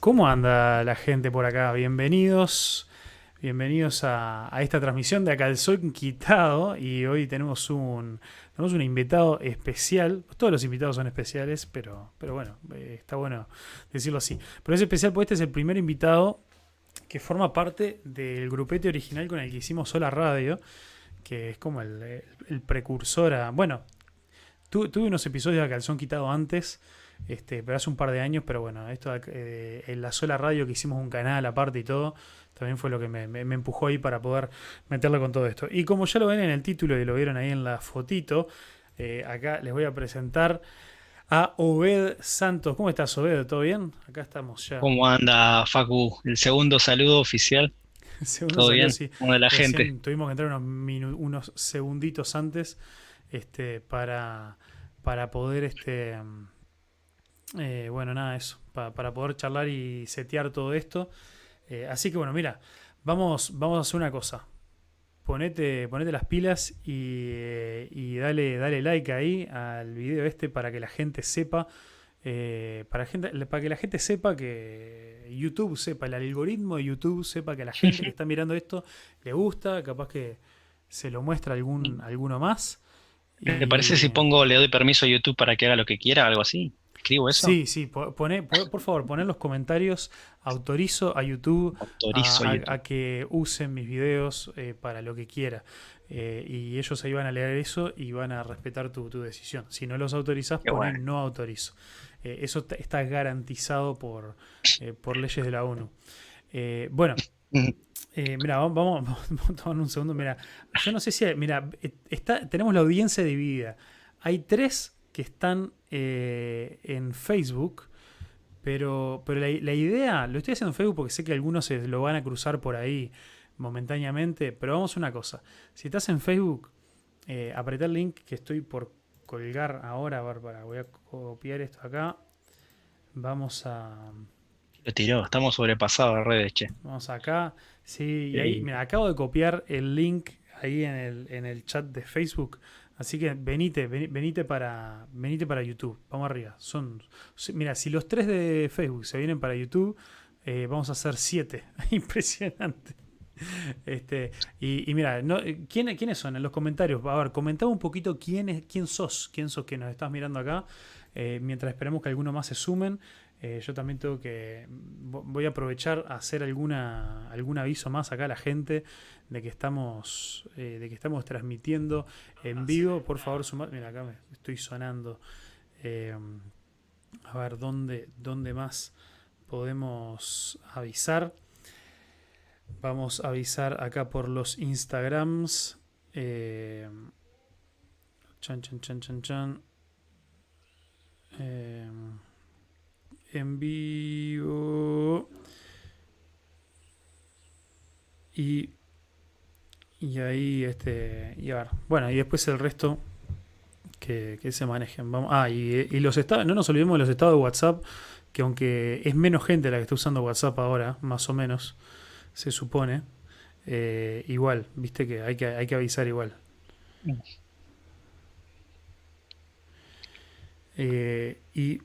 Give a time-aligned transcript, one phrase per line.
[0.00, 1.72] ¿Cómo anda la gente por acá?
[1.72, 2.86] Bienvenidos.
[3.40, 6.76] Bienvenidos a, esta transmisión de A Calzón Quitado.
[6.76, 8.20] Y hoy tenemos un,
[8.54, 10.22] tenemos un invitado especial.
[10.36, 13.48] Todos los invitados son especiales, pero, pero bueno, eh, está bueno
[13.90, 14.38] decirlo así.
[14.62, 16.40] Pero es especial porque este es el primer invitado
[17.08, 20.60] que forma parte del grupete original con el que hicimos Sola Radio,
[21.22, 22.22] que es como el,
[22.66, 23.48] precursor a.
[23.48, 23.80] Bueno,
[24.68, 26.80] tuve unos episodios de Calzón Quitado antes
[27.28, 30.66] este, pero hace un par de años, pero bueno, esto eh, en la sola radio
[30.66, 32.14] que hicimos un canal aparte y todo,
[32.54, 34.50] también fue lo que me, empujó ahí para poder
[34.88, 35.66] meterlo con todo esto.
[35.70, 38.48] Y como ya lo ven en el título y lo vieron ahí en la fotito,
[38.98, 40.60] eh, acá les voy a presentar
[41.30, 42.76] a Obed Santos.
[42.76, 43.46] ¿Cómo estás, Obed?
[43.46, 43.92] ¿Todo bien?
[44.08, 44.80] Acá estamos ya.
[44.80, 46.20] ¿Cómo anda, Facu?
[46.24, 47.72] El segundo saludo oficial.
[48.54, 48.92] ¿Todo bien?
[48.92, 49.10] Sí.
[49.18, 49.92] de la gente.
[50.00, 52.78] Tuvimos que entrar unos, unos segunditos antes
[53.32, 54.58] este, para,
[55.02, 55.64] para poder...
[55.64, 56.16] Este,
[57.58, 61.10] eh, bueno, nada, eso, para poder charlar y setear todo esto.
[61.68, 62.60] Eh, así que bueno, mira,
[63.04, 64.46] vamos, vamos a hacer una cosa.
[65.24, 70.70] Ponete, ponete las pilas y, eh, y dale, dale like ahí al video este para
[70.70, 71.66] que la gente sepa.
[72.90, 77.56] para, gente, para que la gente sepa que YouTube sepa, el algoritmo de YouTube sepa
[77.56, 78.84] que la gente que está mirando esto
[79.22, 80.38] le gusta, capaz que
[80.88, 82.80] se lo muestra algún, alguno más.
[83.42, 86.26] ¿Te parece si pongo, le doy permiso a YouTube para que haga lo que quiera,
[86.26, 86.72] algo así?
[87.04, 87.46] Escribo eso?
[87.46, 90.10] Sí, sí, pone, por, favor, poner los comentarios.
[90.40, 91.76] Autorizo a YouTube,
[92.66, 95.64] a, que usen mis videos eh, para lo que quiera.
[96.08, 99.66] Eh, y ellos ahí van a leer eso y van a respetar tu, decisión.
[99.68, 101.74] Si no los autorizas, ponen no autorizo.
[102.22, 104.36] Eh, eso está garantizado por,
[105.02, 105.90] por leyes de la ONU.
[106.90, 107.16] bueno,
[108.16, 109.08] mira, vamos,
[109.48, 110.14] a tomar un segundo.
[110.14, 110.38] Mira,
[110.82, 111.68] yo no sé si, mira,
[112.08, 113.76] está, tenemos la audiencia dividida.
[114.20, 117.84] Hay tres que están eh, en Facebook.
[118.62, 122.02] Pero, pero la, idea, lo estoy haciendo en Facebook porque sé que algunos se lo
[122.02, 123.12] van a cruzar por ahí
[123.56, 124.50] momentáneamente.
[124.50, 125.42] Pero vamos a una cosa.
[125.72, 126.70] Si estás en Facebook,
[127.28, 128.92] eh, apretá el link que estoy por
[129.24, 130.64] colgar ahora, Bárbara.
[130.64, 132.16] Voy a copiar esto acá.
[133.12, 134.10] Vamos a.
[134.82, 136.68] Lo tiró, estamos sobrepasados de redes, che.
[136.82, 137.54] Vamos acá.
[137.84, 141.84] Sí, y ahí, mira, acabo de copiar el link ahí en el, en el chat
[141.84, 142.58] de Facebook.
[142.96, 145.98] Así que venite, venite para, venite para YouTube.
[146.10, 146.54] Vamos arriba.
[146.58, 147.02] Son,
[147.52, 149.96] mira, si los tres de Facebook se vienen para YouTube,
[150.44, 151.64] eh, vamos a hacer siete.
[151.90, 152.94] Impresionante.
[153.84, 154.30] Este,
[154.60, 155.38] y, mira, no,
[155.68, 156.36] ¿quiénes son?
[156.36, 157.04] En los comentarios.
[157.04, 160.38] A ver, comentame un poquito quién, es, quién sos, quién sos que nos estás mirando
[160.38, 160.64] acá.
[161.16, 163.00] Eh, mientras esperemos que alguno más se sumen.
[163.46, 164.66] Eh, yo también tengo que.
[164.70, 168.84] Voy a aprovechar a hacer alguna, algún aviso más acá a la gente
[169.28, 172.06] de que estamos, eh, de que estamos transmitiendo
[172.42, 173.02] en vivo.
[173.02, 173.70] Por favor, sumar.
[173.70, 175.20] Mira, acá me estoy sonando.
[175.82, 176.16] Eh,
[177.24, 178.94] a ver, ¿dónde, ¿dónde más
[179.46, 181.34] podemos avisar?
[182.80, 185.78] Vamos a avisar acá por los Instagrams.
[186.14, 187.12] chan,
[188.40, 189.62] chan, chan, chan, chan
[193.34, 195.28] en vivo.
[198.34, 198.70] Y,
[200.00, 202.98] y ahí, este, y a ver, bueno, y después el resto
[203.98, 205.10] que, se manejen.
[205.10, 207.84] Vamos, ah, y, los estados, no nos olvidemos de los estados de WhatsApp,
[208.32, 211.76] que aunque es menos gente la que está usando WhatsApp ahora, más o menos,
[212.34, 213.02] se supone,
[213.66, 216.34] eh, igual, viste que hay, que hay que avisar igual.
[220.76, 221.80] Eh, y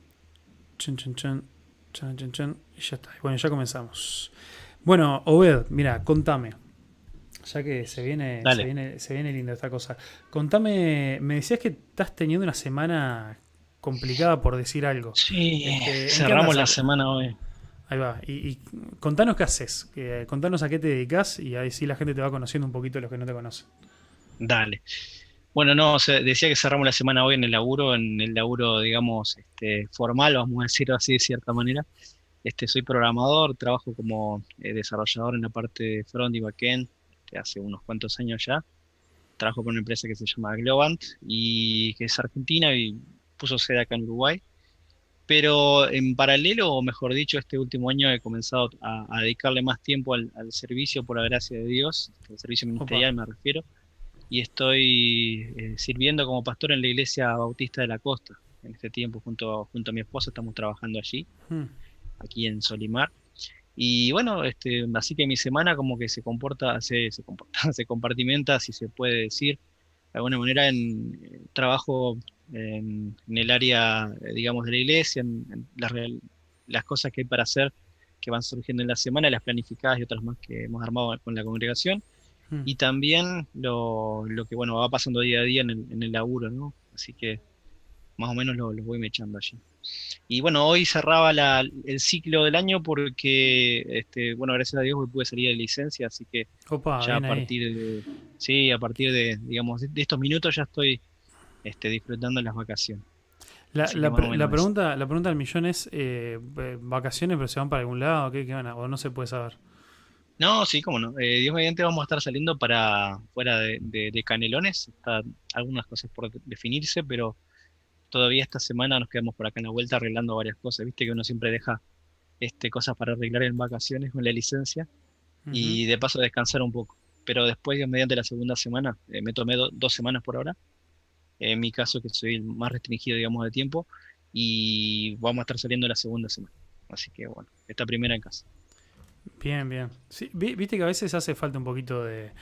[0.80, 1.44] Chan, chan, chan.
[1.92, 2.56] Chan, chan, chan.
[2.74, 3.10] Y ya está.
[3.22, 4.32] Bueno, ya comenzamos.
[4.82, 6.54] Bueno, Obed, mira, contame.
[7.44, 9.98] Ya que se viene, se viene, se viene linda esta cosa.
[10.30, 13.38] Contame, me decías que estás teniendo una semana
[13.80, 15.14] complicada por decir algo.
[15.14, 17.36] Sí, este, cerramos la semana hoy.
[17.88, 18.18] Ahí va.
[18.26, 18.56] Y,
[19.00, 19.90] contanos qué haces.
[20.26, 23.00] contanos a qué te dedicas y ahí sí la gente te va conociendo un poquito
[23.00, 23.66] los que no te conocen.
[24.38, 24.80] Dale.
[25.52, 29.36] Bueno, no, decía que cerramos la semana hoy en el laburo, en el laburo, digamos,
[29.36, 31.84] este, formal, vamos a decirlo así de cierta manera.
[32.44, 37.38] Este, soy programador, trabajo como eh, desarrollador en la parte de front y backend este,
[37.38, 38.64] hace unos cuantos años ya.
[39.36, 42.96] Trabajo con una empresa que se llama Globant y que es argentina y
[43.36, 44.40] puso sede acá en Uruguay.
[45.26, 50.14] Pero en paralelo, o mejor dicho, este último año he comenzado a, dedicarle más tiempo
[50.14, 53.64] al, servicio, por la gracia de Dios, al servicio ministerial me refiero
[54.30, 58.38] y estoy eh, sirviendo como pastor en la iglesia bautista de la costa.
[58.62, 61.64] En este tiempo, junto, junto a mi esposa, estamos trabajando allí, hmm.
[62.20, 63.10] aquí en Solimar.
[63.74, 67.84] Y bueno, este, así que mi semana como que se comporta, se, se, comporta, se
[67.84, 69.58] compartimenta, si se puede decir,
[70.12, 72.16] de alguna manera en, trabajo
[72.52, 75.92] en, el área, eh, digamos, de la iglesia, en, las,
[76.68, 77.72] las cosas que hay para hacer
[78.20, 81.34] que van surgiendo en la semana, las planificadas y otras más que hemos armado con
[81.34, 82.02] la congregación.
[82.50, 82.62] Hmm.
[82.64, 86.12] Y también lo, lo, que bueno va pasando día a día en el, en el
[86.12, 86.74] laburo, ¿no?
[86.94, 87.40] Así que
[88.16, 89.56] más o menos lo, lo voy mechando allí.
[90.28, 94.98] Y bueno, hoy cerraba la, el ciclo del año porque, este, bueno, gracias a Dios
[95.10, 96.46] pude salir de licencia, así que
[97.06, 98.02] ya a partir de,
[98.36, 101.00] sí, a partir de, digamos, de estos minutos ya estoy
[101.64, 103.04] este, disfrutando las vacaciones.
[103.72, 104.10] La, la,
[104.50, 106.38] pregunta, la pregunta del millón es, eh,
[106.80, 108.30] ¿vacaciones pero se van para algún lado?
[108.32, 109.56] ¿Qué, qué van ¿O no se puede saber?
[110.40, 111.18] No, sí, cómo no.
[111.18, 114.90] Eh, Dios mediante vamos a estar saliendo para fuera de, de, Canelones.
[115.54, 117.36] Algunas cosas por definirse, pero
[118.08, 120.86] todavía esta semana nos quedamos por acá en la vuelta arreglando varias cosas.
[120.86, 121.82] Viste que uno siempre deja
[122.40, 124.88] este, cosas para arreglar en vacaciones con la licencia
[125.52, 126.96] y de paso descansar un poco.
[127.26, 130.56] Pero después, Dios mediante la segunda semana, eh, me tomé dos semanas por ahora
[131.40, 133.86] en mi caso que soy el más restringido, digamos, de tiempo,
[134.32, 136.54] y vamos a estar saliendo la segunda semana.
[136.88, 138.46] Así que bueno, esta primera en casa.
[139.40, 139.90] Bien, bien.
[140.08, 142.32] Sí, viste que a veces hace falta un poquito de,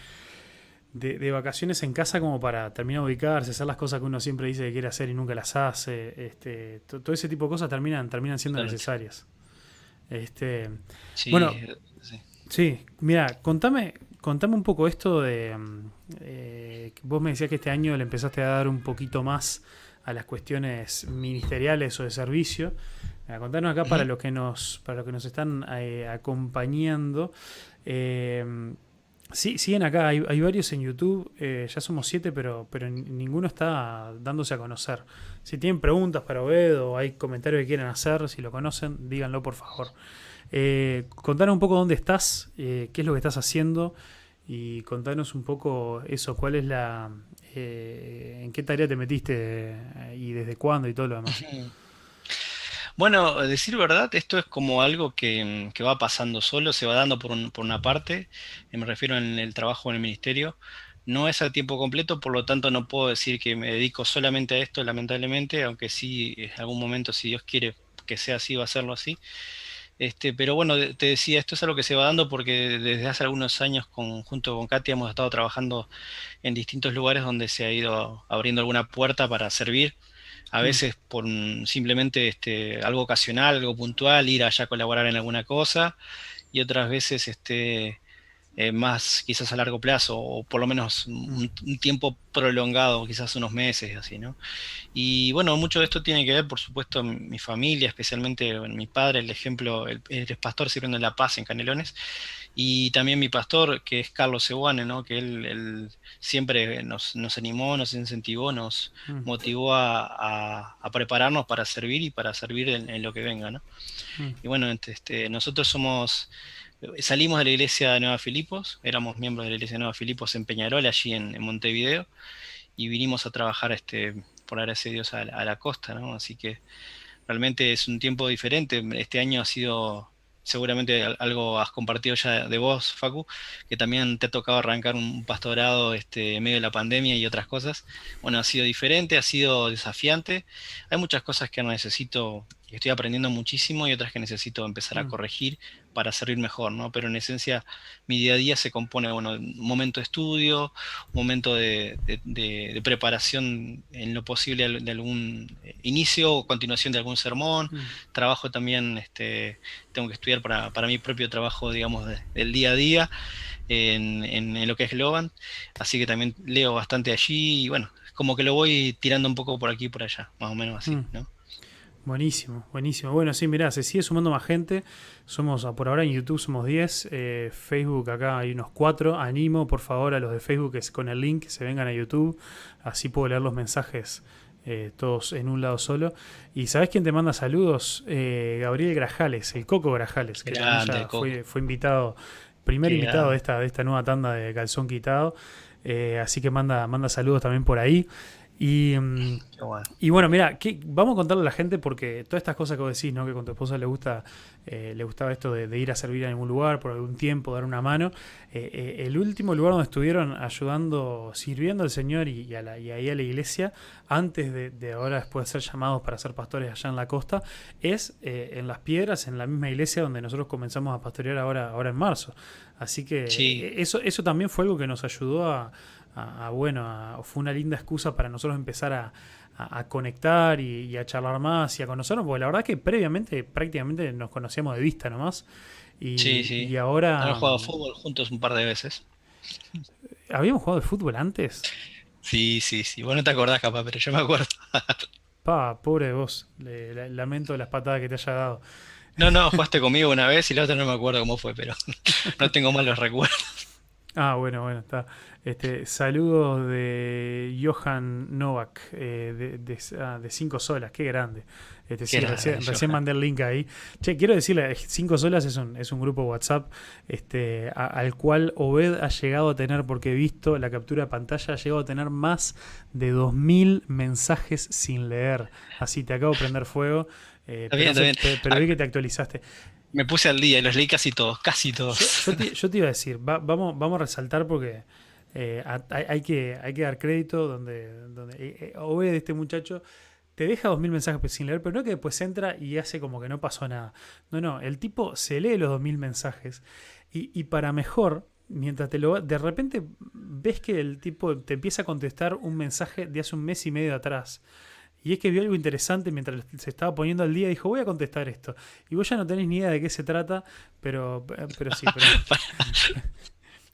[0.92, 4.46] de, vacaciones en casa como para terminar de ubicarse, hacer las cosas que uno siempre
[4.46, 6.26] dice que quiere hacer y nunca las hace.
[6.26, 9.26] Este, todo ese tipo de cosas terminan, terminan siendo necesarias.
[10.10, 10.70] Este,
[11.30, 11.52] bueno,
[12.00, 12.20] sí.
[12.48, 15.56] sí, mira, contame, contame un poco esto de.
[15.56, 19.62] Mm, eh, vos me decías que este año le empezaste a dar un poquito más
[20.08, 22.72] a las cuestiones ministeriales o de servicio.
[23.38, 27.32] contanos acá para los que nos, para los que nos están eh, acompañando.
[27.84, 28.74] Eh,
[29.32, 34.54] sí, siguen acá, hay, varios en YouTube, ya somos siete, pero, pero ninguno está dándose
[34.54, 35.04] a conocer.
[35.42, 39.42] Si tienen preguntas para Obed o hay comentarios que quieren hacer, si lo conocen, díganlo
[39.42, 39.88] por favor.
[40.50, 43.94] Eh, contanos un poco dónde estás, eh, qué es lo que estás haciendo
[44.46, 47.10] y contanos un poco eso, cuál es la...
[47.60, 49.74] Eh, en qué tarea te metiste
[50.14, 51.44] y desde cuándo y todo lo demás.
[52.96, 57.52] Bueno, decir verdad, esto es como algo que, va pasando solo, se va dando por,
[57.52, 58.28] por, una parte,
[58.72, 60.56] me refiero en el trabajo en el ministerio,
[61.06, 64.56] no es a tiempo completo, por lo tanto no puedo decir que me dedico solamente
[64.56, 68.64] a esto, lamentablemente, aunque sí, en algún momento, si Dios quiere que sea así, va
[68.64, 69.16] a serlo así.
[69.98, 73.24] Este, pero bueno, te decía, esto es algo que se va dando porque desde hace
[73.24, 75.88] algunos años junto con Katia hemos estado trabajando
[76.42, 79.94] en distintos lugares donde se ha ido abriendo alguna puerta para servir,
[80.50, 80.62] a mm.
[80.62, 81.24] veces por
[81.66, 85.96] simplemente este, algo ocasional, algo puntual, ir allá a colaborar en alguna cosa,
[86.52, 88.00] y otras veces este,
[88.60, 91.48] eh, más quizás a largo plazo, o por lo menos un,
[91.80, 94.34] tiempo prolongado, quizás unos meses, así, ¿no?
[94.92, 99.20] Y bueno, mucho de esto tiene que ver, por supuesto, mi familia, especialmente mi padre,
[99.20, 101.94] el ejemplo, el, es pastor sirviendo en La Paz, en Canelones,
[102.56, 105.04] y también mi pastor, que es Carlos Seguane, ¿no?
[105.04, 109.22] Que él, siempre nos, animó, nos incentivó, nos mm.
[109.22, 113.62] motivó a, prepararnos para servir y para servir en, lo que venga, ¿no?
[114.18, 114.30] Mm.
[114.42, 116.28] Y bueno, este, nosotros somos
[117.00, 120.34] Salimos de la iglesia de Nueva Filipos, éramos miembros de la iglesia de Nueva Filipos
[120.36, 122.06] en Peñarol, allí en, Montevideo,
[122.76, 124.14] y vinimos a trabajar, este,
[124.46, 126.14] por gracia de Dios, a, a, la costa, ¿no?
[126.14, 126.60] Así que
[127.26, 128.84] realmente es un tiempo diferente.
[128.94, 130.10] Este año ha sido
[130.48, 133.26] seguramente algo has compartido ya de vos, Facu,
[133.68, 137.26] que también te ha tocado arrancar un pastorado este, en medio de la pandemia y
[137.26, 137.84] otras cosas.
[138.22, 140.46] Bueno, ha sido diferente, ha sido desafiante.
[140.90, 145.08] Hay muchas cosas que necesito, estoy aprendiendo muchísimo y otras que necesito empezar a mm.
[145.08, 145.58] corregir
[145.98, 146.92] para servir mejor, ¿no?
[146.92, 147.64] Pero en esencia
[148.06, 150.72] mi día a día se compone, bueno, un momento de estudio,
[151.12, 151.98] un momento de,
[152.84, 155.50] preparación en lo posible de algún
[155.82, 158.12] inicio o continuación de algún sermón, mm.
[158.12, 159.58] trabajo también, este,
[159.90, 163.10] tengo que estudiar para, mi propio trabajo, digamos, del día a día
[163.68, 165.32] en, lo que es Globan,
[165.80, 169.58] así que también leo bastante allí y bueno, como que lo voy tirando un poco
[169.58, 171.06] por aquí y por allá, más o menos así, mm.
[171.12, 171.37] ¿no?
[172.08, 173.12] Buenísimo, buenísimo.
[173.12, 174.82] Bueno, sí, mirá, se sigue sumando más gente.
[175.26, 177.10] Somos, por ahora en YouTube somos 10.
[177.12, 179.20] Eh, Facebook acá hay unos 4.
[179.20, 182.38] Animo, por favor, a los de Facebook que con el link se vengan a YouTube.
[182.82, 184.24] Así puedo leer los mensajes
[184.64, 186.14] eh, todos en un lado solo.
[186.54, 188.04] ¿Y sabes quién te manda saludos?
[188.06, 190.58] Eh, Gabriel Grajales, el Coco Grajales, que
[191.10, 192.16] Fue, fue, invitado,
[192.64, 195.34] primer invitado de esta, de esta nueva tanda de calzón quitado.
[196.22, 198.08] así que manda, manda saludos también por ahí.
[198.58, 199.38] Y, mm,
[199.98, 202.94] y bueno, mira, vamos a contarle a la gente porque todas estas cosas que vos
[202.94, 203.26] decís, ¿no?
[203.26, 204.22] Que con tu esposa le gusta,
[204.66, 207.64] eh, le gustaba esto de, ir a servir en algún lugar por algún tiempo, dar
[207.64, 208.12] una mano.
[208.52, 212.90] Eh, eh, el último lugar donde estuvieron ayudando, sirviendo al Señor y, a la, y
[212.90, 213.72] ahí a la iglesia,
[214.06, 217.42] antes de, ahora después de ser llamados para ser pastores allá en la costa,
[217.80, 221.90] es en las piedras, en la misma iglesia donde nosotros comenzamos a pastorear ahora, ahora
[221.90, 222.34] en marzo.
[222.78, 223.24] Así que
[223.76, 225.72] eso, eso también fue algo que nos ayudó a
[226.52, 229.12] bueno, fue una linda excusa para nosotros empezar a,
[229.88, 234.30] conectar y, a charlar más y a conocernos, porque la verdad que previamente prácticamente nos
[234.30, 235.44] conocíamos de vista nomás.
[236.00, 236.66] Y, sí, sí.
[236.66, 237.22] Y ahora...
[237.24, 239.04] Hemos jugado fútbol juntos un par de veces.
[240.30, 241.62] ¿Habíamos jugado de fútbol antes?
[242.20, 243.02] Sí, sí, sí.
[243.02, 244.46] Vos no te acordás capaz, pero yo me acuerdo.
[245.42, 246.46] Pa, pobre vos.
[246.58, 248.60] Le, lamento las patadas que te haya dado.
[249.16, 251.74] No, no, jugaste conmigo una vez y la otra no me acuerdo cómo fue, pero
[252.38, 253.66] no tengo malos recuerdos.
[254.20, 255.06] Ah, bueno, bueno, está.
[255.44, 259.60] Este, saludos de Johan Novak, eh,
[259.96, 261.44] ah, de, Cinco Solas, qué grande.
[261.88, 263.64] Este, sí, recién, mandé el link ahí.
[264.00, 266.72] Che, quiero decirle, Cinco Solas es un, es un grupo WhatsApp
[267.06, 271.54] este, al cual Obed ha llegado a tener, porque he visto la captura de pantalla,
[271.54, 272.56] ha llegado a tener más
[272.92, 275.48] de 2.000 mensajes sin leer.
[275.78, 277.06] Así, te acabo de prender fuego.
[277.46, 277.68] Eh,
[278.42, 279.40] pero, vi que te actualizaste.
[279.92, 282.26] Me puse al día y los leí casi todos, casi todos.
[282.54, 284.84] Yo, te, iba a decir, vamos, vamos a resaltar porque
[285.34, 289.82] eh, hay, que, hay que dar crédito donde, donde eh, eh este muchacho
[290.34, 293.20] te deja dos mil mensajes sin leer, pero no que después entra y hace como
[293.20, 293.92] que no pasó nada.
[294.30, 296.62] No, no, el tipo se lee los dos mil mensajes
[297.10, 301.82] y, y para mejor, mientras te lo de repente ves que el tipo te empieza
[301.82, 304.42] a contestar un mensaje de hace un mes y medio atrás.
[305.04, 307.80] Y es que vio algo interesante mientras se estaba poniendo al día y dijo, voy
[307.80, 308.54] a contestar esto.
[308.90, 310.44] Y vos ya no tenés ni idea de qué se trata,
[310.80, 311.24] pero,
[311.56, 311.86] pero sí.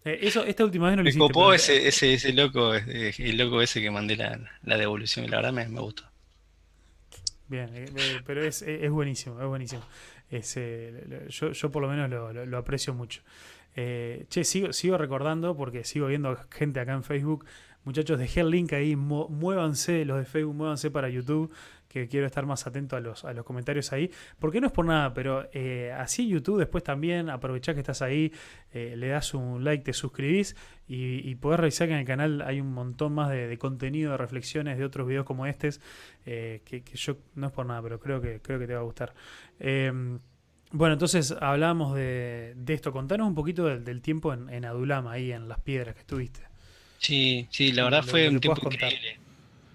[0.04, 1.24] Eh, eso, esta última vez no lo hiciste.
[1.24, 5.24] Me copó ese, ese, ese, loco, eh, el loco ese que mandé la, la devolución
[5.24, 6.04] y la verdad me, me gustó.
[7.48, 9.82] Bien, eh, pero es, es, buenísimo, es buenísimo.
[10.30, 13.22] yo, yo por lo menos lo, lo, aprecio mucho.
[13.74, 17.46] che, sigo, sigo recordando porque sigo viendo gente acá en Facebook
[17.84, 21.52] Muchachos, dejé el link ahí, muévanse los de Facebook, muévanse para YouTube,
[21.86, 24.10] que quiero estar más atento a los, a los comentarios ahí.
[24.38, 28.32] Porque no es por nada, pero eh, así YouTube después también, aprovechá que estás ahí,
[28.72, 30.56] eh, le das un like, te suscribís
[30.88, 34.16] y, y, podés revisar que en el canal hay un montón más de, contenido, de
[34.16, 35.80] reflexiones, de otros videos como estos,
[36.24, 38.84] eh, que, yo no es por nada, pero creo que, creo que te va a
[38.84, 39.14] gustar.
[39.60, 40.18] Em,
[40.72, 42.92] bueno, entonces hablamos de, esto.
[42.92, 46.53] Contanos un poquito del, tiempo en, en Adulama, ahí en Las Piedras que estuviste.
[46.98, 49.18] Sí, sí, la verdad fue un tiempo increíble.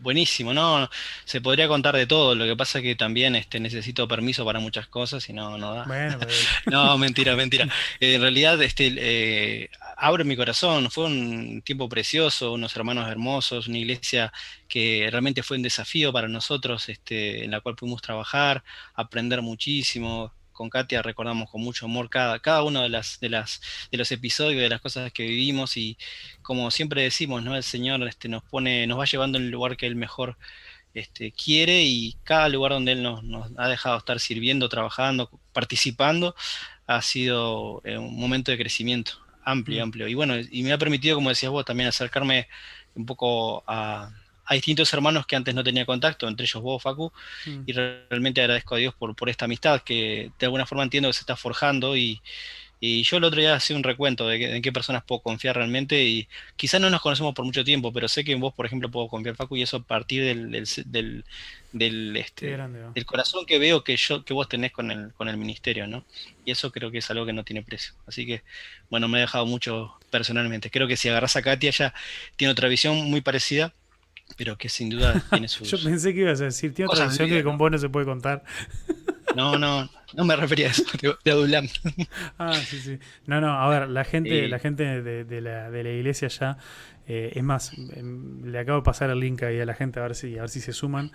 [0.01, 0.89] Buenísimo, no,
[1.25, 4.61] se podría contar de todo, lo que pasa es que también este, necesito permiso para
[4.61, 5.83] muchas cosas y no, no da.
[5.83, 6.17] Bueno,
[6.67, 7.67] no, mentira, mentira.
[7.99, 13.77] en realidad, este, eh, abre mi corazón, fue un tiempo precioso, unos hermanos hermosos, una
[13.77, 14.31] iglesia
[14.69, 18.63] que realmente fue un desafío para nosotros, este, en la cual pudimos trabajar,
[18.95, 23.61] aprender muchísimo, con Katia recordamos con mucho amor cada, cada uno de, las, de, las,
[23.89, 25.97] de los episodios, de las cosas que vivimos y
[26.41, 27.55] como siempre decimos, ¿no?
[27.55, 30.37] el Señor este, nos pone, nos va llevando en el lugar que Él mejor
[30.93, 33.23] este, quiere y cada lugar donde Él nos,
[33.55, 36.35] ha dejado estar sirviendo, trabajando, participando,
[36.87, 39.13] ha sido eh, un momento de crecimiento
[39.45, 39.83] amplio, mm.
[39.83, 40.07] amplio.
[40.09, 42.49] Y bueno, y me ha permitido, como decías vos, también acercarme
[42.95, 44.11] un poco a,
[44.49, 47.13] a distintos hermanos que antes no tenía contacto, entre ellos vos, Facu,
[47.45, 47.61] mm.
[47.67, 51.13] y realmente agradezco a Dios por, por esta amistad que de alguna forma entiendo que
[51.13, 52.19] se está forjando y,
[52.81, 56.29] yo el otro día hacía un recuento de, en qué personas puedo confiar realmente y
[56.55, 59.09] quizás no nos conocemos por mucho tiempo, pero sé que en vos, por ejemplo, puedo
[59.09, 60.49] confiar, Facu, y eso a partir del,
[60.85, 61.25] del,
[61.73, 65.35] del, este, del corazón que veo que yo que vos tenés con el, con el
[65.35, 66.05] ministerio, ¿no?
[66.45, 67.95] Y eso creo que es algo que no tiene precio.
[68.07, 68.43] Así que,
[68.89, 70.71] bueno, me ha dejado mucho personalmente.
[70.71, 71.93] Creo que si agarras a Katia, ella
[72.37, 73.73] tiene otra visión muy parecida
[74.37, 75.63] pero que sin duda tiene su.
[75.63, 78.05] Yo pensé que ibas a decir, tiene otra visión que con vos no se puede
[78.05, 78.43] contar.
[79.35, 80.83] No, no, no me refería a eso,
[81.23, 81.67] de, Adulam.
[82.39, 82.97] Ah, sí, sí.
[83.27, 86.57] No, no, a ver, la gente, la gente de, la, de la iglesia ya,
[87.07, 90.03] eh, es más, em, le acabo de pasar el link ahí a la gente a
[90.03, 91.11] ver si, a ver si se suman.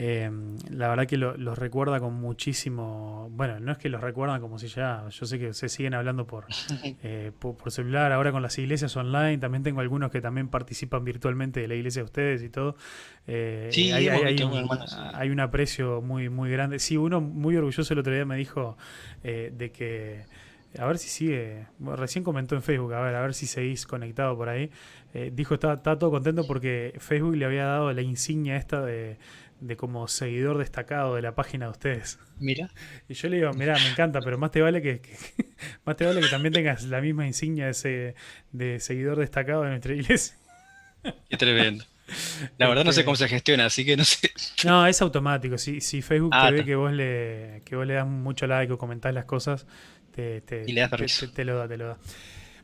[0.00, 3.28] Em, la verdad que los recuerda con muchísimo.
[3.32, 5.08] Bueno, no es que los recuerdan como si ya.
[5.08, 6.24] Yo sé que se siguen hablando
[7.02, 9.38] eh, por, por, celular, ahora con las iglesias online.
[9.38, 12.76] También tengo algunos que también participan virtualmente de la iglesia de ustedes y todo.
[13.26, 14.68] Eh, sí, hay, hay, un,
[15.14, 16.78] hay, un, aprecio muy, muy grande.
[16.78, 18.78] Sí, uno muy orgulloso el otro día me dijo
[19.24, 20.26] eh, de que.
[20.78, 21.66] A ver si sigue.
[21.80, 24.70] recién comentó en Facebook, a ver, a ver si seguís conectado por ahí.
[25.32, 29.16] dijo estaba, estaba todo contento porque Facebook le había dado la insignia esta de
[29.60, 32.18] de como seguidor destacado de la página de ustedes.
[32.38, 32.70] Mira.
[33.08, 35.02] Y yo le digo, mira, me encanta, pero más te vale que,
[35.84, 38.14] más te vale que también tengas la misma insignia de, ese,
[38.52, 40.36] de seguidor destacado de nuestra iglesia.
[41.28, 41.84] Qué tremendo.
[42.56, 44.30] La verdad no sé este, cómo se gestiona, así que no sé.
[44.64, 45.58] No, es automático.
[45.58, 48.72] Si, si Facebook ah, te ve que vos le que vos le das mucho like
[48.72, 49.66] o comentás las cosas,
[50.14, 51.98] te, te, y le te lo da, te lo da.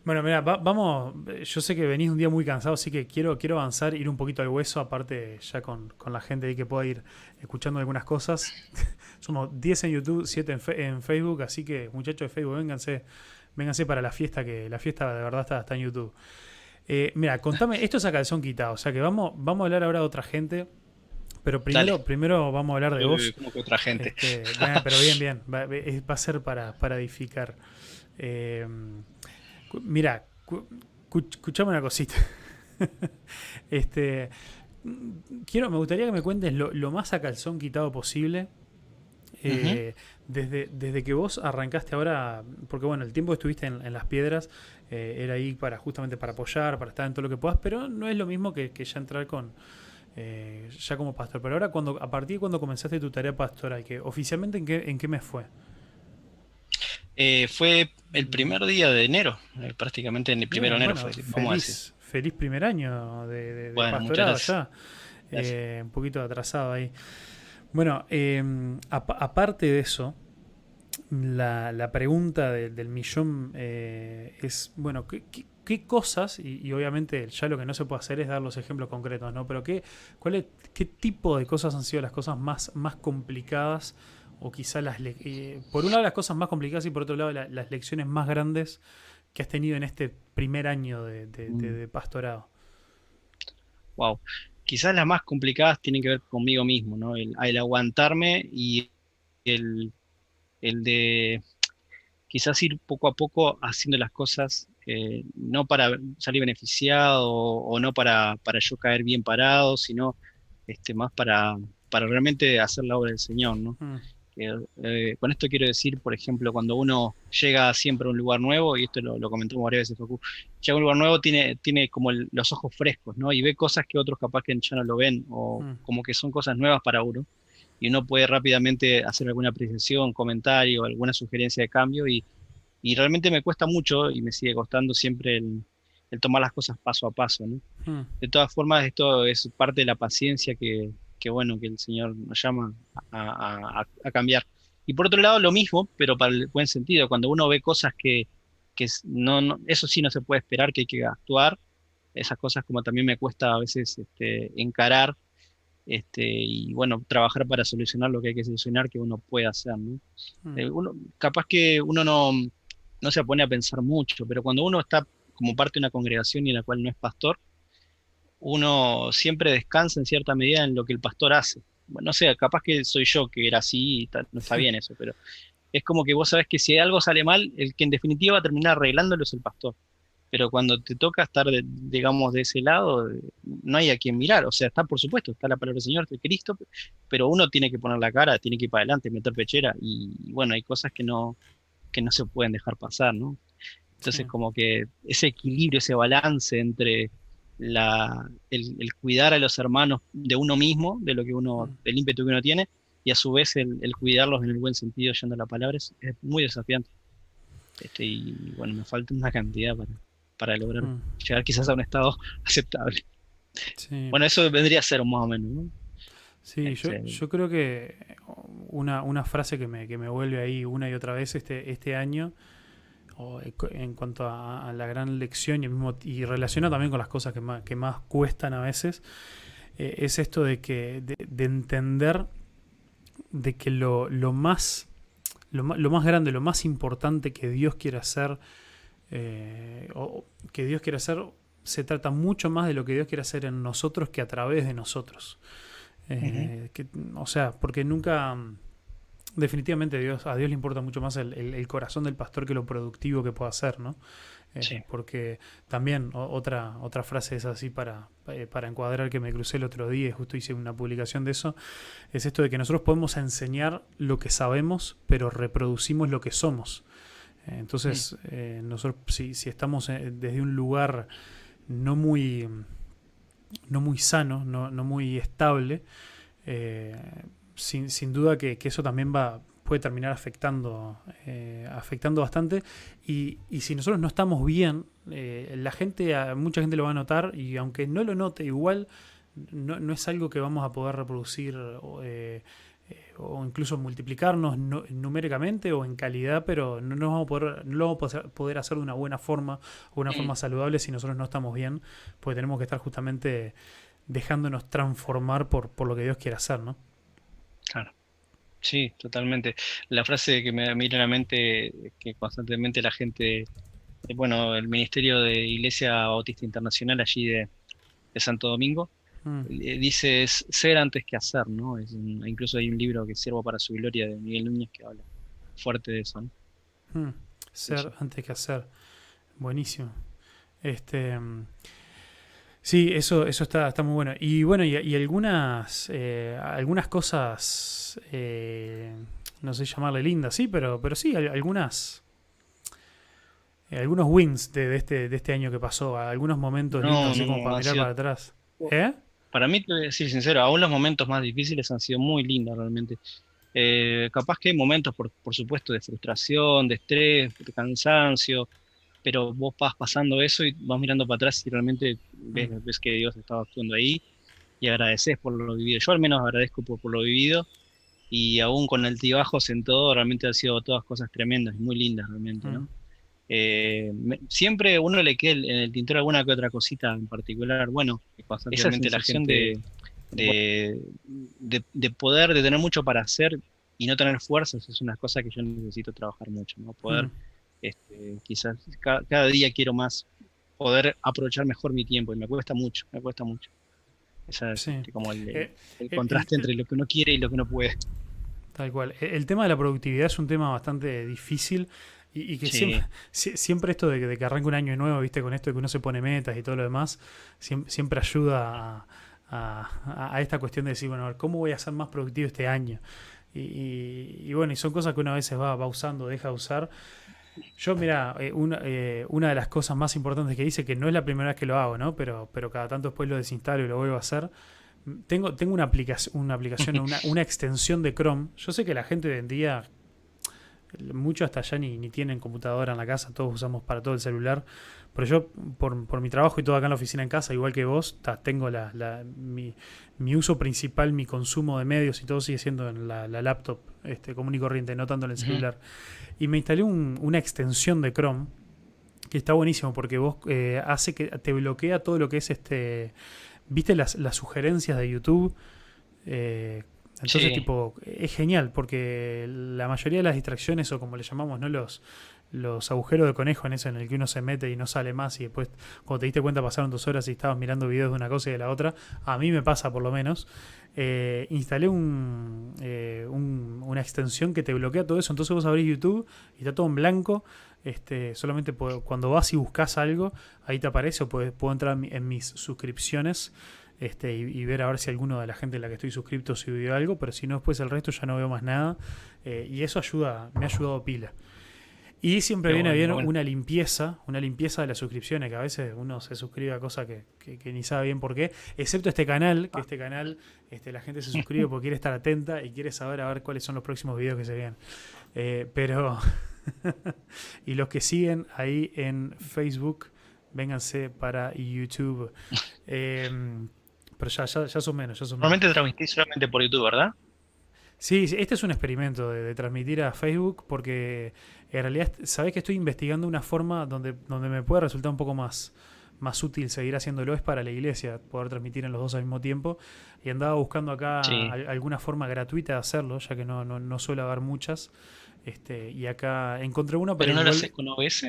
[0.04, 1.14] Bueno, mira, vamos,
[1.44, 4.18] yo sé que venís un día muy cansado, así que quiero, quiero avanzar, ir un
[4.18, 7.02] poquito al hueso, aparte ya con, la gente ahí que pueda ir
[7.40, 8.52] escuchando algunas cosas.
[9.20, 13.02] Somos 10 en YouTube, 7 en, Facebook, así que muchachos de Facebook, vénganse,
[13.56, 16.12] vénganse para la fiesta, que la fiesta de verdad está, está en YouTube.
[16.86, 19.84] Eh, mira, contame, esto es a calzón quitado, o sea que vamos, vamos a hablar
[19.84, 20.66] ahora de otra gente.
[21.42, 23.32] Pero primero, primero vamos a hablar de vos.
[23.32, 24.14] Como que otra gente.
[24.16, 24.42] Este,
[24.82, 25.42] pero bien, bien.
[25.52, 27.54] Va, a ser para, para edificar.
[28.16, 28.66] Eh,
[29.82, 30.26] mira,
[31.14, 32.14] escuchame una cosita.
[33.70, 34.30] este,
[35.46, 38.48] quiero, me gustaría que me cuentes lo, más a calzón quitado posible.
[39.46, 39.94] Eh,
[40.26, 44.48] desde, desde que vos arrancaste ahora, porque bueno, el tiempo que estuviste en, las piedras
[44.90, 47.86] eh, era ahí para justamente para apoyar, para estar en todo lo que puedas, pero
[47.86, 49.52] no es lo mismo que, ya entrar con
[50.16, 51.42] eh, ya como pastor.
[51.42, 54.84] Pero ahora cuando, a partir de cuando comenzaste tu tarea pastoral, que oficialmente en qué,
[54.86, 55.44] en qué mes fue?
[57.48, 59.38] Fue el primer día de enero,
[59.76, 61.12] prácticamente en el primero de enero fue,
[62.14, 64.70] feliz primer año de, pastorado ya.
[65.32, 66.92] Eh, un poquito atrasado ahí.
[67.72, 70.14] Bueno, em, aparte de eso,
[71.10, 77.74] la, pregunta del millón eh, es, bueno, ¿qué, cosas, y, obviamente ya lo que no
[77.74, 79.46] se puede hacer es dar los ejemplos concretos, ¿no?
[79.48, 79.82] Pero ¿qué,
[80.20, 83.96] cuál qué tipo de cosas han sido las cosas más, más complicadas?
[84.46, 87.32] O quizá las, eh, por un lado las cosas más complicadas y por otro lado
[87.32, 88.82] las lecciones más grandes
[89.32, 91.90] que has tenido en este primer año de, mm.
[91.90, 92.50] pastorado?
[93.96, 94.20] Wow.
[94.66, 97.16] Quizás las más complicadas tienen que ver conmigo mismo, ¿no?
[97.16, 98.90] El, aguantarme y
[99.46, 99.94] el,
[100.60, 101.42] de
[102.28, 107.94] quizás ir poco a poco haciendo las cosas, eh, no para salir beneficiado o, no
[107.94, 110.16] para, para, yo caer bien parado, sino
[110.66, 111.56] este, más para,
[111.88, 113.78] para realmente hacer la obra del Señor, ¿no?
[113.80, 113.96] Mm.
[114.36, 118.76] Eh, con esto quiero decir, por ejemplo, cuando uno llega siempre a un lugar nuevo,
[118.76, 120.20] y esto lo, comentamos varias veces, Facu,
[120.60, 123.32] llega a un lugar nuevo, tiene, tiene como los ojos frescos, ¿no?
[123.32, 125.78] Y ve cosas que otros capaz que ya no lo ven, o mm.
[125.82, 127.24] como que son cosas nuevas para uno,
[127.78, 132.24] y uno puede rápidamente hacer alguna apreciación, comentario, alguna sugerencia de cambio, y,
[132.96, 135.64] realmente me cuesta mucho, y me sigue costando siempre el,
[136.20, 137.60] tomar las cosas paso a paso, ¿no?
[137.86, 138.06] Mm.
[138.20, 140.90] De todas formas, esto es parte de la paciencia que,
[141.24, 142.74] que bueno que el Señor nos llama
[143.10, 144.46] a, cambiar.
[144.84, 147.94] Y por otro lado, lo mismo, pero para el buen sentido, cuando uno ve cosas
[147.96, 148.28] que,
[149.04, 151.58] no, eso sí no se puede esperar, que hay que actuar,
[152.12, 155.16] esas cosas como también me cuesta a veces este, encarar
[155.86, 159.78] este, y bueno, trabajar para solucionar lo que hay que solucionar que uno puede hacer.
[159.78, 159.98] ¿no?
[160.42, 160.58] Mm.
[160.58, 162.32] Eh, uno, capaz que uno no,
[163.00, 166.46] no se pone a pensar mucho, pero cuando uno está como parte de una congregación
[166.46, 167.38] y en la cual no es pastor,
[168.46, 171.62] uno siempre descansa en cierta medida en lo que el pastor hace.
[171.86, 174.94] Bueno, no sé, capaz que soy yo que era así y no está bien eso,
[174.98, 175.14] pero
[175.72, 178.38] es como que vos sabés que si algo sale mal, el que en definitiva va
[178.40, 179.74] a terminar arreglándolo es el pastor.
[180.28, 183.08] Pero cuando te toca estar, digamos, de ese lado,
[183.42, 184.44] no hay a quien mirar.
[184.44, 186.58] O sea, está, por supuesto, está la palabra del Señor, de Cristo,
[187.08, 189.74] pero uno tiene que poner la cara, tiene que ir para adelante, meter pechera.
[189.80, 191.36] Y bueno, hay cosas que no,
[191.92, 193.38] que no se pueden dejar pasar, ¿no?
[193.96, 197.10] Entonces, como que ese equilibrio, ese balance entre
[197.58, 201.76] la, el, cuidar a los hermanos de uno mismo, de lo que uno, mm.
[201.84, 202.68] del ímpetu que uno tiene,
[203.04, 206.42] y a su vez el, cuidarlos en el buen sentido, yendo la palabra, es, muy
[206.42, 206.90] desafiante.
[207.80, 209.90] Este, y bueno, me falta una cantidad para,
[210.38, 211.02] para lograr mm.
[211.18, 213.04] llegar quizás a un estado aceptable.
[214.10, 215.66] Bueno, eso vendría a ser más o menos,
[216.42, 217.96] Sí, yo, este, yo, creo que
[218.68, 221.96] una, una frase que me, que me vuelve ahí una y otra vez este, este
[221.96, 222.34] año
[223.70, 227.40] en cuanto a, la gran lección y, mismo, y relaciona también con las cosas que
[227.40, 229.02] más, que más cuestan a veces,
[229.78, 232.26] eh, es esto de que de, entender
[233.30, 234.88] de que lo, lo más
[235.50, 238.38] lo, lo, más grande, lo más importante que Dios quiere hacer,
[239.10, 241.24] eh, o que Dios quiere hacer,
[241.62, 244.66] se trata mucho más de lo que Dios quiere hacer en nosotros que a través
[244.66, 245.38] de nosotros.
[246.08, 246.70] Eh,
[247.14, 248.36] o sea, porque nunca
[249.36, 253.22] definitivamente Dios, a Dios le importa mucho más el, corazón del pastor que lo productivo
[253.22, 253.96] que pueda ser, ¿no?
[254.54, 259.56] Eh, porque también otra, otra frase es así para, eh, para encuadrar que me crucé
[259.56, 261.56] el otro día, justo hice una publicación de eso,
[262.12, 266.84] es esto de que nosotros podemos enseñar lo que sabemos, pero reproducimos lo que somos.
[267.48, 268.16] Eh, entonces,
[268.62, 271.08] nosotros si, si estamos desde un lugar
[271.66, 272.48] no muy,
[273.68, 275.82] no muy sano, no, no muy estable,
[277.54, 282.62] sin, sin duda que, eso también va puede terminar afectando, eh, afectando bastante.
[283.06, 286.94] Y, y, si nosotros no estamos bien, eh, la gente, mucha gente lo va a
[286.94, 288.88] notar y aunque no lo note, igual
[289.52, 291.56] no, no es algo que vamos a poder reproducir
[292.02, 292.42] eh,
[293.16, 297.94] o incluso multiplicarnos numéricamente o en calidad, pero no, no, vamos a poder, no lo
[297.94, 299.58] vamos a poder hacer de una buena forma
[299.94, 301.80] o una forma saludable si nosotros no estamos bien,
[302.20, 303.54] porque tenemos que estar justamente
[304.06, 306.76] dejándonos transformar por, por lo que Dios quiere hacer, ¿no?
[307.74, 307.92] Claro.
[308.60, 309.56] Sí, totalmente.
[309.88, 313.46] La frase que me mira a la mente, que constantemente la gente
[314.14, 317.48] bueno, el Ministerio de Iglesia Bautista Internacional allí de,
[318.16, 318.90] Santo Domingo.
[319.24, 319.46] Mm.
[319.48, 321.80] Dice es ser antes que hacer, ¿no?
[321.80, 325.02] incluso hay un libro que sirvo para su gloria de Miguel Núñez que habla
[325.56, 326.30] fuerte de eso, ¿no?
[327.00, 327.14] Mm.
[327.50, 328.68] Ser antes que hacer.
[329.38, 329.92] Buenísimo.
[330.62, 331.18] Este.
[332.64, 334.14] Sí, eso, eso está, está muy bueno.
[334.18, 338.90] Y bueno, y, algunas, eh, algunas cosas, eh,
[339.42, 342.02] no sé llamarle lindas, sí, pero, pero sí, algunas,
[343.70, 347.44] eh, algunos wins de, este, de este año que pasó, algunos momentos lindos, así como
[347.44, 348.32] para mirar para atrás.
[348.70, 348.94] ¿Eh?
[349.30, 352.22] Para mí, te voy a decir sincero, aún los momentos más difíciles han sido muy
[352.22, 352.96] lindos realmente.
[354.10, 358.48] capaz que hay momentos, por, por supuesto, de frustración, de estrés, de cansancio,
[359.04, 362.92] pero vos vas pasando eso y vas mirando para atrás y realmente ves, ves que
[362.92, 364.00] Dios estaba actuando ahí
[364.60, 365.78] y agradeces por lo vivido.
[365.78, 367.46] Yo al menos agradezco por, por lo vivido
[368.08, 372.08] y aún con altibajos en todo, realmente han sido todas cosas tremendas y muy lindas
[372.08, 372.66] realmente, ¿no?
[373.28, 373.92] Eh,
[374.28, 377.68] siempre uno le queda en el tintero alguna que otra cosita en particular.
[377.68, 378.00] Bueno,
[378.50, 379.58] esa la gente
[380.12, 380.80] de,
[381.40, 383.38] de, poder, de tener mucho para hacer
[383.76, 386.72] y no tener fuerzas, es una cosa que yo necesito trabajar mucho, ¿no?
[386.72, 387.10] Poder...
[387.64, 390.06] Este, quizás cada, día quiero más
[390.58, 393.50] poder aprovechar mejor mi tiempo y me cuesta mucho, me cuesta mucho.
[394.28, 397.30] Esa es este, como el, eh, eh, contraste entre lo que uno quiere y lo
[397.30, 397.74] que uno puede.
[398.52, 398.94] Tal cual.
[399.00, 401.66] E, el tema de la productividad es un tema bastante difícil
[402.12, 405.54] y, que siempre, siempre, esto de que, arranque un año nuevo, viste, con esto de
[405.54, 407.00] que uno se pone metas y todo lo demás,
[407.38, 408.86] siempre, ayuda
[409.30, 412.46] a, esta cuestión de decir, bueno, a ver, ¿cómo voy a ser más productivo este
[412.46, 412.78] año?
[413.32, 416.70] Y, bueno, y son cosas que uno a veces va, va usando, deja de usar.
[417.56, 420.88] Yo, mira, eh, una, eh, una, de las cosas más importantes que hice, que no
[420.88, 421.96] es la primera vez que lo hago, ¿no?
[421.96, 424.30] Pero, pero cada tanto después lo desinstalo y lo vuelvo a hacer.
[425.06, 428.28] Tengo, tengo una, aplicación, una aplicación, una, una extensión de Chrome.
[428.36, 429.64] Yo sé que la gente hoy en día,
[430.92, 434.00] muchos hasta allá ni, ni tienen computadora en la casa, todos usamos para todo el
[434.00, 434.44] celular.
[434.94, 435.26] Pero yo,
[435.58, 437.98] por, por, mi trabajo y todo acá en la oficina en casa, igual que vos,
[438.22, 439.54] tengo la, la mi,
[439.98, 443.58] mi, uso principal, mi consumo de medios y todo sigue siendo en la, la laptop
[443.82, 445.58] este, común y corriente, no tanto en el celular.
[446.18, 448.26] Y me instalé una extensión de Chrome
[449.10, 452.94] que está buenísimo porque vos eh, hace que te bloquea todo lo que es este.
[453.48, 455.34] ¿Viste las, las sugerencias de YouTube?
[456.06, 456.62] Eh,
[457.02, 461.48] entonces, tipo, es genial porque la mayoría de las distracciones, o como le llamamos, ¿no?
[461.48, 461.82] Los,
[462.34, 464.92] los agujeros de conejo en eso en el que uno se mete y no sale
[464.92, 465.50] más y después
[465.84, 468.32] cuando te diste cuenta pasaron dos horas y estabas mirando videos de una cosa y
[468.32, 470.26] de la otra, a mí me pasa por lo menos,
[470.74, 476.06] eh, instalé eh, un, una extensión que te bloquea todo eso, entonces vos abrís YouTube
[476.36, 477.24] y está todo en blanco,
[477.62, 480.12] este, solamente cuando vas y buscas algo,
[480.44, 483.32] ahí te aparece o puedo, puedo entrar en mis suscripciones.
[483.80, 486.36] Este, y, ver a ver si alguno de la gente en la que estoy suscrito
[486.36, 488.76] subió algo, pero si no, después el resto ya no veo más nada.
[489.24, 491.12] Eh, y eso ayuda, me ha ayudado pila.
[492.04, 496.02] Y siempre viene bien una limpieza, una limpieza de las suscripciones, que a veces uno
[496.02, 499.78] se suscribe a cosas que, ni sabe bien por qué, excepto este canal, que este
[499.78, 500.18] canal
[500.50, 503.42] este, la gente se suscribe porque quiere estar atenta y quiere saber a ver cuáles
[503.42, 504.54] son los próximos videos que se vean.
[505.14, 505.98] Eh, pero,
[507.46, 509.86] y los que siguen ahí en Facebook,
[510.34, 512.12] vénganse para YouTube.
[512.66, 513.48] Em,
[514.04, 516.92] pero ya, ya, ya, son menos, ya son Normalmente transmitís solamente por YouTube, ¿verdad?
[517.78, 521.14] Sí, este es un experimento de, transmitir a Facebook porque
[521.50, 525.14] en realidad sabes que estoy investigando una forma donde, donde me puede resultar un poco
[525.14, 525.54] más,
[526.00, 529.20] más útil seguir haciéndolo es para la iglesia, poder transmitir en los dos al mismo
[529.22, 529.58] tiempo.
[530.04, 534.20] Y andaba buscando acá alguna forma gratuita de hacerlo, ya que no, no, suele haber
[534.20, 534.70] muchas.
[535.24, 536.94] Este, y acá encontré una.
[536.94, 538.06] ¿Pero, no lo haces con OBS?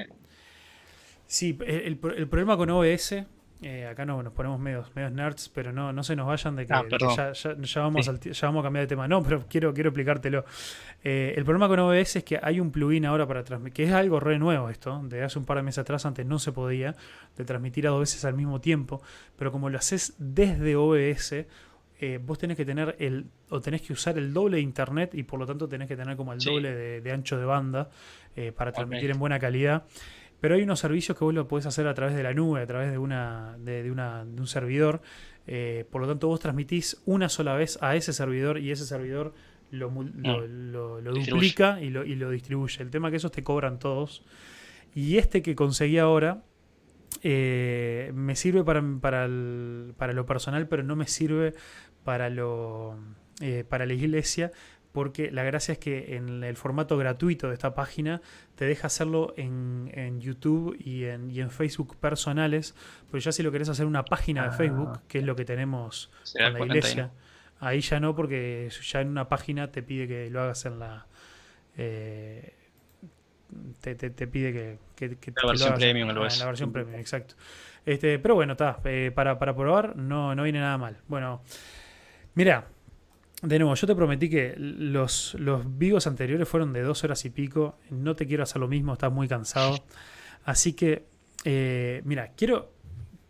[1.25, 3.25] Sí, el, el, problema con OBS
[3.62, 6.65] eh, acá no nos ponemos medios, medios nerds, pero no, no se nos vayan de
[6.68, 6.84] que, ah,
[7.34, 9.08] ya, vamos a cambiar de tema.
[9.08, 10.44] No, pero quiero, quiero explicártelo.
[11.04, 13.94] Eh, el problema con OBS es que hay un plugin ahora para transmitir, que es
[13.94, 16.96] algo re nuevo esto, de hace un par de meses atrás, antes no se podía,
[17.38, 19.02] de transmitir a dos veces al mismo tiempo,
[19.38, 21.46] pero como lo haces desde OBS,
[22.02, 25.24] eh, vos tenés que tener el, o tenés que usar el doble de internet y
[25.24, 27.89] por lo tanto tenés que tener como el doble de, ancho de banda
[28.58, 29.86] para transmitir en buena calidad.
[30.45, 32.67] Pero hay unos servicios que vos lo podés hacer a través de la nube, a
[32.67, 35.01] través de, una, de, una, de un servidor.
[35.47, 39.34] Eh, por lo tanto, vos transmitís una sola vez a ese servidor y ese servidor
[39.71, 42.84] lo, lo, ah, duplica y lo, y lo distribuye.
[42.84, 44.23] El tema es que esos te cobran todos.
[44.93, 46.43] Y este que conseguí ahora
[47.23, 49.27] eh, me sirve para, para,
[49.97, 51.55] para, lo personal, pero no me sirve
[52.03, 52.99] para, lo,
[53.41, 54.51] eh, para la iglesia
[54.95, 58.21] porque la gracia es que en el formato gratuito de esta página
[58.55, 62.75] te deja hacerlo en, YouTube y en, y en, Facebook personales,
[63.12, 65.01] pero ya si lo querés hacer una página de Facebook, ah.
[65.10, 67.12] que es lo que tenemos con la iglesia,
[67.60, 71.05] ahí ya no, porque ya en una página te pide que lo hagas en la...
[71.75, 72.53] Eh,
[73.81, 73.95] te,
[74.27, 77.36] pide que, que, la versión premium, ah, la versión premium, exacto.
[77.86, 81.01] Este, pero bueno, está, eh, para, para, probar no, no viene nada mal.
[81.10, 81.41] Bueno,
[82.34, 82.69] mira,
[83.41, 87.30] de nuevo, yo te prometí que los, los vivos anteriores fueron de dos horas y
[87.30, 87.78] pico.
[87.89, 89.78] No te quiero hacer lo mismo, estás muy cansado.
[90.45, 91.06] Así que,
[91.43, 92.71] eh, mira, quiero,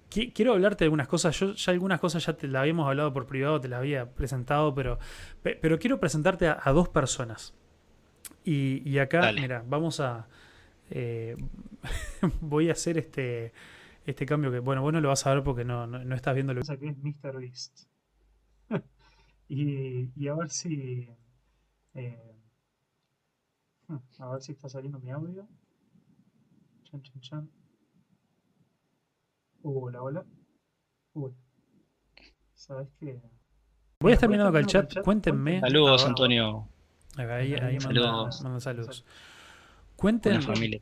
[0.10, 1.38] quiero hablarte de algunas cosas.
[1.40, 4.76] Yo ya algunas cosas ya te las habíamos hablado por privado, te las había presentado,
[4.76, 5.00] pero,
[5.42, 7.54] pero quiero presentarte a, dos personas.
[8.44, 10.28] Y, acá, mira, vamos a.
[10.92, 11.36] Eh,
[12.42, 13.54] voy a hacer este,
[14.06, 16.54] este cambio que, bueno, vos no lo vas a ver porque no, no, estás viendo
[16.54, 17.40] lo que es Mr.
[17.40, 17.88] Beast.
[19.48, 21.10] y, y, a ver si.
[21.94, 22.36] Eh,
[24.20, 25.48] a ver si está saliendo mi audio.
[26.84, 27.50] Chan, chan, chan.
[29.64, 30.26] hola, hola.
[31.14, 31.34] Uy.
[32.54, 33.22] ¿Sabes qué?
[34.00, 35.02] Voy a estar mirando acá el chat.
[35.04, 35.60] Cuéntenme.
[35.62, 36.68] Saludos, Antonio.
[37.18, 38.42] Ahí, ahí saludos.
[38.42, 39.06] Manda, saludos.
[39.96, 40.42] Cuéntenme.
[40.42, 40.82] familia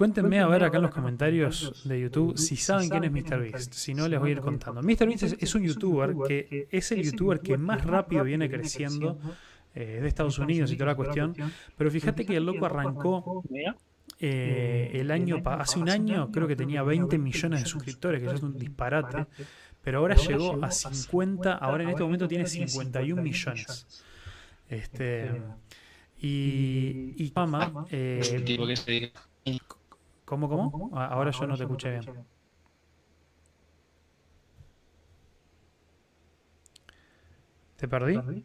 [0.00, 3.74] Cuéntenme a ver acá en los comentarios de YouTube si saben quién es MrBeast.
[3.74, 4.80] Si no, les voy a ir contando.
[4.80, 9.18] MrBeast es, es un youtuber que es el youtuber que más rápido viene creciendo
[9.74, 11.34] eh, de Estados Unidos y toda la cuestión.
[11.76, 13.44] Pero fíjate que el loco arrancó
[14.18, 18.36] eh, el año, hace un año creo que tenía 20 millones de suscriptores, que eso
[18.36, 19.26] es un disparate.
[19.84, 24.02] Pero ahora llegó a 50, ahora en este momento tiene 51 millones.
[24.66, 25.30] Este,
[26.18, 28.42] y, y fama, eh,
[30.30, 30.90] ¿Cómo, cómo?
[30.94, 32.24] Ah, ahora yo no te escuché bien.
[37.76, 38.44] ¿Te perdí?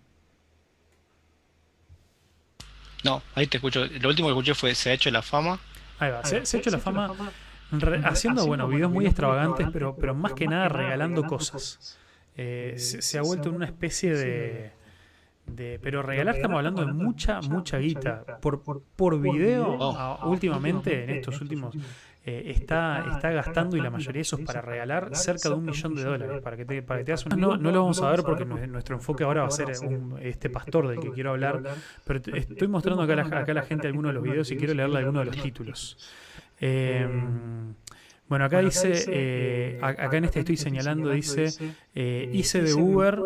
[3.03, 3.85] No, ahí te escucho.
[3.85, 5.59] Lo último que escuché fue Se ha hecho la fama.
[5.99, 7.13] Ahí va, se, ha hecho la fama
[8.05, 11.99] haciendo, bueno, videos muy extravagantes, pero, pero más que nada regalando cosas.
[12.35, 14.71] Eh, se, ha vuelto en una especie de,
[15.47, 18.23] de, pero regalar estamos hablando de mucha, mucha guita.
[18.41, 20.29] Por, por video, oh.
[20.29, 21.75] últimamente, en estos últimos,
[22.27, 25.93] eh, está, está gastando, y la mayoría de esos para regalar, cerca de un millón
[25.93, 26.41] de dólares.
[26.41, 27.35] Para que te, para que te hagas una...
[27.35, 29.71] no, no lo vamos a ver porque nuestro enfoque ahora va a ser
[30.21, 31.61] este pastor del que quiero hablar.
[32.03, 34.73] Pero estoy mostrando acá, la, acá a la gente algunos de los videos y quiero
[34.73, 35.97] leerle algunos de los títulos.
[36.59, 37.75] Em,
[38.27, 43.19] bueno, acá dice, eh, acá en este estoy señalando, dice, eh, hice de Uber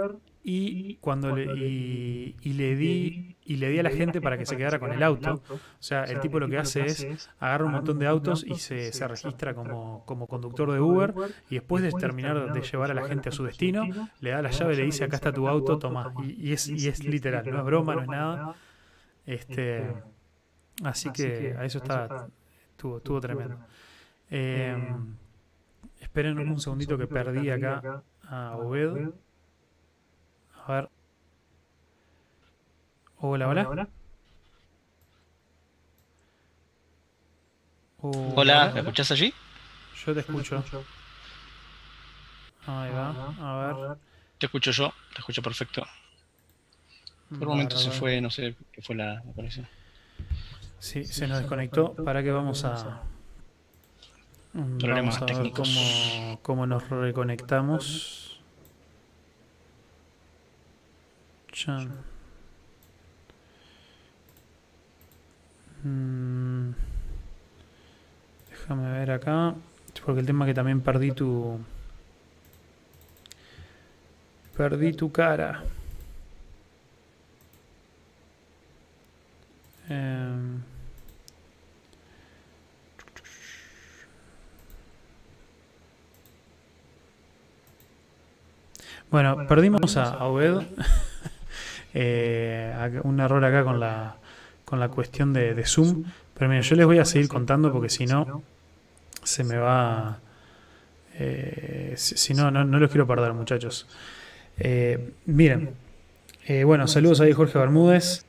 [0.44, 4.56] y cuando le, y, le di y le di a la gente para que se
[4.56, 5.42] quedara con el auto.
[5.50, 8.94] O sea, el tipo lo que hace es agarra un montón de autos y se,
[8.94, 11.14] se registra como, como conductor de Uber
[11.50, 13.84] y después de terminar de llevar a la gente a su destino,
[14.22, 16.14] le da la llave y le dice acá está tu auto, toma.
[16.24, 18.56] Y, es, y es literal, no es broma, no es nada.
[19.26, 20.04] Este, este
[20.84, 22.28] así que a eso está,
[22.72, 23.58] estuvo, estuvo tremendo.
[24.32, 24.78] Eh,
[26.00, 29.12] esperen un segundito que perdí acá a Obed.
[30.70, 30.90] A ver.
[33.18, 33.90] Hola, hola.
[38.02, 39.34] Hola, ¿me escuchas allí?
[40.06, 40.64] Yo te escucho.
[42.68, 43.98] Ahí va, a ver.
[44.38, 45.84] Te escucho yo, te escucho perfecto.
[47.30, 49.68] Por un momento se fue, no sé qué fue la, conexión.
[50.78, 51.96] Sí, se nos desconectó.
[51.96, 53.02] ¿Para qué vamos a.?
[54.54, 58.29] Problemas vamos a ver cómo, cómo nos reconectamos.
[65.84, 66.72] Mm.
[68.50, 69.56] Déjame ver acá.
[70.06, 71.60] Porque el tema que también perdí tu.
[74.56, 75.64] Perdí tu cara.
[79.90, 80.62] Em.
[89.12, 90.64] Bueno, perdimos a Obed.
[91.94, 94.18] Eh, un error acá con la,
[94.66, 96.06] con la cuestión de, Zoom.
[96.34, 98.44] Pero mira, yo les voy a seguir contando porque si no,
[99.24, 100.20] se me va...
[101.16, 103.88] Eh, si, no, no, no, los quiero perder, muchachos.
[104.58, 105.76] Eh, miren,
[106.66, 108.26] bueno, saludos ahí Jorge Bermúdez.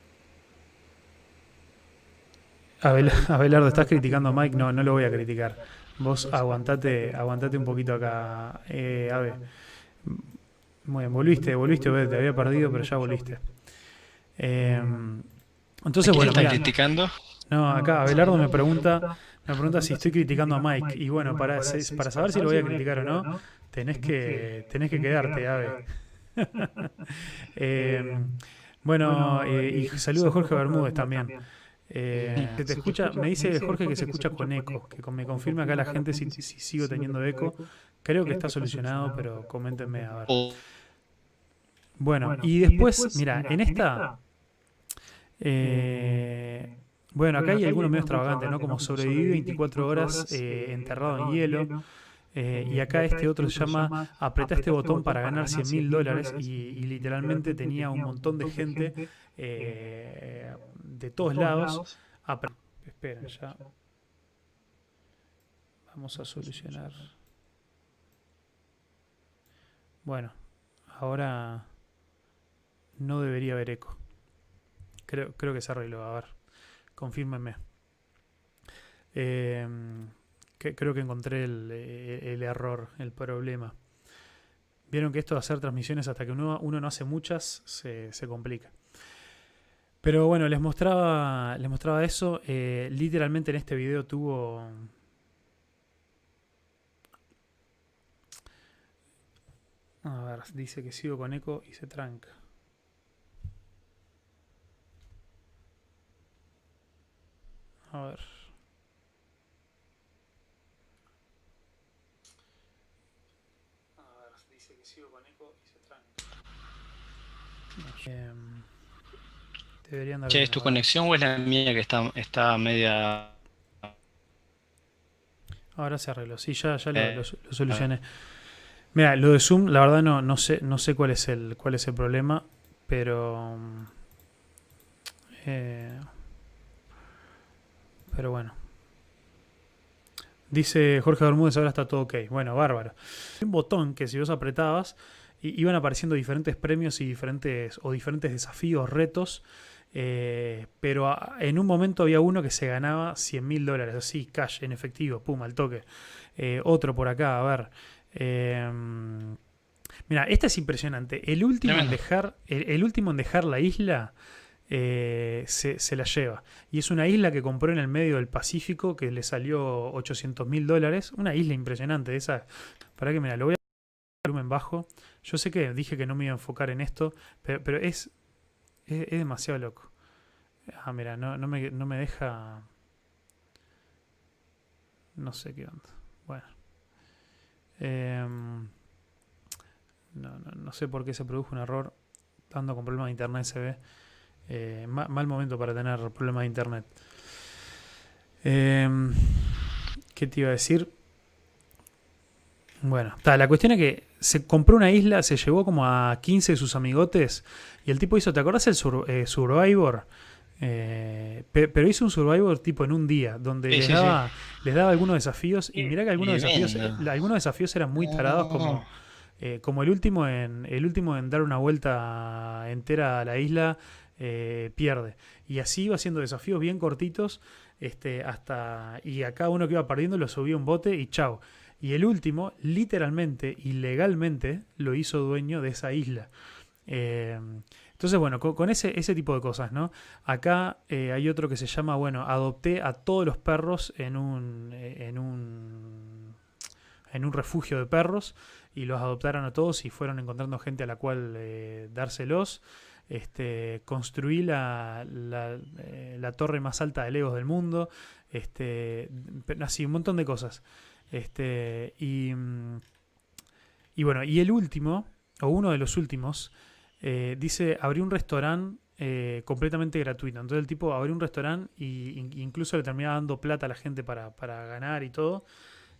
[2.81, 4.57] Abelardo, ¿estás criticando a Mike?
[4.57, 5.55] No, no lo voy a criticar.
[5.99, 9.33] Vos aguantate, aguantate un poquito acá, eh, Ave.
[10.85, 13.37] Muy volviste, volviste, te había perdido, pero ya volviste.
[14.37, 14.81] Eh,
[15.85, 17.09] entonces, bueno, están criticando?
[17.49, 20.95] No, acá Abelardo me pregunta, me pregunta si estoy criticando a Mike.
[20.95, 21.59] Y bueno, para,
[21.97, 23.39] para saber si lo voy a criticar o no,
[23.71, 25.85] tenés que, tenés que quedarte, Ave.
[27.55, 28.19] eh,
[28.83, 31.27] bueno, eh, y saludo a Jorge Bermúdez también.
[31.93, 35.75] Eh, te escucha, me dice Jorge que se escucha con eco, que me confirme acá
[35.75, 37.53] la gente si, si sigo teniendo eco.
[38.01, 40.27] Creo que está solucionado, pero coméntenme a ver.
[41.97, 44.19] Bueno, y después, mira, en esta...
[45.41, 46.77] Eh,
[47.13, 48.59] Bueno, acá hay algunos medio extravagantes, ¿no?
[48.59, 51.83] Como sobrevive 24 horas eh, enterrado en hielo.
[52.33, 56.33] Eh, y acá este otro se llama Apretá este botón para ganar 100 mil dólares
[56.39, 61.99] y, literalmente tenía un montón de gente de todos lados.
[62.85, 63.57] Espera, ya.
[65.87, 66.93] Vamos a solucionar.
[70.03, 70.31] Bueno,
[70.99, 71.65] ahora
[72.97, 74.00] no debería haber eco.
[75.11, 76.05] Creo, creo que se arregló.
[76.05, 76.25] A ver,
[76.95, 77.57] confírmenme.
[79.13, 80.07] Em,
[80.57, 83.73] creo que encontré eh, el, error, el problema.
[84.89, 88.71] Vieron que esto de hacer transmisiones hasta que uno, no hace muchas se, complica.
[89.99, 92.39] Pero bueno, les mostraba, les mostraba eso.
[92.47, 94.65] Eh, literalmente en este video tuvo
[100.03, 102.29] A ver, dice que sigo con eco y se tranca.
[107.93, 108.19] A ver.
[113.97, 116.05] A ver, dice que sigo con eco y se tranca.
[118.05, 118.31] Eh,
[119.89, 123.31] deberían dar che, ¿es tu conexión o es la mía que está, está media...
[125.75, 126.37] Ahora se arregló.
[126.37, 127.99] Sí, ya, ya lo, eh, lo, solucioné.
[128.93, 131.75] Mira, lo de Zoom, la verdad no, no sé, no sé cuál es el, cuál
[131.75, 132.43] es el problema,
[132.87, 133.57] pero.
[135.45, 135.99] Eh,
[138.21, 138.53] pero bueno.
[140.51, 142.13] Dice Jorge Bermúdez, ahora está todo ok.
[142.29, 142.93] Bueno, bárbaro.
[143.41, 144.95] Un botón que si vos apretabas,
[145.41, 149.43] iban apareciendo diferentes premios y diferentes, o diferentes desafíos, retos.
[149.95, 154.63] Eh, pero en un momento había uno que se ganaba 100 mil dólares, así, cash,
[154.63, 155.81] en efectivo, pum, al toque.
[156.37, 157.69] Eh, otro por acá, a ver.
[158.13, 159.35] Em,
[160.09, 161.31] mira, esta es impresionante.
[161.33, 164.13] El último, en dejar, el, último en dejar la isla
[164.73, 166.43] eh, se, la lleva.
[166.71, 170.47] Y es una isla que compró en el medio del Pacífico que le salió 800
[170.47, 171.11] mil dólares.
[171.11, 172.15] Una isla impresionante.
[172.15, 172.47] Esa,
[172.95, 173.57] para que mira, lo voy a
[174.25, 174.87] volumen bajo.
[175.23, 178.11] Yo sé que dije que no me iba a enfocar en esto, pero, es,
[178.85, 179.91] es, demasiado loco.
[180.85, 182.61] Ah, mira, no, no, me, no me deja.
[185.17, 185.89] No sé qué onda.
[186.27, 186.45] Bueno.
[187.81, 188.69] Em,
[190.13, 191.93] no, sé por qué se produjo un error
[192.49, 193.77] dando con problemas de internet se ve.
[194.49, 196.85] Eh, mal, momento para tener problemas de internet.
[198.43, 199.13] Em,
[200.13, 200.89] ¿Qué te iba a decir?
[202.81, 206.55] Bueno, la cuestión es que se compró una isla, se llevó como a 15 de
[206.57, 207.43] sus amigotes
[207.85, 208.75] y el tipo hizo, ¿te acuerdas el
[209.07, 210.05] eh, Survivor?
[210.63, 214.29] Eh, pero hizo un Survivor tipo en un día, donde les, daba,
[214.63, 215.71] algunos desafíos.
[215.73, 216.75] Y mira que algunos desafíos,
[217.07, 218.85] algunos desafíos eran muy tarados, como,
[219.39, 223.79] eh, como el último en el último en dar una vuelta entera a la isla,
[224.23, 225.17] eh, pierde.
[225.47, 227.41] Y así iba haciendo desafíos bien cortitos.
[227.79, 229.01] Este, hasta.
[229.03, 231.41] Y a cada uno que iba perdiendo lo subía un bote y chao.
[231.79, 236.29] Y el último, literalmente y legalmente, lo hizo dueño de esa isla.
[236.85, 239.91] Entonces, bueno, con, ese, ese, tipo de cosas, ¿no?
[240.23, 244.71] Acá eh, hay otro que se llama, bueno, adopté a todos los perros en un,
[244.73, 246.35] eh, en un,
[247.11, 248.35] en un refugio de perros
[248.75, 251.37] y los adoptaron a todos y fueron encontrando gente a la cual
[251.93, 252.61] dárselos.
[253.11, 257.89] Este, construí la, la, torre más alta de Legos del mundo.
[258.29, 259.09] Este,
[259.59, 260.63] así, un montón de cosas.
[261.11, 262.79] Este, y, mm,
[263.95, 265.05] y bueno, y el último,
[265.41, 266.53] o uno de los últimos,
[267.01, 270.39] eh, dice, abrió un restaurante eh, completamente gratuito.
[270.39, 274.05] Entonces el tipo abrió un restaurante y incluso le terminaba dando plata a la gente
[274.05, 275.43] para, ganar y todo.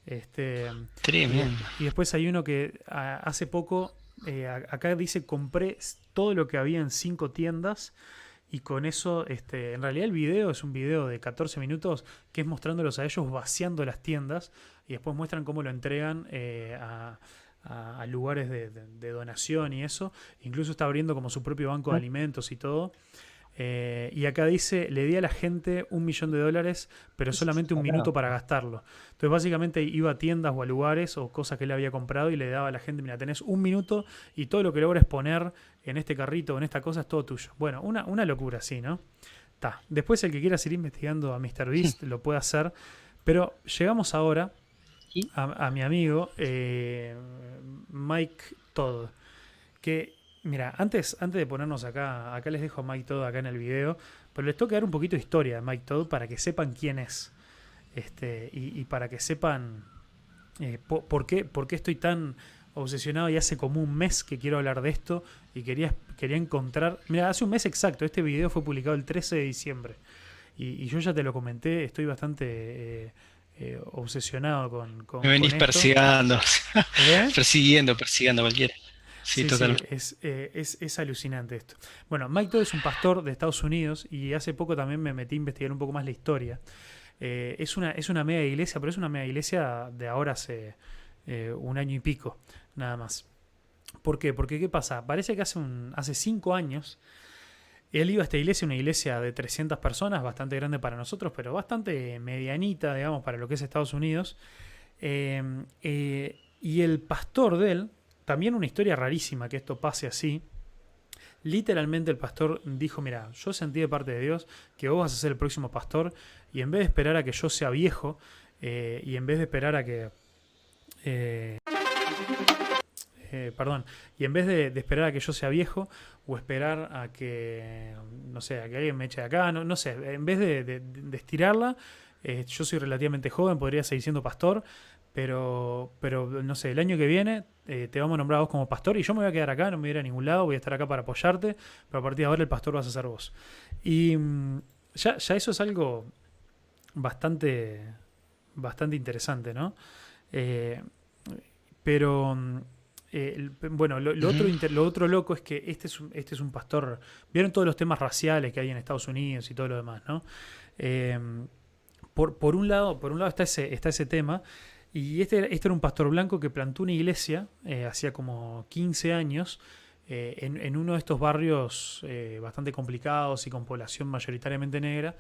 [0.06, 0.68] Este,
[1.80, 5.78] Y, después hay uno que hace poco, eh, acá dice, compré
[6.14, 7.94] todo lo que había en cinco tiendas.
[8.54, 12.04] Y con eso, este, en realidad el video es un video de 14 minutos
[12.34, 14.52] que es mostrándolos a ellos vaciando las tiendas
[14.88, 16.28] y después muestran cómo lo entregan
[16.82, 17.18] a,
[17.64, 20.12] a, lugares de, donación y eso.
[20.42, 22.92] Incluso está abriendo como su propio banco de alimentos y todo.
[23.58, 27.74] Eh, y acá dice, le di a la gente un millón de dólares, pero solamente
[27.74, 28.84] un minuto para gastarlo.
[29.12, 32.38] Entonces básicamente iba a tiendas o a lugares o cosas que él había comprado y
[32.38, 35.52] le daba a la gente, mira, tenés un minuto y todo lo que logres poner
[35.84, 37.52] en este carrito o en esta cosa es todo tuyo.
[37.58, 39.00] Bueno, una, una locura, sí, ¿no?
[39.54, 39.82] Está.
[39.90, 42.74] Después el que quiera seguir investigando a MrBeast lo puede hacer.
[43.24, 44.54] Pero llegamos ahora
[45.36, 47.16] a, mi amigo eh,
[47.90, 48.44] Mike
[48.74, 49.10] Todd.
[49.82, 53.46] Que, mira, antes, antes de ponernos acá, acá les dejo a Mike Todd acá en
[53.46, 53.98] el video,
[54.34, 56.74] pero les tengo que dar un poquito de historia de Mike Todd para que sepan
[56.74, 57.32] quién es.
[57.96, 59.84] Este, y, para que sepan
[60.60, 62.36] eh, por, qué, por qué estoy tan
[62.74, 67.00] obsesionado y hace como un mes que quiero hablar de esto y quería, quería encontrar...
[67.10, 69.96] Mira, hace un mes exacto, este video fue publicado el 13 de diciembre.
[70.58, 73.12] y, yo ya te lo comenté, estoy bastante eh,
[73.64, 76.40] eh, obsesionado con, con Me venís persiguiendo,
[77.36, 78.74] persiguiendo, persiguiendo cualquiera.
[79.24, 79.88] Sí, totalmente.
[79.94, 81.76] es, es, alucinante esto.
[82.10, 85.36] Bueno, Mike Todd es un pastor de Estados Unidos y hace poco también me metí
[85.36, 86.60] a investigar un poco más la historia.
[87.20, 90.76] es, una, es una media iglesia, pero es una media iglesia de ahora hace
[91.28, 92.40] un año y pico,
[92.76, 93.30] nada más.
[94.02, 94.34] ¿Por qué?
[94.34, 95.06] Porque ¿qué pasa?
[95.06, 97.00] Parece que hace, un, hace cinco años
[97.92, 101.54] él iba a esta iglesia, una iglesia de 300 personas, bastante grande para nosotros, pero
[101.54, 104.38] bastante medianita, digamos, para lo que es Estados Unidos.
[105.02, 107.92] Eh, y el pastor de él,
[108.32, 110.42] también una historia rarísima que esto pase así.
[111.44, 115.18] Literalmente el pastor dijo, mira, yo sentí de parte de Dios que vos vas a
[115.18, 116.14] ser el próximo pastor
[116.54, 118.20] y en vez de esperar a que yo sea viejo
[118.62, 120.12] eh, y en vez de esperar a que...
[121.04, 121.58] Eh,
[123.34, 123.84] eh, perdón,
[124.18, 125.90] y en vez de, esperar a que yo sea viejo
[126.26, 127.94] o esperar a que,
[128.28, 131.76] no sé, a que alguien me eche de acá, no, sé, en vez de, estirarla,
[132.24, 134.64] yo soy relativamente joven, podría seguir siendo pastor,
[135.14, 138.68] pero, pero no sé, el año que viene eh, te vamos a nombrar vos como
[138.68, 140.26] pastor y yo me voy a quedar acá, no me voy a ir a ningún
[140.26, 141.56] lado, voy a estar acá para apoyarte,
[141.90, 143.34] pero a partir de ahora el pastor vas a ser vos.
[143.84, 144.62] Y mm,
[144.96, 146.06] ya, ya eso es algo
[146.94, 147.94] bastante,
[148.56, 149.76] bastante interesante, ¿no?
[151.84, 152.58] pero mm,
[153.12, 156.54] eh, bueno, lo, otro lo otro loco es que este es, un, este es un
[156.54, 157.02] pastor.
[157.34, 160.24] Vieron todos los temas raciales que hay en Estados Unidos y todo lo demás, ¿no?
[162.14, 164.42] Por, por, un lado, por un lado está ese, está ese tema.
[164.94, 169.14] Y este, este era un pastor blanco que plantó una iglesia eh, hacía como 15
[169.14, 169.60] años
[170.08, 172.06] eh, en, uno de estos barrios
[172.42, 175.16] bastante complicados y con población mayoritariamente negra.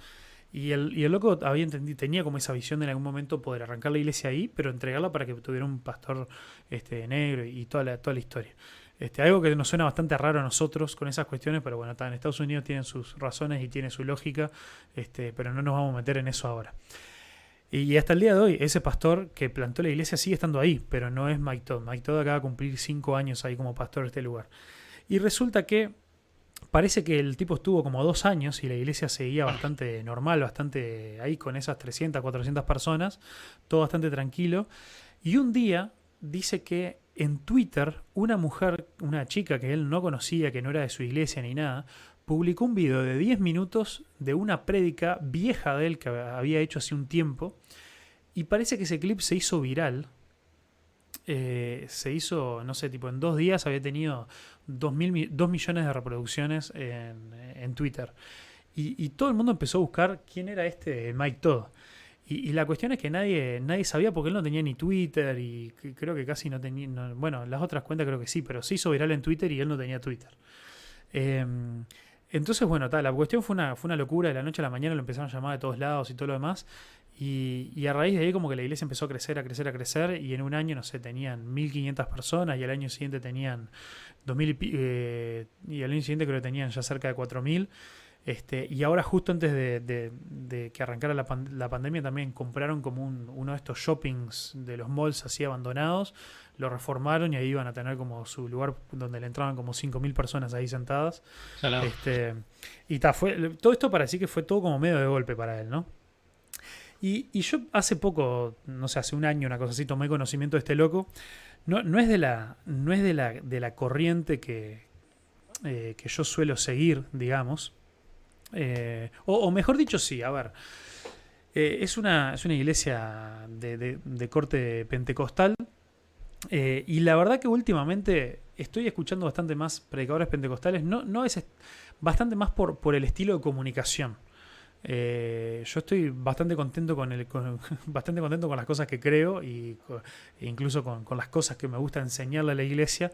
[0.53, 3.41] Y el, y el loco había entendido, tenía como esa visión de en algún momento
[3.41, 6.27] poder arrancar la iglesia ahí, pero entregarla para que tuviera un pastor
[6.69, 8.51] este, negro y toda la, toda la historia.
[8.99, 12.13] Este, algo que nos suena bastante raro a nosotros con esas cuestiones, pero bueno, en
[12.13, 14.51] Estados Unidos tienen sus razones y tiene su lógica,
[14.95, 16.73] este, pero no nos vamos a meter en eso ahora.
[17.73, 20.85] Y hasta el día de hoy, ese pastor que plantó la iglesia sigue estando ahí,
[20.89, 21.81] pero no es Mike Todd.
[21.87, 24.49] Mike Todd acaba de cumplir cinco años ahí como pastor de este lugar.
[25.07, 25.93] Y resulta que
[26.69, 31.19] parece que el tipo estuvo como dos años y la iglesia seguía bastante normal, bastante
[31.21, 33.21] ahí con esas 300, 400 personas,
[33.69, 34.67] todo bastante tranquilo.
[35.23, 40.51] Y un día dice que en Twitter una mujer, una chica que él no conocía,
[40.51, 41.85] que no era de su iglesia ni nada,
[42.25, 46.79] publicó un video de 10 minutos de una prédica vieja de él que había hecho
[46.79, 47.57] hace un tiempo.
[48.33, 50.07] Y parece que ese clip se hizo viral
[51.27, 54.27] eh, se hizo, no sé, tipo en dos días había tenido
[54.65, 58.13] dos, mil, dos millones de reproducciones en, Twitter.
[58.73, 61.65] Y, todo el mundo empezó a buscar quién era este Mike Todd.
[62.25, 65.71] Y, la cuestión es que nadie, nadie sabía porque él no tenía ni Twitter y
[65.95, 67.13] creo que casi no tenía...
[67.13, 69.67] bueno, las otras cuentas creo que sí, pero se hizo viral en Twitter y él
[69.67, 70.31] no tenía Twitter.
[71.13, 71.85] Em,
[72.31, 74.29] entonces, bueno, tal, la cuestión fue una, fue una locura.
[74.29, 76.27] De la noche a la mañana lo empezaron a llamar de todos lados y todo
[76.27, 76.65] lo demás.
[77.19, 79.73] Y, a raíz de ahí como que la iglesia empezó a crecer, a crecer, a
[79.73, 83.69] crecer y en un año, no sé, tenían 1.500 personas y al año siguiente tenían
[84.25, 87.67] 2.000 eh, y al año siguiente creo que tenían ya cerca de 4.000.
[88.23, 93.55] Este, y ahora justo antes de, que arrancara la, pandemia también compraron como uno de
[93.55, 96.13] estos shoppings de los malls así abandonados,
[96.61, 100.13] lo reformaron y ahí iban a tener como su lugar donde le entraban como 5.000
[100.13, 101.23] personas ahí sentadas.
[101.83, 102.35] Este,
[102.87, 105.59] y ta, fue, todo esto para decir que fue todo como medio de golpe para
[105.59, 105.85] él, ¿no?
[107.01, 110.59] Y, yo hace poco, no sé, hace un año, una cosa así, tomé conocimiento de
[110.59, 111.07] este loco.
[111.65, 114.83] No, no es de la, no es de la, de la corriente que,
[115.65, 117.73] eh, que yo suelo seguir, digamos.
[118.53, 120.51] Eh, o, mejor dicho, sí, a ver.
[121.55, 125.55] Eh, es, una, es una iglesia de, de, corte pentecostal.
[126.49, 130.83] Y la verdad que últimamente estoy escuchando bastante más predicadores pentecostales.
[130.83, 131.43] No, no es
[131.99, 134.17] bastante más por, por el estilo de comunicación.
[134.83, 137.27] Eh, yo estoy bastante contento con, el,
[137.85, 139.77] bastante contento con las cosas que creo y
[140.39, 143.11] e incluso con, las cosas que me gusta enseñarle a la iglesia,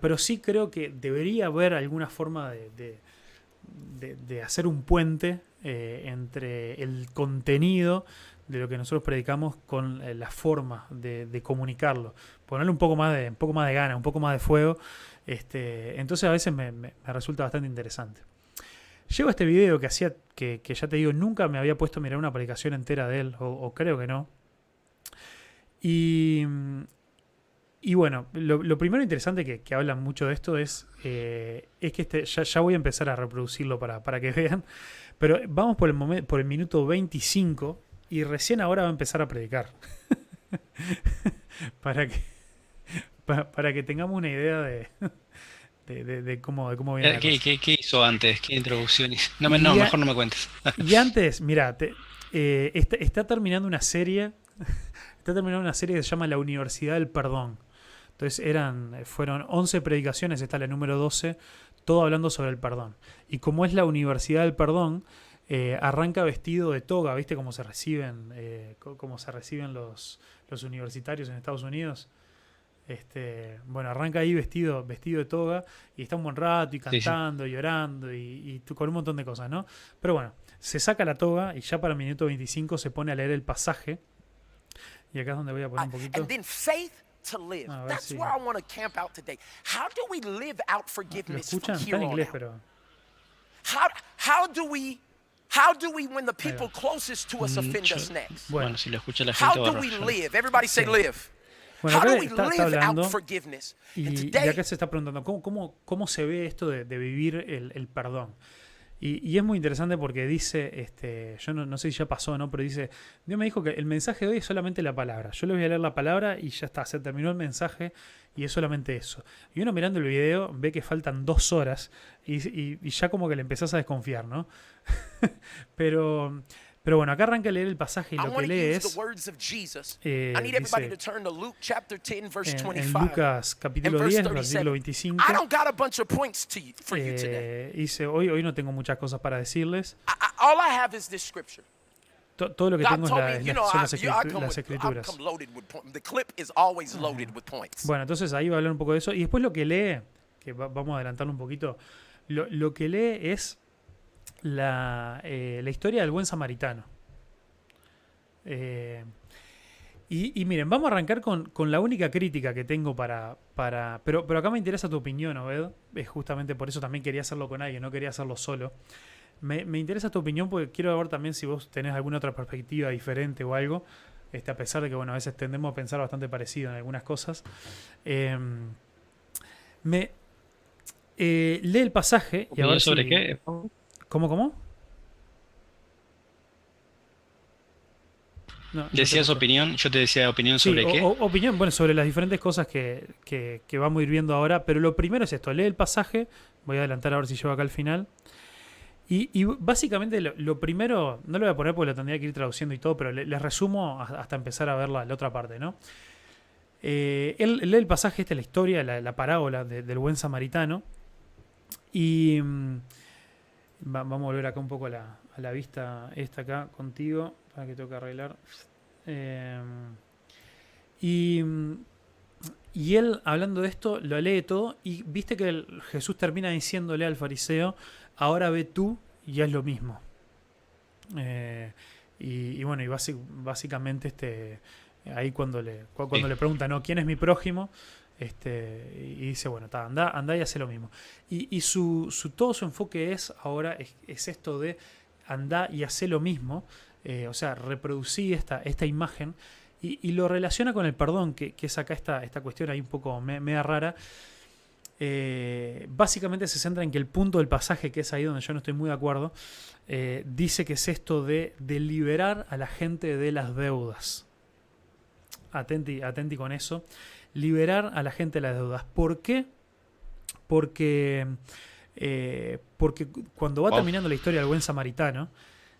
[0.00, 2.98] pero, sí creo que debería haber alguna forma de,
[4.00, 8.04] de, hacer un puente eh, entre el contenido
[8.48, 12.14] de lo que nosotros predicamos con eh, la forma de, comunicarlo,
[12.46, 14.78] ponerle un poco más de, un poco más de gana, un poco más de fuego.
[15.26, 18.22] Este, entonces a veces me resulta bastante interesante.
[19.08, 22.02] Llego a este video que hacía, que, ya te digo, nunca me había puesto a
[22.02, 24.28] mirar una aplicación entera de él, o, creo que no.
[25.80, 26.44] Y,
[27.80, 32.02] y bueno, lo, primero interesante que, que, hablan mucho de esto es, eh, es que
[32.02, 34.64] este, ya, voy a empezar a reproducirlo para, para que vean,
[35.18, 37.80] pero vamos por el, momento, por el minuto 25
[38.10, 39.68] y recién ahora va a empezar a predicar.
[41.80, 42.20] para, que,
[43.26, 44.88] para, que tengamos una idea de,
[46.22, 47.18] de, cómo, de cómo viene.
[47.18, 48.40] ¿Qué, qué, hizo antes?
[48.40, 50.48] ¿Qué introducción No, no mejor no me cuentes.
[50.78, 51.76] y antes, mira,
[52.32, 54.32] eh, está, terminando una serie.
[55.18, 57.58] Está terminando una serie que se llama La Universidad del Perdón.
[58.12, 61.36] Entonces eran, fueron 11 predicaciones, está la número 12,
[61.84, 62.94] todo hablando sobre el perdón.
[63.28, 65.04] Y como es la Universidad del Perdón,
[65.48, 70.62] eh, arranca vestido de toga, ¿viste cómo se reciben, eh, cómo se reciben los, los
[70.62, 72.08] universitarios en Estados Unidos?
[72.88, 75.64] Este, bueno, arranca ahí vestido, vestido de toga
[75.96, 79.50] y está un buen rato y cantando, y llorando y, con un montón de cosas,
[79.50, 79.66] ¿no?
[80.00, 83.14] Pero bueno, se saca la toga y ya para el minuto 25 se pone a
[83.16, 83.98] leer el pasaje.
[85.12, 86.20] Y acá es donde voy a poner un poquito.
[86.20, 86.92] And then faith
[87.30, 87.66] to live.
[87.88, 89.38] That's where I want to camp out today.
[89.64, 92.60] How do we live out forgiveness Lo escuchan, está en inglés, pero
[93.64, 95.00] How how do we
[95.48, 98.48] How do we when the people closest to us offend us next?
[98.48, 100.36] Bueno, si lo escucha la gente How do we live?
[100.36, 101.30] Everybody say live.
[101.82, 103.08] Bueno, acá está, está hablando
[103.94, 107.36] y, y, acá se está preguntando ¿cómo, cómo, cómo se ve esto de, de vivir
[107.48, 108.34] el, el perdón.
[108.98, 112.32] Y, y, es muy interesante porque dice, este, yo no, no, sé si ya pasó
[112.32, 112.88] o no, pero dice,
[113.26, 115.32] Dios me dijo que el mensaje de hoy es solamente la palabra.
[115.32, 117.92] Yo le voy a leer la palabra y ya está, se terminó el mensaje
[118.34, 119.22] y es solamente eso.
[119.54, 121.90] Y uno mirando el video ve que faltan dos horas
[122.24, 124.48] y, y, y ya como que le empezás a desconfiar, ¿no?
[125.76, 126.42] pero
[126.86, 128.96] pero bueno, acá arranca a leer el pasaje y lo que lee es.
[130.04, 130.32] Eh,
[132.76, 135.24] en, Lucas capítulo 10, versículo 25.
[137.26, 139.96] Eh, dice: hoy, hoy no tengo muchas cosas para decirles.
[142.36, 143.92] todo lo que tengo es la, son las,
[144.56, 145.08] escrituras.
[147.82, 149.12] Bueno, entonces ahí va a hablar un poco de eso.
[149.12, 150.02] Y después lo que lee,
[150.38, 151.78] que vamos a adelantarlo un poquito,
[152.28, 153.58] lo, lo que lee es
[154.54, 156.84] la, eh, la historia del buen samaritano.
[158.44, 159.04] Eh,
[160.08, 163.36] y, miren, vamos a arrancar con, la única crítica que tengo para.
[163.56, 165.70] para pero, pero acá me interesa tu opinión, Obed.
[165.96, 168.72] Es justamente por eso también quería hacerlo con alguien, no quería hacerlo solo.
[169.40, 173.42] Me, interesa tu opinión porque quiero ver también si vos tenés alguna otra perspectiva diferente
[173.42, 173.84] o algo.
[174.32, 177.02] Este, a pesar de que, bueno, a veces tendemos a pensar bastante parecido en algunas
[177.02, 177.42] cosas.
[178.04, 178.68] Em,
[179.82, 180.12] me.
[181.18, 183.40] Eh, lee el pasaje y a ver sobre qué?
[184.08, 184.54] ¿Cómo, cómo?
[188.72, 191.00] No, Decías opinión, yo te decía opinión sobre qué.
[191.02, 194.94] opinión, bueno, sobre las diferentes cosas que, que, vamos a ir viendo ahora, pero lo
[194.96, 196.28] primero es esto, lee el pasaje,
[196.66, 198.06] voy a adelantar a ver si llego acá al final.
[199.08, 202.74] Y, básicamente lo, primero, no lo voy a poner porque lo tendría que ir traduciendo
[202.74, 205.76] y todo, pero les resumo hasta empezar a ver la, otra parte, ¿no?
[206.82, 210.82] Eh, él, lee el pasaje, esta es la historia, la, parábola del buen samaritano.
[211.92, 212.42] Y
[213.80, 217.34] mm, vamos a volver acá un poco a la, a la vista esta acá contigo,
[217.54, 218.36] para que tengo que arreglar.
[219.06, 219.60] Eh,
[221.00, 221.42] y,
[222.72, 227.16] y, él, hablando de esto, lo lee todo y viste que Jesús termina diciéndole al
[227.16, 227.76] fariseo,
[228.16, 230.00] ahora ve tú y es lo mismo.
[231.16, 231.72] Eh,
[232.18, 234.60] y, bueno, y básicamente este,
[235.14, 236.82] ahí cuando le, cuando le preguntan, ¿no?
[236.82, 237.68] ¿quién es mi prójimo?
[238.18, 240.90] Este, y dice, bueno, anda, anda y hace lo mismo.
[241.28, 244.78] Y, y su, su, todo su enfoque es ahora, es, es esto de
[245.26, 246.64] anda y hace lo mismo,
[247.04, 249.34] eh, o sea, reproducí esta, esta imagen
[249.82, 253.20] y, lo relaciona con el perdón, que, es acá esta, esta cuestión ahí un poco
[253.20, 253.94] media rara.
[254.98, 258.52] Eh, básicamente se centra en que el punto del pasaje, que es ahí donde yo
[258.52, 259.32] no estoy muy de acuerdo,
[259.86, 264.26] eh, dice que es esto de, de, liberar a la gente de las deudas.
[265.52, 266.84] Atenti, atenti con eso.
[267.36, 268.84] Liberar a la gente de las deudas.
[268.84, 269.46] ¿Por qué?
[270.46, 271.26] Porque
[271.96, 275.30] eh, porque cuando va terminando la historia del buen samaritano,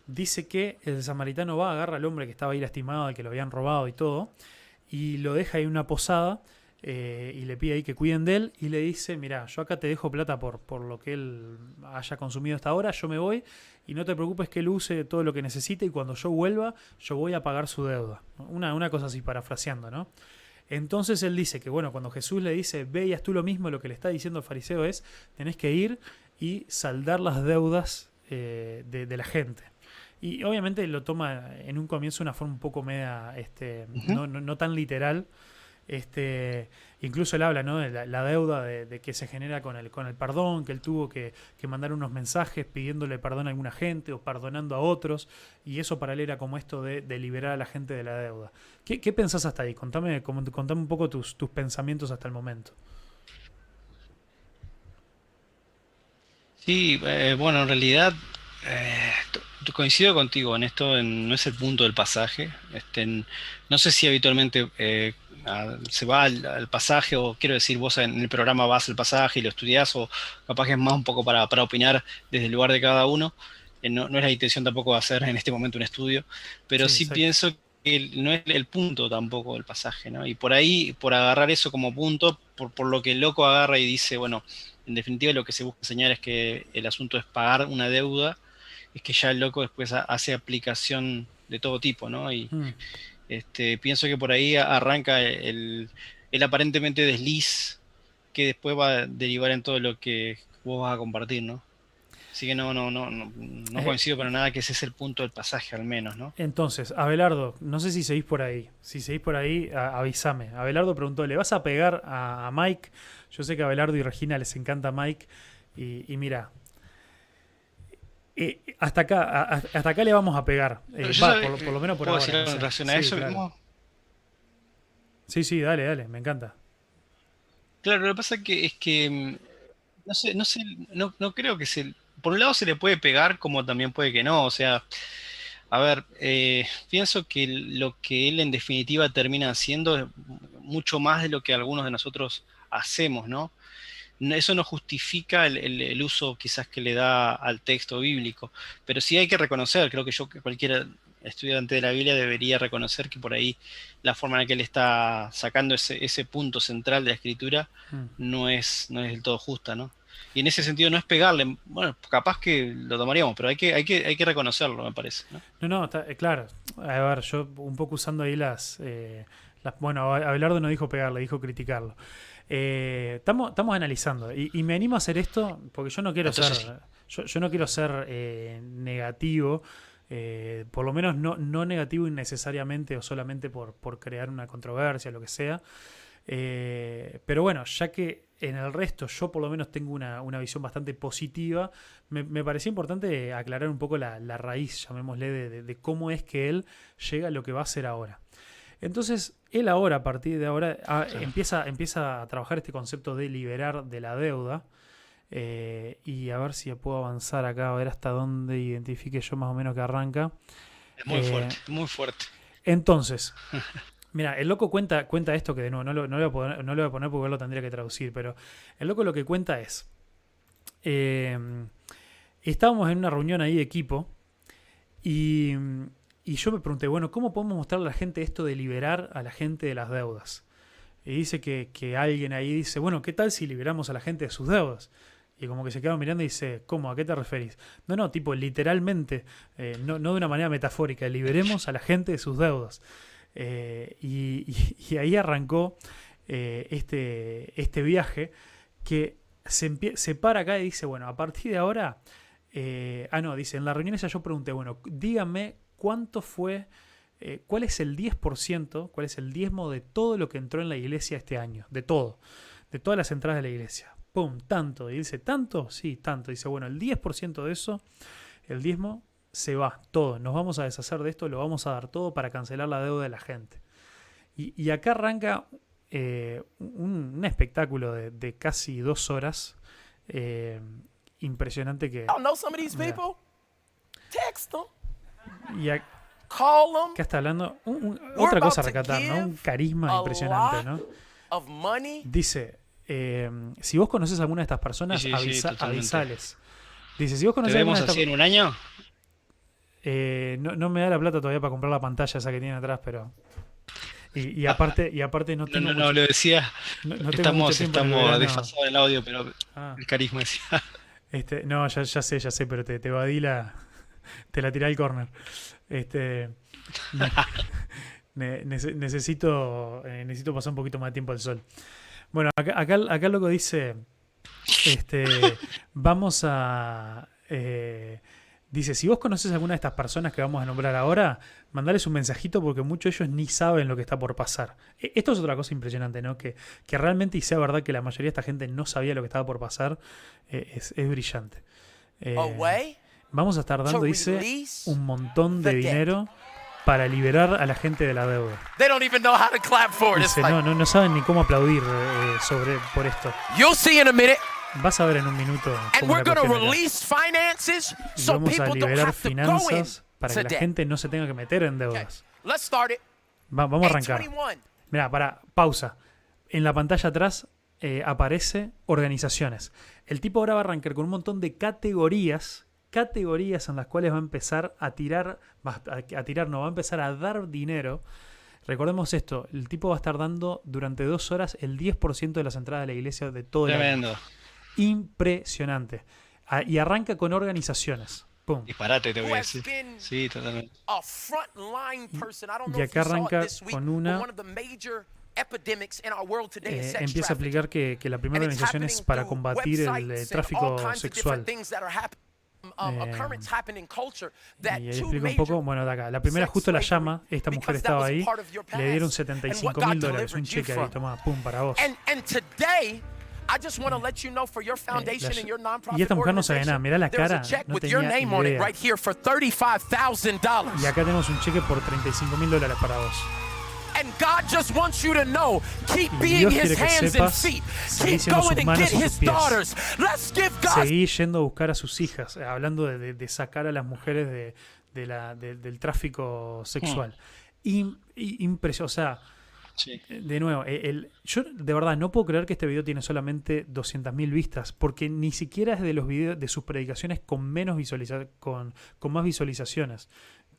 [0.07, 3.51] dice que el samaritano va, agarra al hombre que estaba ahí lastimado, que lo habían
[3.51, 4.33] robado y todo,
[4.89, 6.43] y lo deja ahí en una posada
[6.83, 9.79] eh, y le pide ahí que cuiden de él y le dice, mira, yo acá
[9.79, 13.45] te dejo plata por, por lo que él haya consumido hasta ahora, yo me voy
[13.87, 16.75] y no te preocupes que él use todo lo que necesite y cuando yo vuelva
[16.99, 18.23] yo voy a pagar su deuda.
[18.39, 20.09] Una, una cosa así parafraseando, ¿no?
[20.69, 23.89] Entonces él dice que, bueno, cuando Jesús le dice, veías tú lo mismo, lo que
[23.89, 25.05] le está diciendo el fariseo es,
[25.37, 26.01] tenés que ir
[26.41, 29.63] y saldar las deudas eh, de, la gente.
[30.21, 34.57] Y obviamente lo toma en un comienzo de una forma un poco media, este, no,
[34.57, 35.27] tan literal.
[35.87, 36.69] Este,
[37.07, 37.79] incluso él habla ¿no?
[37.79, 41.09] de la, deuda de, que se genera con el, con el perdón, que él tuvo
[41.09, 41.33] que,
[41.67, 45.29] mandar unos mensajes pidiéndole perdón a alguna gente o perdonando a otros,
[45.65, 48.53] y eso para él era como esto de, liberar a la gente de la deuda.
[48.85, 49.75] ¿Qué, qué pensás hasta ahí?
[49.75, 52.73] Contame, contame un poco tus, tus pensamientos hasta el momento.
[56.65, 58.13] Sí, eh, bueno, en realidad
[58.67, 59.13] eh,
[59.73, 62.51] coincido contigo en esto, no es el punto del pasaje.
[62.73, 65.15] Este, no sé si habitualmente eh,
[65.89, 69.43] se va al, pasaje, o quiero decir, vos en el programa vas al pasaje y
[69.43, 70.09] lo estudias, o
[70.47, 73.35] capaz que es más un poco para, opinar desde el lugar de cada uno.
[73.83, 76.25] Eh, no, es la intención tampoco hacer en este momento un estudio,
[76.67, 77.53] pero sí, pienso
[77.85, 80.27] que no es el punto tampoco del pasaje, ¿no?
[80.27, 83.79] Y por ahí, por agarrar eso como punto, por, por lo que el loco agarra
[83.79, 84.43] y dice, bueno,
[84.87, 88.39] en definitiva lo que se busca enseñar es que el asunto es pagar una deuda,
[88.95, 92.33] es que ya el loco después hace aplicación de todo tipo, ¿no?
[92.33, 92.75] Y mm.
[93.29, 95.91] Este, pienso que por ahí arranca el,
[96.43, 97.81] aparentemente desliz
[98.33, 101.63] que después va a derivar en todo lo que vos vas a compartir, ¿no?
[102.31, 104.93] Así que no, no, no, no, no eh, coincido para nada que ese es el
[104.93, 106.35] punto del pasaje, al menos, ¿no?
[106.37, 108.69] Entonces, Abelardo, no sé si seguís por ahí.
[108.83, 110.51] Si seguís por ahí, avísame.
[110.51, 112.91] Abelardo preguntó, ¿le vas a pegar a, Mike?
[113.31, 115.27] Yo sé que a Abelardo y Regina les encanta Mike.
[115.79, 116.51] Y, y mira,
[118.37, 120.83] eh, hasta acá hasta acá le vamos a pegar.
[120.95, 122.21] Eh, por, lo menos por ahora.
[122.21, 123.17] Decir en relación a eso
[125.29, 126.55] Sí, sí, dale, dale, me encanta.
[127.83, 129.37] Claro, lo que pasa que es que mm,
[130.07, 130.61] no sé, no sé,
[130.93, 131.95] no, no creo que se.
[132.23, 134.45] Por un lado se le puede pegar, como también puede que no.
[134.45, 134.85] O sea,
[135.69, 140.07] a ver, eh, pienso que lo que él en definitiva termina haciendo es
[140.61, 143.51] mucho más de lo que algunos de nosotros hacemos, ¿no?
[144.21, 148.53] Eso no justifica el, uso quizás que le da al texto bíblico,
[148.85, 150.87] pero sí hay que reconocer, creo que yo que cualquier
[151.23, 153.57] estudiante de la Biblia debería reconocer que por ahí
[154.03, 158.05] la forma en la que él está sacando ese, punto central de la escritura mm.
[158.19, 159.91] no, es, no es del todo justa, ¿no?
[160.35, 163.75] Y en ese sentido no es pegarle, bueno, capaz que lo tomaríamos, pero hay que,
[163.75, 165.25] hay que, hay que reconocerlo, me parece.
[165.61, 166.47] No, no, está, eh, claro.
[166.77, 169.25] A ver, yo un poco usando ahí las, eh,
[169.63, 171.97] las bueno, Abelardo no dijo pegarle, dijo criticarlo.
[172.49, 176.81] Eh, estamos, estamos analizando y, me animo a hacer esto porque yo no quiero ser,
[177.09, 179.63] yo, no quiero ser eh, negativo,
[180.09, 185.11] eh, por lo menos no, no negativo innecesariamente o solamente por, por crear una controversia,
[185.11, 185.61] lo que sea.
[186.25, 190.95] pero bueno, ya que en el resto yo por lo menos tengo una, visión bastante
[190.95, 191.73] positiva,
[192.11, 196.49] me, me, parecía importante aclarar un poco la, raíz, llamémosle, de, de, cómo es que
[196.49, 196.65] él
[197.11, 198.21] llega a lo que va a ser ahora.
[198.81, 203.29] Entonces, él ahora, a partir de ahora, ah, empieza, empieza a trabajar este concepto de
[203.29, 204.65] liberar de la deuda.
[205.31, 209.51] Eh, y a ver si puedo avanzar acá, a ver hasta dónde identifique yo más
[209.51, 210.31] o menos que arranca.
[210.97, 212.27] Es muy eh, fuerte, muy fuerte.
[212.65, 213.35] Entonces,
[214.13, 216.65] mira, el loco cuenta, cuenta esto que de nuevo no lo, no, voy a poner,
[216.65, 218.37] no lo voy a poner porque lo tendría que traducir, pero
[218.79, 219.91] el loco lo que cuenta es,
[220.85, 221.39] eh,
[222.43, 224.09] estábamos en una reunión ahí de equipo
[225.03, 225.55] y
[226.27, 229.23] y yo me pregunté, bueno, ¿cómo podemos mostrarle a la gente esto de liberar a
[229.23, 230.45] la gente de las deudas?
[231.05, 234.31] Y dice que, alguien ahí dice, bueno, ¿qué tal si liberamos a la gente de
[234.33, 234.91] sus deudas?
[235.39, 236.91] Y como que se queda mirando y dice, ¿cómo?
[236.91, 237.57] ¿A qué te referís?
[237.87, 239.25] No, no, tipo, literalmente,
[239.57, 242.83] eh, no, de una manera metafórica, liberemos a la gente de sus deudas.
[243.37, 245.79] Eh, y, ahí arrancó
[246.27, 248.33] eh, este, este viaje
[248.83, 251.99] que se, se para acá y dice, bueno, a partir de ahora,
[253.13, 256.69] ah, no, dice, en la reunión esa yo pregunté, bueno, díganme cuánto fue,
[257.21, 260.69] eh, cuál es el 10%, cuál es el diezmo de todo lo que entró en
[260.69, 262.19] la iglesia este año, de todo,
[262.71, 263.95] de todas las entradas de la iglesia.
[264.13, 264.39] ¡Pum!
[264.47, 264.91] Tanto.
[264.91, 265.71] Y dice, ¿tanto?
[265.71, 266.31] Sí, tanto.
[266.31, 267.83] Dice, bueno, el 10% de eso,
[268.49, 270.19] el diezmo, se va, todo.
[270.19, 273.03] Nos vamos a deshacer de esto, lo vamos a dar todo para cancelar la deuda
[273.03, 273.61] de la gente.
[274.39, 275.47] Y, acá arranca
[275.91, 279.57] eh, un, espectáculo de, casi dos horas.
[280.09, 280.61] Eh,
[281.21, 282.07] impresionante que.
[285.59, 285.85] Y acá
[286.97, 287.59] está hablando
[288.17, 289.27] otra cosa a recatar, ¿no?
[289.27, 290.81] Un carisma impresionante, ¿no?
[292.05, 293.31] Dice, eh,
[293.61, 295.05] si vos conoces a alguna de estas personas,
[295.59, 296.37] avisales.
[296.99, 298.55] Dice, si vos conoces a alguna de estas en un año?
[299.83, 302.81] Eh, no, me da la plata todavía para comprar la pantalla esa que tiene atrás,
[302.85, 303.13] pero...
[304.15, 305.75] Y, aparte, y aparte no tengo.
[305.75, 306.51] No, no, lo decía.
[307.13, 309.75] estamos estamos desfasados del audio, pero ah.
[309.77, 310.63] el carisma decía.
[311.13, 313.66] Este, no, ya, ya sé, ya sé, pero te, te evadí la,
[314.31, 315.09] te la tiré al corner.
[315.69, 316.31] Este,
[318.15, 321.43] necesito, eh, necesito pasar un poquito más de tiempo al sol.
[322.13, 323.77] Bueno, acá, acá, acá loco dice,
[324.67, 325.05] este,
[325.75, 327.09] vamos a...
[327.29, 328.01] Eh,
[328.51, 331.19] dice, si vos conoces a alguna de estas personas que vamos a nombrar ahora,
[331.53, 334.57] mandales un mensajito porque muchos de ellos ni saben lo que está por pasar.
[334.79, 336.17] E, esto es otra cosa impresionante, ¿no?
[336.17, 339.03] Que, que realmente y sea verdad que la mayoría de esta gente no sabía lo
[339.03, 339.79] que estaba por pasar,
[340.29, 341.43] eh, es, es, brillante.
[342.17, 342.35] Oh,
[343.13, 346.09] Vamos a estar dando, dice, un montón de dinero
[346.65, 348.39] para liberar a la gente de la deuda.
[350.03, 353.13] Dice, no, no, no saben ni cómo aplaudir eh, sobre, por esto.
[354.63, 355.51] Vas a ver en un minuto
[355.81, 356.03] cómo la
[357.97, 361.59] y vamos a liberar finanzas para que la gente no se tenga que meter en
[361.59, 362.05] deudas.
[363.29, 364.03] vamos a arrancar.
[364.71, 365.77] Mira, para, pausa.
[366.29, 367.29] En la pantalla atrás
[367.61, 369.53] eh, aparece organizaciones.
[369.87, 372.46] El tipo ahora va a arrancar con un montón de categorías,
[372.77, 376.79] categorías en las cuales va a empezar a tirar, a, tirar, no, va a empezar
[376.81, 377.81] a dar dinero.
[378.47, 382.37] Recordemos esto, el tipo va a estar dando durante dos horas el 10% de las
[382.37, 383.97] entradas de la iglesia de todo el Tremendo.
[384.59, 385.87] Impresionante.
[386.27, 388.05] Ah, y arranca con organizaciones.
[388.27, 388.45] Pum.
[388.45, 389.43] Disparate, te voy a decir.
[389.79, 390.53] Sí, totalmente.
[392.59, 394.03] Y acá arranca con una
[396.43, 400.59] eh, empieza a explicar que, que, la primera organización es para combatir el, el tráfico
[400.75, 401.25] sexual.
[402.79, 402.83] Eh,
[404.61, 405.91] y explica un poco, bueno, de acá.
[405.91, 408.05] La primera justo la llama, esta mujer estaba ahí,
[408.59, 411.59] le dieron 75 mil dólares, un cheque ahí, toma, pum, para vos.
[415.77, 417.79] Y esta mujer no sabe nada, mira la cara, no tenía
[418.23, 418.45] idea.
[418.47, 420.63] Right here for $35,000.
[420.63, 422.95] Y acá tenemos un cheque por 35 mil dólares para vos.
[423.79, 425.43] And God just wants you to know,
[425.75, 427.43] keep being his hands and feet.
[427.79, 429.55] Keep going and get his daughters.
[429.79, 430.65] Let's give God.
[430.65, 433.65] Seguí yendo a buscar a sus hijas, eh, hablando de, de, de sacar a las
[433.65, 434.35] mujeres de,
[434.77, 436.95] de la, del tráfico sexual.
[437.45, 437.75] Hmm.
[437.95, 439.01] Impresionante, o sea,
[439.55, 439.81] sí.
[439.89, 443.47] de nuevo, eh, el, yo de verdad no puedo creer que este video tiene solamente
[443.47, 448.07] 200.000 vistas, porque ni siquiera es de los videos de sus predicaciones con menos visualiza
[448.19, 449.89] con, con más visualizaciones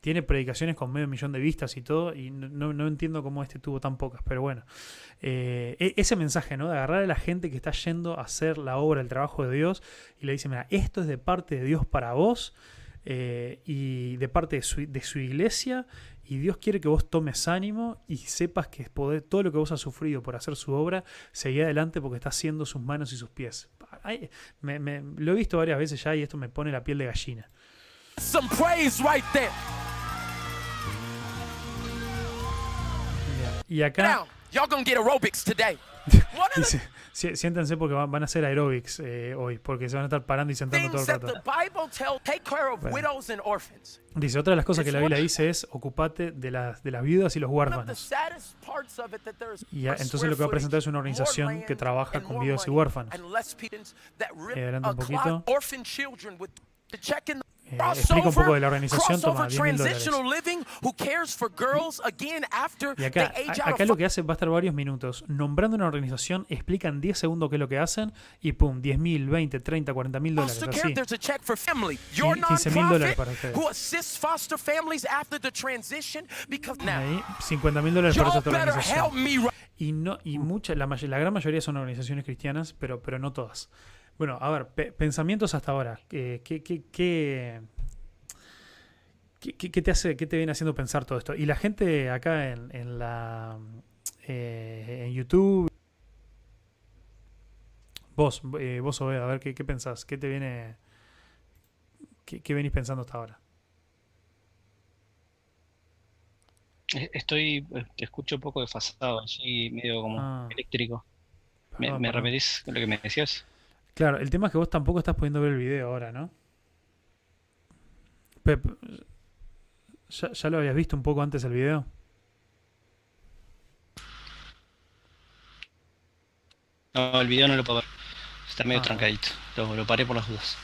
[0.02, 3.60] tiene predicaciones con medio millón de vistas y todo, y no, no entiendo cómo este
[3.60, 4.64] tuvo tan pocas, pero bueno.
[5.22, 6.70] Eh, e, ese mensaje, ¿no?
[6.70, 9.56] De agarrar a la gente que está yendo a hacer la obra, el trabajo de
[9.56, 9.84] Dios,
[10.20, 12.54] y le dice, mira, esto es de parte de Dios para vos,
[13.06, 15.88] eh, y de parte de su, de su, iglesia,
[16.24, 19.72] y Dios quiere que vos tomes ánimo y sepas que poder, todo lo que vos
[19.72, 23.30] has sufrido por hacer su obra, seguí adelante porque está haciendo sus manos y sus
[23.30, 23.70] pies.
[24.60, 27.06] me, me, lo he visto varias veces ya y esto me pone la piel de
[27.06, 27.50] gallina.
[28.20, 29.52] Some praise right there.
[33.70, 34.26] Y acá.
[34.52, 35.78] y'all gonna get aerobics today.
[36.56, 40.54] Dice, siéntense porque van, a hacer aerobics eh, hoy, porque se van a estar parando
[40.54, 41.34] y sentando todo el rato.
[44.16, 47.04] Dice, otra de las cosas que la Biblia dice es, ocupate de las, de las
[47.04, 48.12] viudas y los huérfanos.
[49.72, 52.70] Y entonces lo que va a presentar es una organización que trabaja con viudas y
[52.70, 53.14] huérfanos.
[53.14, 55.44] Eh, adelante un poquito.
[57.70, 60.04] Eh, explica un poco de la organización, toma 10 mil dólares.
[62.98, 63.34] Y acá,
[63.66, 65.26] acá lo que hace va a estar varios minutos.
[65.28, 69.28] Nombrando una organización, explican 10 segundos qué es lo que hacen y pum, 10 mil,
[69.30, 70.58] 20, 30, 40 mil dólares.
[70.72, 70.94] Así.
[72.48, 73.54] 15 mil dólares para ustedes.
[77.00, 78.96] Ahí, 50 mil dólares para esta organización.
[79.80, 83.70] Y, no, y mucha, la, la gran mayoría son organizaciones cristianas, pero, pero no todas.
[84.18, 86.00] Bueno, a ver, pensamientos hasta ahora.
[86.08, 87.62] ¿Qué, qué, qué, qué,
[89.40, 91.36] qué, te hace, qué te viene haciendo pensar todo esto?
[91.36, 93.60] Y la gente acá en, en la
[94.28, 95.72] eh, en YouTube.
[98.16, 100.76] Vos, eh, vos a ver qué, qué pensás, qué te viene.
[102.26, 103.40] ¿Qué, qué venís pensando hasta ahora?
[106.88, 110.48] Estoy, te escucho un poco desfasado, así medio como ah.
[110.50, 111.06] eléctrico.
[111.78, 113.46] ¿Me, ¿Me repetís lo que me decías?
[113.98, 116.30] Claro, el tema es que vos tampoco estás pudiendo ver el video ahora, ¿no?
[118.44, 118.64] Pep,
[120.10, 121.84] ¿ya, lo habías visto un poco antes el video?
[126.94, 127.90] No, el video no lo puedo ver.
[128.48, 128.84] Está medio ah.
[128.84, 129.30] trancadito.
[129.56, 130.56] Lo, paré por las dudas.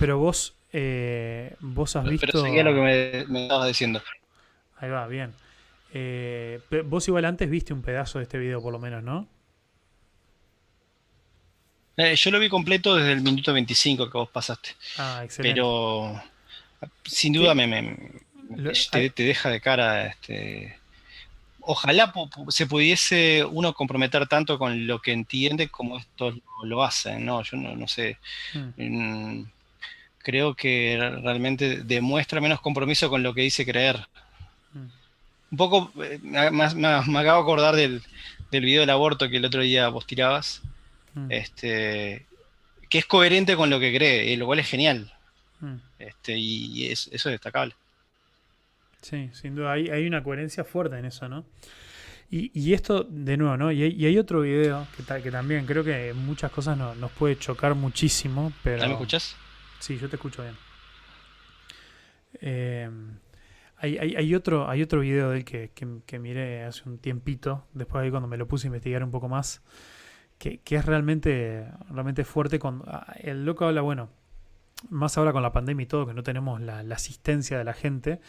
[0.00, 2.26] pero vos, eh, vos has visto.
[2.26, 4.02] Pero seguía lo que me, me estabas diciendo.
[4.78, 5.32] Ahí va, bien.
[5.94, 9.28] Eh, vos igual antes viste un pedazo de este video, por lo menos, ¿no?
[12.00, 14.70] Eh, yo lo vi completo desde el minuto 25 que vos pasaste.
[14.96, 15.54] Ah, excelente.
[15.54, 16.18] Pero
[17.04, 17.94] sin duda me,
[18.90, 20.06] te, deja de cara.
[20.06, 20.78] Este,
[21.60, 22.10] ojalá
[22.48, 27.26] se pudiese uno comprometer tanto con lo que entiende como estos lo, hacen.
[27.26, 28.16] No, yo no, sé.
[28.54, 28.70] Hmm.
[28.78, 29.50] Mm,
[30.20, 34.08] creo que realmente demuestra menos compromiso con lo que dice creer.
[34.72, 34.88] Hmm.
[35.50, 38.02] Un poco eh, me, acabo de acordar del,
[38.50, 40.62] del video del aborto que el otro día vos tirabas.
[41.14, 41.26] Mm.
[41.30, 42.26] Este,
[42.88, 45.12] que es coherente con lo que cree, lo cual es genial.
[45.60, 45.76] Mm.
[45.98, 47.74] Este, y eso es destacable.
[49.02, 51.44] Sí, sin duda, hay, hay, una coherencia fuerte en eso, ¿no?
[52.32, 53.72] Y, esto, de nuevo, ¿no?
[53.72, 58.52] Y hay, otro video que, que también creo que muchas cosas nos puede chocar muchísimo,
[58.62, 58.86] pero...
[58.86, 59.34] ¿Me escuchas?
[59.80, 60.54] Sí, yo te escucho bien.
[62.40, 62.88] Eh,
[63.78, 68.04] hay, hay, otro, hay otro video del que, que, que miré hace un tiempito, después
[68.04, 69.60] ahí cuando me lo puse a investigar un poco más,
[70.40, 72.58] que, es realmente, realmente fuerte.
[72.58, 74.08] Con, ah, el loco habla, bueno,
[74.88, 78.20] más ahora con la pandemia y todo, que no tenemos la, asistencia de la gente.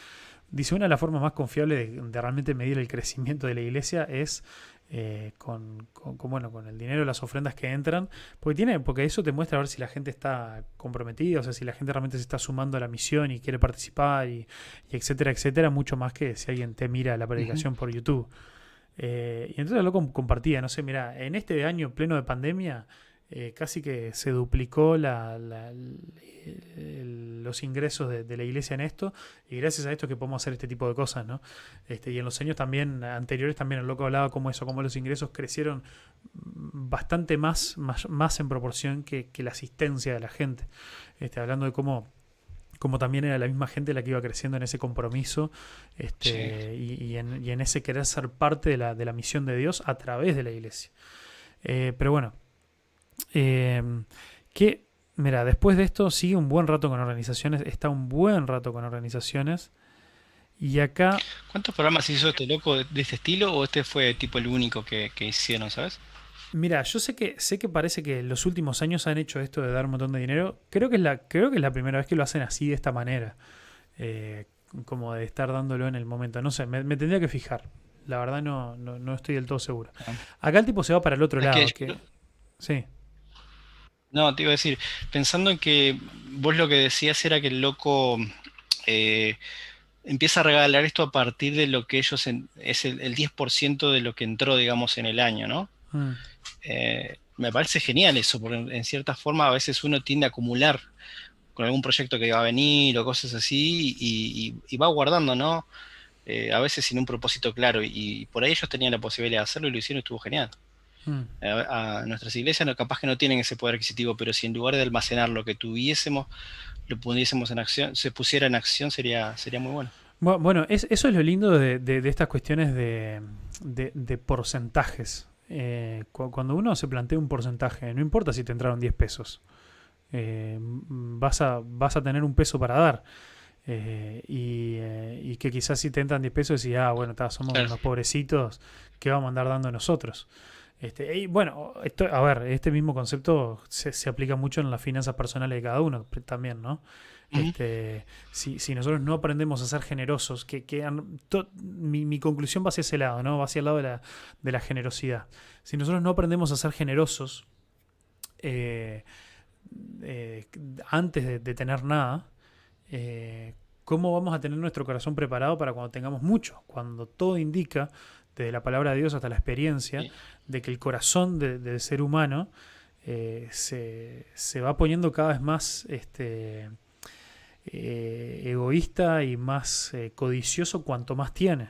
[0.50, 4.04] Dice, una de las formas más confiables de, realmente medir el crecimiento de la iglesia
[4.04, 4.44] es
[4.90, 5.88] eh, con,
[6.18, 8.10] bueno, con el dinero, las ofrendas que entran,
[8.42, 11.54] porque, tiene, porque eso te muestra a ver si la gente está comprometida, o sea,
[11.54, 14.46] si la gente realmente se está sumando a la misión y quiere participar, y,
[14.90, 18.28] etcétera, etcétera, mucho más que si alguien te mira la predicación por YouTube.
[18.98, 22.88] Eh, y entonces lo compartía, no sé, mira, en este año pleno de pandemia,
[23.34, 25.64] eh, casi que se duplicó los
[27.64, 29.14] ingresos de, la iglesia en esto
[29.50, 31.42] y gracias a esto que podemos hacer este tipo de cosas, ¿no?
[31.88, 34.98] Este, y en los años también anteriores también el loco hablaba como eso, como los
[34.98, 35.82] ingresos crecieron
[36.34, 40.68] bastante más, más, en proporción que, la asistencia de la gente.
[41.18, 42.12] Este, hablando de cómo
[42.82, 45.52] como también era la misma gente la que iba creciendo en ese compromiso
[45.98, 50.00] este, y, en, ese querer ser parte de la, de la, misión de Dios a
[50.00, 50.90] través de la iglesia.
[51.64, 52.34] Eh, pero bueno,
[53.36, 53.84] eh,
[54.52, 58.74] que, mira, después de esto sigue un buen rato con organizaciones, está un buen rato
[58.74, 59.70] con organizaciones.
[60.60, 61.20] Y acá...
[61.52, 65.12] ¿Cuántos programas hizo este loco de, este estilo o este fue tipo el único que,
[65.20, 66.00] hicieron, sabes?
[66.54, 69.72] Mira, yo sé que sé que parece que los últimos años han hecho esto de
[69.72, 70.60] dar un montón de dinero.
[70.70, 72.76] Creo que es la, creo que es la primera vez que lo hacen así de
[72.76, 73.38] esta manera.
[73.98, 74.46] Eh,
[74.86, 76.42] como de estar dándolo en el momento.
[76.42, 77.64] No sé, me, tendría que fijar.
[78.08, 79.92] La verdad no, no, estoy del todo seguro.
[80.08, 80.14] Ah.
[80.42, 81.60] Acá el tipo se va para el otro lado.
[81.76, 81.96] Que,
[82.58, 82.86] sí.
[84.12, 84.78] No, te iba a decir,
[85.12, 85.98] pensando en que
[86.32, 88.18] vos lo que decías era que el loco
[88.86, 89.38] eh,
[90.04, 94.14] empieza a regalar esto a partir de lo que ellos es el, 10% de lo
[94.14, 95.70] que entró, digamos, en el año, ¿no?
[95.92, 96.12] Mm.
[96.64, 100.80] Eh, me parece genial eso, porque en, cierta forma a veces uno tiende a acumular
[101.54, 105.66] con algún proyecto que va a venir o cosas así y, va guardando, ¿no?
[106.26, 109.44] Eh, a veces sin un propósito claro y por ahí ellos tenían la posibilidad de
[109.44, 110.52] hacerlo y lo hicieron y estuvo genial.
[111.06, 111.22] Mm.
[111.42, 114.76] A, nuestras iglesias no, capaz que no tienen ese poder adquisitivo, pero si en lugar
[114.76, 116.28] de almacenar lo que tuviésemos,
[116.88, 119.90] lo pudiésemos en acción, se pusiera en acción, sería, sería muy bueno.
[120.20, 125.28] Bueno, eso es lo lindo de, estas cuestiones de, porcentajes.
[125.54, 129.42] Eh, cuando uno se plantea un porcentaje, no importa si te entraron 10 pesos,
[130.14, 133.04] eh, vas, a, vas a tener un peso para dar.
[133.68, 138.62] Eh, y, que quizás si te entran 10 pesos y ah, bueno, somos unos pobrecitos,
[139.00, 140.30] ¿qué vamos a andar dando nosotros?
[140.80, 145.16] Este, y bueno, esto, a ver, este mismo concepto se, aplica mucho en las finanzas
[145.16, 146.82] personales de cada uno también, ¿no?
[147.32, 150.88] Este, si, si, nosotros no aprendemos a ser generosos, que, que
[151.62, 153.38] mi, mi, conclusión va hacia ese lado, ¿no?
[153.38, 154.02] Va hacia el lado de la,
[154.42, 155.28] de la generosidad.
[155.64, 157.46] Si nosotros no aprendemos a ser generosos
[158.40, 159.04] eh,
[160.02, 160.46] eh,
[160.90, 162.28] antes de, tener nada,
[162.90, 163.54] eh,
[163.86, 166.64] ¿cómo vamos a tener nuestro corazón preparado para cuando tengamos mucho?
[166.68, 167.90] Cuando todo indica
[168.36, 170.04] desde la palabra de Dios hasta la experiencia,
[170.48, 172.50] de que el corazón del ser humano
[173.04, 176.70] eh, se, va poniendo cada vez más este,
[177.66, 181.70] eh, egoísta y más eh, codicioso cuanto más tiene.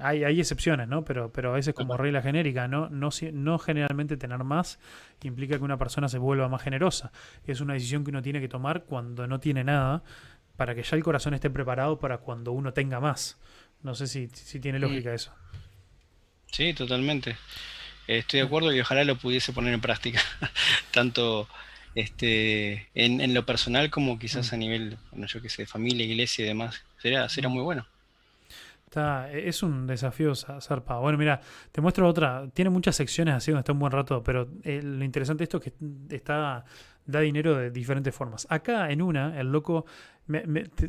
[0.00, 1.04] Hay, hay, excepciones, ¿no?
[1.04, 2.88] Pero, pero a veces como regla genérica, ¿no?
[2.90, 4.78] No, no generalmente tener más
[5.26, 7.12] implica que una persona se vuelva más generosa.
[7.44, 10.02] Es una decisión que uno tiene que tomar cuando no tiene nada,
[10.56, 13.38] para que ya el corazón esté preparado para cuando uno tenga más.
[13.82, 14.28] No sé si,
[14.60, 15.32] tiene lógica eso.
[16.50, 17.36] Sí, totalmente.
[18.06, 20.20] Estoy de acuerdo y ojalá lo pudiese poner en práctica,
[20.92, 21.48] tanto
[21.94, 24.54] este, en, lo personal como quizás mm.
[24.54, 26.82] a nivel, bueno, yo qué sé, familia, iglesia y demás.
[26.98, 27.52] Sería, sería mm.
[27.52, 27.86] muy bueno.
[28.84, 31.00] Está, es un desafío zarpado.
[31.00, 31.40] Bueno, mira,
[31.72, 32.48] te muestro otra.
[32.54, 35.56] Tiene muchas secciones así donde está un buen rato, pero eh, lo interesante de esto
[35.58, 36.64] es que está
[37.06, 38.46] da dinero de diferentes formas.
[38.50, 39.84] Acá en una, el loco,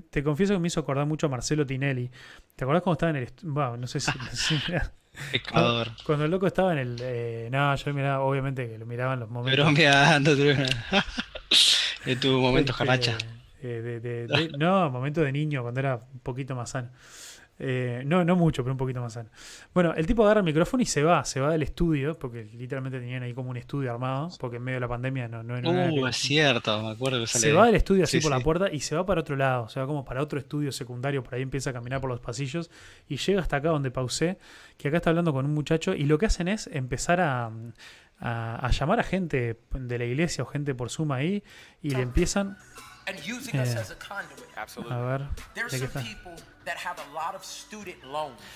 [0.09, 2.09] te, confieso que me hizo acordar mucho a Marcelo Tinelli.
[2.55, 3.79] ¿Te acordás cuando estaba en el...
[3.79, 4.11] No sé si...
[5.34, 5.89] Ecuador.
[6.05, 6.95] Cuando, el loco estaba en el...
[7.01, 9.66] Eh, no, yo miraba, obviamente que lo miraban los momentos...
[9.66, 13.18] Pero mirando, de tu momento jaracha.
[13.61, 16.89] Eh, no, momento de niño, cuando era un poquito más sano.
[17.57, 19.29] Eh, no, no mucho, pero un poquito más sano.
[19.73, 22.99] Bueno, el tipo agarra el micrófono y se va, se va del estudio, porque literalmente
[22.99, 26.07] tenían ahí como un estudio armado, porque en medio de la pandemia no, no, uh,
[26.07, 28.95] es cierto, me acuerdo que Se va del estudio así por la puerta y se
[28.95, 31.73] va para otro lado, se va como para otro estudio secundario, por ahí empieza a
[31.73, 32.69] caminar por los pasillos
[33.07, 34.37] y llega hasta acá donde pausé,
[34.77, 37.51] que acá está hablando con un muchacho y lo que hacen es empezar a,
[38.19, 41.41] a, llamar a gente de la iglesia o gente por suma ahí
[41.81, 42.57] y le empiezan...
[44.89, 45.21] a ver,
[45.69, 46.03] ¿de qué está?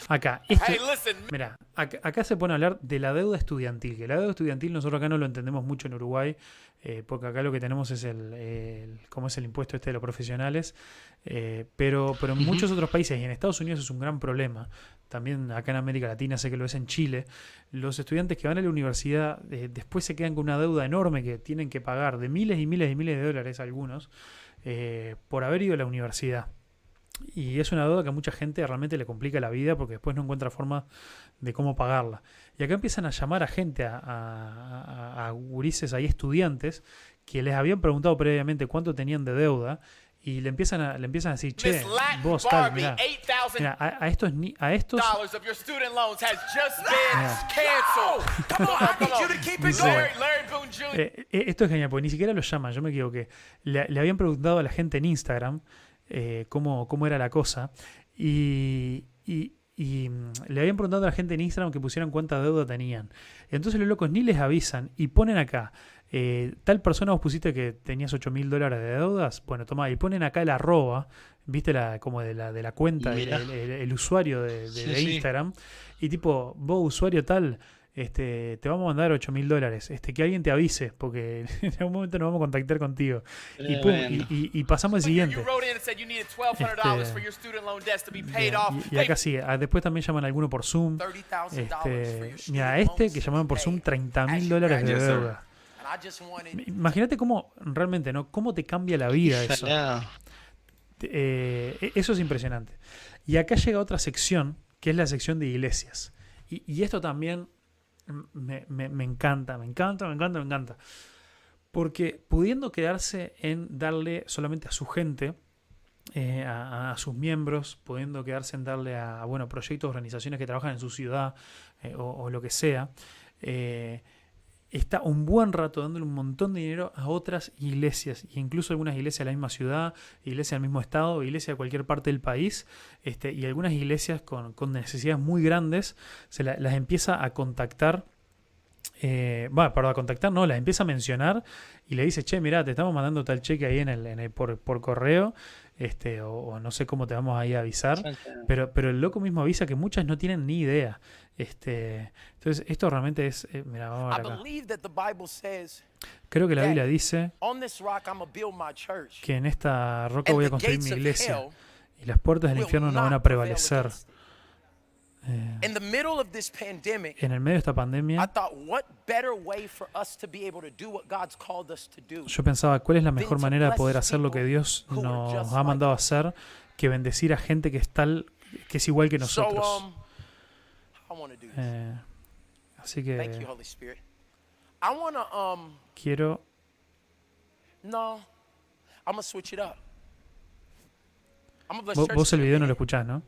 [0.07, 4.31] Acá, este, mira, acá, se pone a hablar de la deuda estudiantil, que la deuda
[4.31, 6.35] estudiantil nosotros acá no lo entendemos mucho en Uruguay,
[6.81, 10.01] eh, porque acá lo que tenemos es el, ¿cómo es el impuesto este de los
[10.01, 10.73] profesionales,
[11.25, 14.69] eh, pero, pero en muchos otros países y en Estados Unidos es un gran problema,
[15.09, 17.25] también acá en América Latina sé que lo es en Chile,
[17.71, 21.23] los estudiantes que van a la universidad eh, después se quedan con una deuda enorme
[21.23, 24.09] que tienen que pagar de miles y miles y miles de dólares algunos
[25.29, 26.47] por haber ido a la universidad.
[27.33, 30.15] y es una deuda que a mucha gente realmente le complica la vida porque después
[30.15, 30.85] no encuentra forma
[31.39, 32.21] de cómo pagarla.
[32.57, 36.83] Y acá empiezan a llamar a gente, a, a, a, ahí estudiantes,
[37.25, 39.79] que les habían preguntado previamente cuánto tenían de deuda
[40.21, 41.81] y le empiezan a, le empiezan a decir, che,
[42.21, 42.95] vos tal, mirá,
[43.57, 45.01] mirá a, a, estos ni, a estos
[51.31, 53.29] eh, esto es genial, porque ni siquiera lo llaman, yo me equivoqué.
[53.63, 55.61] Le, le habían preguntado a la gente en Instagram
[56.09, 57.71] eh, cómo, cómo, era la cosa
[58.15, 62.41] y, y, y, mm, le habían preguntado a la gente en Instagram que pusieran cuánta
[62.41, 63.13] deuda tenían.
[63.49, 65.71] Entonces los locos ni les avisan y ponen acá
[66.11, 69.95] eh, tal persona vos pusiste que tenías 8 mil dólares de deudas, bueno, toma, y
[69.95, 71.07] ponen acá el arroba,
[71.45, 75.53] viste la, como de la, de la cuenta, el, el, usuario de, de, de Instagram,
[75.99, 77.59] y tipo, vos usuario tal,
[77.95, 81.73] este, te vamos a mandar 8 mil dólares, este, que alguien te avise, porque en
[81.79, 83.23] algún momento nos vamos a contactar contigo.
[83.57, 85.35] Y, pum, y, y, y, pasamos al siguiente.
[88.77, 90.97] Este, y, acá sí, ah, después también llaman a alguno por Zoom.
[91.51, 95.43] Este, mira, a este que llamaban por Zoom 30 mil dólares de deuda.
[96.67, 98.31] Imagínate cómo realmente, ¿no?
[98.31, 99.67] Cómo te cambia la vida eso.
[101.01, 102.77] Eh, e, eso es impresionante.
[103.25, 106.13] Y acá llega otra sección, que es la sección de iglesias.
[106.49, 107.47] Y, y esto también
[108.33, 110.77] me, me, me, encanta, me encanta, me encanta, me encanta.
[111.71, 115.35] Porque pudiendo quedarse en darle solamente a su gente,
[116.15, 120.47] eh, a, a, sus miembros, pudiendo quedarse en darle a, a bueno, proyectos, organizaciones que
[120.47, 121.35] trabajan en su ciudad
[121.83, 122.89] eh, o, o, lo que sea,
[123.41, 124.01] eh,
[124.71, 128.95] está un buen rato dándole un montón de dinero a otras iglesias, e incluso algunas
[128.95, 129.93] iglesias de la misma ciudad,
[130.23, 132.67] iglesias del mismo estado, iglesias de cualquier parte del país,
[133.03, 135.95] este, y algunas iglesias con, con necesidades muy grandes,
[136.29, 138.05] se la, las empieza a contactar.
[139.01, 141.43] Eh, bueno, para contactar, no, las empieza a mencionar
[141.87, 144.29] y le dice, che, mira, te estamos mandando tal cheque ahí en el, en el
[144.29, 145.33] por, por correo,
[145.77, 148.01] este, o, o, no sé cómo te vamos ahí a avisar,
[148.47, 150.99] pero, pero el loco mismo avisa que muchas no tienen ni idea.
[151.39, 153.47] Este, entonces, esto realmente es.
[153.53, 154.43] Eh, mira, vamos a ver acá.
[156.27, 157.31] Creo que la Biblia dice
[159.21, 161.47] que en esta roca voy a construir mi iglesia
[162.01, 163.89] y las puertas del infierno no van a prevalecer.
[165.27, 165.59] Eh,
[167.19, 168.21] en el medio de esta pandemia,
[172.27, 175.63] yo pensaba, ¿cuál es la mejor manera de poder hacer lo que Dios nos ha
[175.63, 176.33] mandado a hacer
[176.75, 178.25] que bendecir a gente que es tal,
[178.69, 179.83] que es igual que nosotros?
[181.09, 181.95] Um, eh,
[182.77, 183.99] así que Thank you, Holy Spirit.
[184.81, 186.39] I wanna, um, quiero.
[187.83, 188.21] No,
[189.05, 189.77] I'm gonna switch it up.
[191.83, 193.21] Vos, vos el video no lo escuchás, ¿no?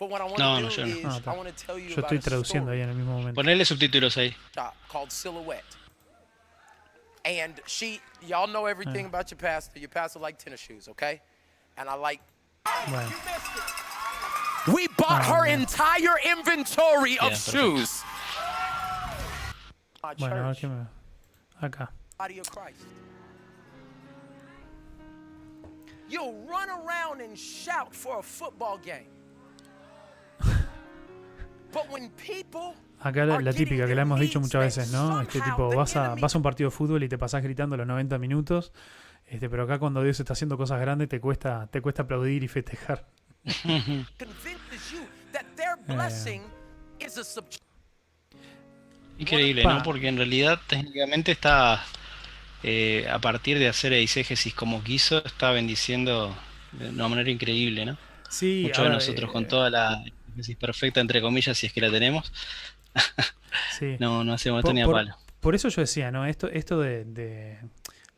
[0.00, 1.10] No, no, yo no.
[1.10, 1.20] Ah,
[1.76, 3.34] yo estoy traduciendo ahí en el mismo momento.
[3.34, 4.34] Ponele subtítulos ahí.
[4.88, 5.64] Called Silhouette.
[7.24, 9.08] And she, y'all know everything ah.
[9.08, 9.78] about your pastor.
[9.78, 11.20] Your pastor like tennis shoes, okay?
[11.76, 12.20] And I like.
[12.88, 13.10] Bueno.
[14.66, 18.02] We bought her entire inventory of shoes.
[20.18, 20.86] Bueno, aquí me...
[21.60, 21.90] acá.
[26.08, 29.10] You'll run around and shout for a football game.
[31.72, 35.20] But when people Acá la, la, típica que la hemos dicho muchas veces, ¿no?
[35.20, 37.86] Este tipo, vas a, vas a un partido de fútbol y te pasás gritando los
[37.86, 38.72] 90 minutos,
[39.26, 42.48] este, pero acá cuando Dios está haciendo cosas grandes te cuesta, te cuesta aplaudir y
[42.48, 43.06] festejar.
[49.18, 49.82] Increíble, ¿no?
[49.82, 51.84] Porque en realidad técnicamente está,
[52.62, 56.36] eh, a partir de hacer eisegesis como quiso, está bendiciendo
[56.72, 57.98] de una manera increíble, ¿no?
[58.28, 58.62] Sí.
[58.66, 61.90] Muchos de nosotros con eh, toda la eisegesis perfecta, entre comillas, si es que la
[61.90, 62.32] tenemos,
[63.76, 63.96] sí.
[64.00, 65.16] no, no hacemos esto ni a palo.
[65.40, 66.26] Por eso yo decía, ¿no?
[66.26, 67.58] Esto, esto de, de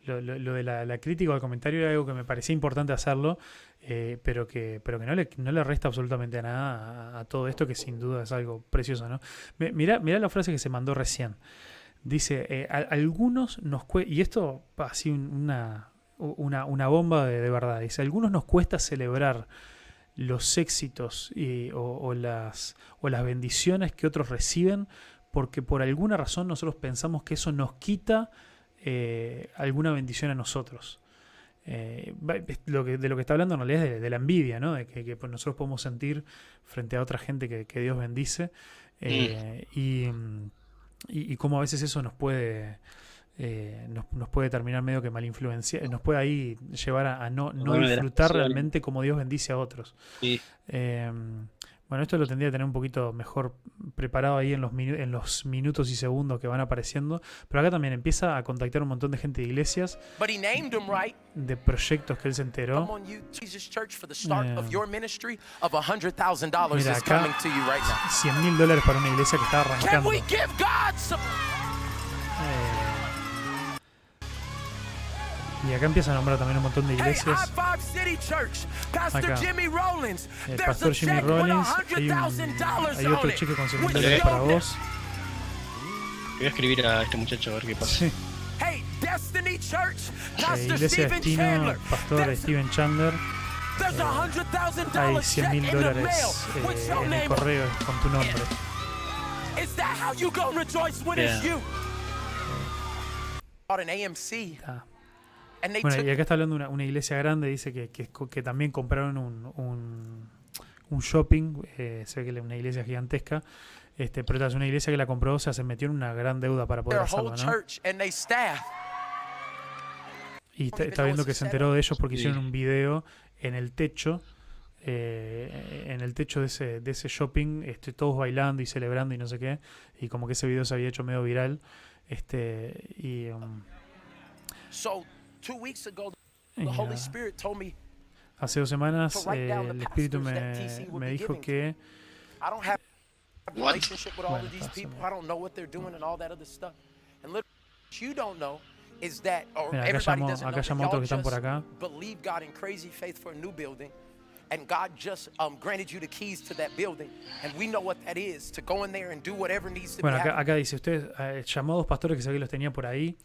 [0.04, 3.38] lo, de la, crítica o el comentario era algo que me parecía importante hacerlo,
[3.80, 7.66] eh, pero que, pero que no, le, no le resta absolutamente nada a, todo esto,
[7.66, 9.20] que sin duda es algo precioso, ¿no?
[9.58, 11.36] Mirá, mirá la frase que se mandó recién.
[12.02, 18.30] Dice, eh, algunos nos cuesta, y esto así una, una, bomba de, verdad, dice, algunos
[18.30, 19.48] nos cuesta celebrar
[20.16, 21.32] los éxitos
[21.74, 24.88] o, las, o las bendiciones que otros reciben
[25.30, 28.30] porque por alguna razón nosotros pensamos que eso nos quita
[28.84, 31.00] eh, alguna bendición a nosotros.
[31.66, 32.14] Eh,
[32.66, 34.74] lo que, de lo que está hablando en realidad es de, de la envidia, ¿no?
[34.74, 36.24] De que, que pues nosotros podemos sentir
[36.64, 38.50] frente a otra gente que, que Dios bendice
[39.00, 40.06] eh, y,
[41.08, 42.78] y, y, cómo a veces eso nos puede
[43.38, 47.30] eh, nos, nos, puede terminar medio que mal influencia, nos puede ahí llevar a, a
[47.30, 49.94] no, no disfrutar realmente como Dios bendice a otros.
[50.20, 50.40] Sí.
[50.68, 51.10] Eh,
[51.90, 53.56] Bueno, esto lo tendría que tener un poquito mejor
[53.96, 57.20] preparado ahí en los, en los minutos y segundos que van apareciendo.
[57.48, 59.98] Pero acá también empieza a contactar un montón de gente de iglesias,
[61.34, 62.86] de proyectos que él se enteró.
[66.76, 67.22] Mira, acá
[68.08, 70.08] 100 mil dólares para una iglesia que está arrancando.
[75.68, 77.38] Y acá empieza a nombrar también un montón de iglesias.
[77.42, 77.52] Acá,
[80.48, 81.68] el pastor Jimmy Rollins.
[81.68, 82.12] Hay, un,
[82.98, 84.76] hay otro cheque con 100 dólares para vos.
[86.36, 87.94] Voy a escribir a este muchacho a ver qué pasa.
[87.98, 88.12] Sí.
[90.46, 91.44] Eh, iglesia Destino,
[91.90, 93.14] pastor Steven Chandler.
[93.14, 93.18] Eh,
[94.98, 96.04] hay 100 mil dólares
[96.56, 96.60] eh,
[97.04, 98.32] en el correo con tu nombre.
[101.38, 101.42] Yeah.
[104.66, 104.84] Ah.
[105.82, 109.18] Bueno, y acá está hablando una, una iglesia grande, dice que, que, que también compraron
[109.18, 110.28] un, un,
[110.90, 113.42] un shopping, eh, se ve que es una iglesia gigantesca,
[113.96, 116.40] este, pero es una iglesia que la compró, o sea, se metió en una gran
[116.40, 117.36] deuda para poder hacerlo, ¿no?
[120.54, 123.04] Y está, está, viendo que se enteró de ellos porque hicieron un video
[123.38, 124.20] en el techo,
[124.82, 129.18] eh, en el techo de ese, de ese shopping, este, todos bailando y celebrando y
[129.18, 129.58] no sé qué,
[130.00, 131.60] y como que ese video se había hecho medio viral,
[132.08, 133.28] este, y...
[133.28, 133.62] Um,
[138.38, 140.32] Hace dos semanas eh, el Espíritu me,
[140.92, 141.74] me dijo que...
[142.40, 142.56] Bueno,
[149.72, 151.62] Mira, acá llamo, acá llamo a otros que están por acá.
[154.50, 157.10] and God just um, granted you the keys to that building,
[157.42, 160.02] and we know what that is to go in there and do whatever needs to
[160.02, 160.22] bueno, be.
[160.24, 162.72] Bueno, acá, acá dice usted eh, llamó a dos pastores que sabía que los tenía
[162.72, 163.16] por ahí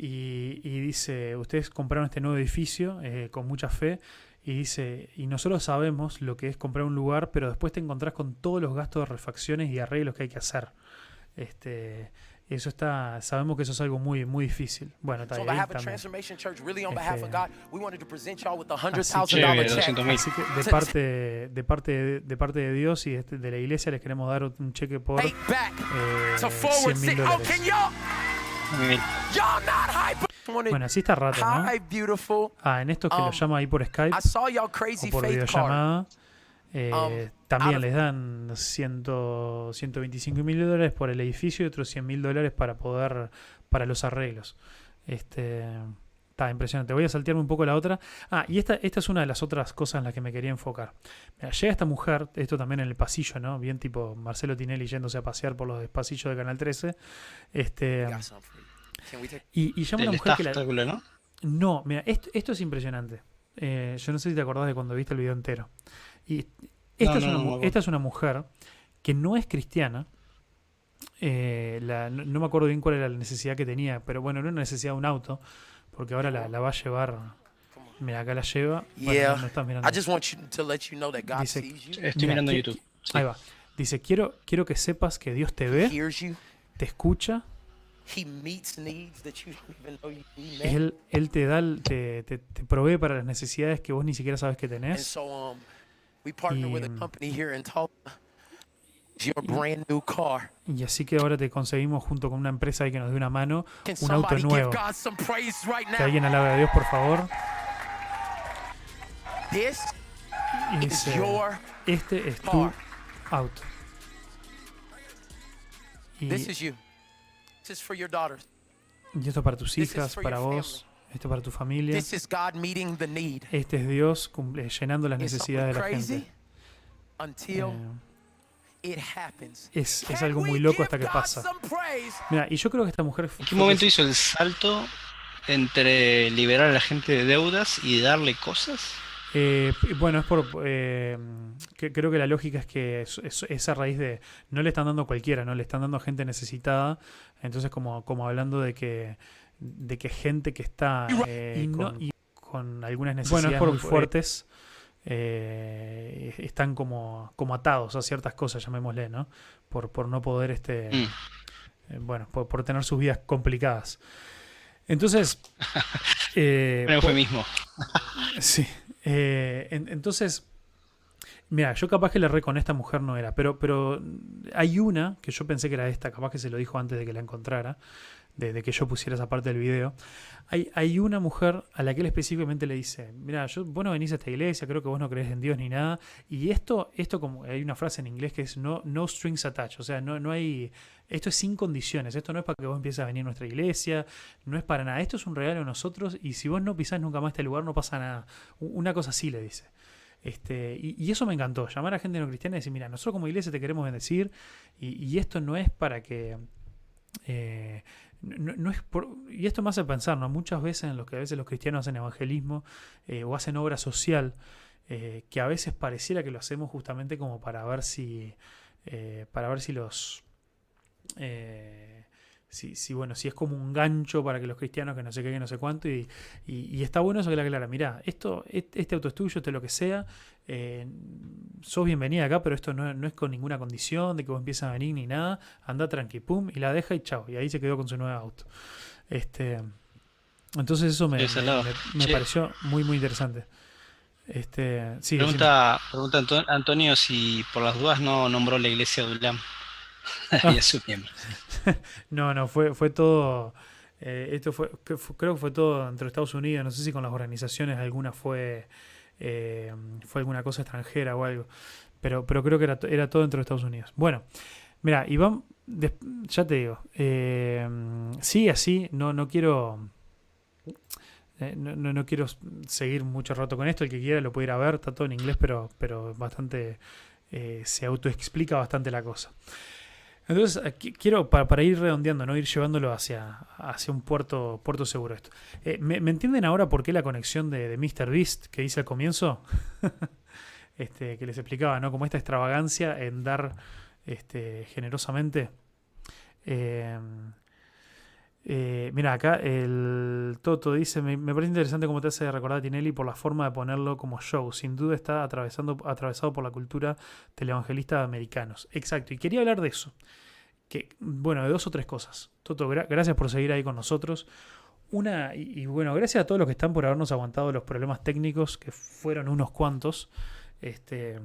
[0.00, 3.98] y, dice, ustedes compraron este nuevo edificio eh, con mucha fe
[4.44, 8.14] y dice, y nosotros sabemos lo que es comprar un lugar, pero después te encontrás
[8.14, 10.68] con todos los gastos de refacciones y arreglos que hay que hacer.
[11.34, 12.12] Este,
[12.48, 14.94] eso está, sabemos que eso es algo muy, muy difícil.
[15.02, 15.94] Bueno, está ahí también.
[15.94, 16.08] Este,
[20.14, 23.90] así que de parte, de parte, de parte de Dios y de, de la iglesia
[23.90, 25.34] les queremos dar un cheque por eh,
[26.38, 27.48] 100 mil dólares.
[30.70, 31.46] Bueno, así está rato, ¿no?
[32.62, 36.06] Ah, en estos que lo um, llama ahí por Skype o por videollamada,
[36.72, 39.04] eh, um, también les dan 100,
[39.72, 43.30] 125 mil dólares por el edificio y otros 100 mil dólares para poder,
[43.68, 44.56] para los arreglos.
[45.06, 45.66] Este,
[46.38, 46.94] está impresionante.
[46.94, 47.98] Voy a saltearme un poco la otra.
[48.30, 50.50] Ah, y esta, esta es una de las otras cosas en las que me quería
[50.50, 50.94] enfocar.
[51.40, 53.58] llega esta mujer, esto también en el pasillo, ¿no?
[53.58, 56.94] Bien tipo Marcelo Tinelli yéndose a pasear por los pasillos de Canal 13.
[57.52, 58.06] Este,
[59.52, 60.84] y, y llama a una mujer que la...
[60.84, 61.02] ¿no?
[61.42, 63.22] No, mira, esto, esto es impresionante.
[63.56, 65.68] Eh, yo no sé si te acordás de cuando viste el video entero.
[66.24, 66.46] Y
[66.96, 68.44] esta, es, una, esta es una mujer
[69.02, 70.06] que no es cristiana.
[71.20, 74.60] Eh, no, me acuerdo bien cuál era la necesidad que tenía, pero bueno, era una
[74.60, 75.40] necesidad de un auto
[75.98, 77.18] porque ahora la, la va a llevar.
[77.98, 78.84] Mira, acá la lleva.
[78.96, 79.34] Yeah.
[79.34, 79.88] no estás mirando.
[79.88, 82.00] I just want you to let you know that God Dice, sees you.
[82.00, 82.80] Estoy mirando YouTube.
[83.14, 83.36] Ahí va.
[83.76, 85.88] Dice, quiero, quiero que sepas que Dios te ve,
[86.76, 87.42] te escucha.
[90.62, 94.38] Él, él te da, te, te, te, provee para las necesidades que vos ni siquiera
[94.38, 95.16] sabes que tenés.
[95.16, 95.58] Um,
[96.24, 96.32] y,
[96.64, 98.20] with a company here in Tulsa.
[99.18, 100.50] Your brand new car.
[100.66, 103.30] Y así que ahora te conseguimos junto con una empresa ahí que nos dé una
[103.30, 103.64] mano
[104.00, 104.70] un auto nuevo.
[104.70, 107.28] Right que alguien alabe a Dios, por favor.
[109.50, 109.80] This
[110.72, 111.20] y dice,
[111.86, 112.70] este es tu
[113.30, 113.62] auto.
[116.20, 116.74] Y, This is you.
[117.62, 118.48] This is for your daughters.
[119.14, 121.94] y esto para tus hijas, para vos, esto para tu familia.
[121.94, 123.44] This is God meeting the need.
[123.52, 124.30] Este es Dios
[124.80, 126.32] llenando las necesidades de la gente.
[127.20, 128.07] Until eh,
[128.82, 131.42] es, es, algo muy loco hasta que pasa.
[132.30, 133.30] Mira, y yo creo que esta mujer.
[133.38, 134.86] ¿En qué momento hizo el salto
[135.46, 138.94] entre liberar a la gente de deudas y darle cosas?
[139.34, 140.46] Eh, bueno, es por.
[140.64, 141.18] Eh,
[141.76, 144.20] que, creo que la lógica es que es, a raíz de.
[144.50, 145.54] No le están dando a cualquiera, ¿no?
[145.54, 146.98] Le están dando a gente necesitada.
[147.42, 149.18] Entonces, como, como hablando de que.
[149.58, 151.08] De que gente que está.
[151.26, 151.68] Eh,
[152.34, 154.46] con, algunas necesidades muy fuertes
[155.10, 159.26] eh, están como, como atados a ciertas cosas, llamémosle, ¿no?
[159.70, 161.94] Por, por no poder, este, mm.
[161.94, 163.98] eh, bueno, por, tener sus vidas complicadas.
[164.86, 165.40] Entonces...
[166.34, 167.44] Eh, fue mismo.
[168.38, 168.64] sí.
[169.02, 170.46] Eh, entonces,
[171.48, 174.00] mira, yo capaz que le re con esta mujer no era, pero, pero
[174.54, 177.06] hay una que yo pensé que era esta, capaz que se lo dijo antes de
[177.06, 177.78] que la encontrara,
[178.38, 179.94] de, que yo pusiera esa parte del video.
[180.46, 183.90] Hay, hay, una mujer a la que él específicamente le dice, mira, yo, vos no
[183.90, 185.98] venís a esta iglesia, creo que vos no crees en Dios ni nada.
[186.28, 189.80] Y esto, esto como hay una frase en inglés que es no, no strings attached,
[189.80, 190.72] o sea, no, no hay,
[191.08, 193.46] esto es sin condiciones, esto no es para que vos empieces a venir a nuestra
[193.46, 194.06] iglesia,
[194.46, 197.00] no es para nada, esto es un regalo de nosotros y si vos no pisás
[197.00, 198.26] nunca más este lugar no pasa nada.
[198.60, 199.64] Una cosa así le dice.
[200.22, 203.28] Este, y, eso me encantó, llamar a gente no cristiana y decir, mira, nosotros como
[203.28, 204.30] iglesia te queremos bendecir
[204.80, 206.38] y, y esto no es para que...
[207.26, 207.82] Eh,
[208.20, 208.82] no, es
[209.30, 210.28] y esto me hace pensar, ¿no?
[210.28, 212.64] Muchas veces en lo que a veces los cristianos hacen evangelismo
[213.06, 214.34] eh, o hacen obra social,
[214.88, 218.34] eh, que a veces pareciera que lo hacemos justamente como para ver si,
[219.32, 220.24] para ver si los,
[222.50, 225.30] si, bueno, si es como un gancho para que los cristianos que no sé qué,
[225.30, 226.08] que no sé cuánto, y,
[226.82, 229.68] está bueno eso que la clara, mirá, esto, este auto es tuyo, este lo que
[229.68, 230.06] sea,
[230.46, 230.86] eh,
[231.60, 234.72] sos bienvenida acá, pero esto no, es con ninguna condición de que vos empieces a
[234.72, 237.76] venir ni nada, anda tranqui, pum, y la deja y chao, y ahí se quedó
[237.76, 238.44] con su nuevo auto.
[239.10, 239.62] Este,
[240.56, 241.18] entonces eso me,
[241.94, 243.44] me, pareció muy, muy interesante.
[244.26, 249.38] Este, sí, pregunta, pregunta Antonio si por las dudas no nombró la iglesia de Ulam.
[252.10, 253.54] no, no, fue, fue todo.
[254.00, 256.64] Eh, esto fue, creo que fue todo entre Estados Unidos.
[256.64, 258.68] No sé si con las organizaciones alguna fue,
[259.18, 259.74] eh,
[260.06, 261.48] fue alguna cosa extranjera o algo.
[262.00, 263.92] Pero, pero creo que era, era todo dentro de Estados Unidos.
[263.96, 264.22] Bueno,
[264.82, 266.80] mira, Iván, ya te digo.
[266.94, 267.68] Eh,
[268.20, 269.90] sí, así, no, no quiero.
[271.56, 272.26] no, no, quiero
[272.68, 273.84] seguir mucho rato con esto.
[273.84, 274.76] El que quiera lo puede ir a ver.
[274.76, 276.78] Está todo en inglés, pero, pero bastante.
[277.64, 279.32] se autoexplica bastante la cosa.
[280.28, 282.36] Entonces, quiero, para, ir redondeando, ¿no?
[282.36, 285.30] ir llevándolo hacia, hacia un puerto, puerto seguro esto.
[285.64, 288.10] Eh, ¿me, entienden ahora por qué la conexión de, de Mr.
[288.10, 289.42] Beast que hice al comienzo?
[290.76, 291.90] este, que les explicaba, ¿no?
[291.90, 293.56] Como esta extravagancia en dar
[294.06, 295.50] este, generosamente.
[296.44, 296.98] Eh,
[298.50, 302.92] eh, mira, acá el Toto dice, me, parece interesante cómo te hace recordar a Tinelli
[302.92, 304.50] por la forma de ponerlo como show.
[304.52, 306.96] Sin duda está atravesando, atravesado por la cultura
[307.34, 308.66] televangelista de americanos.
[308.72, 309.92] Exacto, y quería hablar de eso.
[310.66, 312.30] Que, bueno, de dos o tres cosas.
[312.42, 314.26] Toto, gracias por seguir ahí con nosotros.
[314.90, 318.56] Una, y, bueno, gracias a todos los que están por habernos aguantado los problemas técnicos,
[318.56, 320.08] que fueron unos cuantos.
[320.62, 321.20] Este,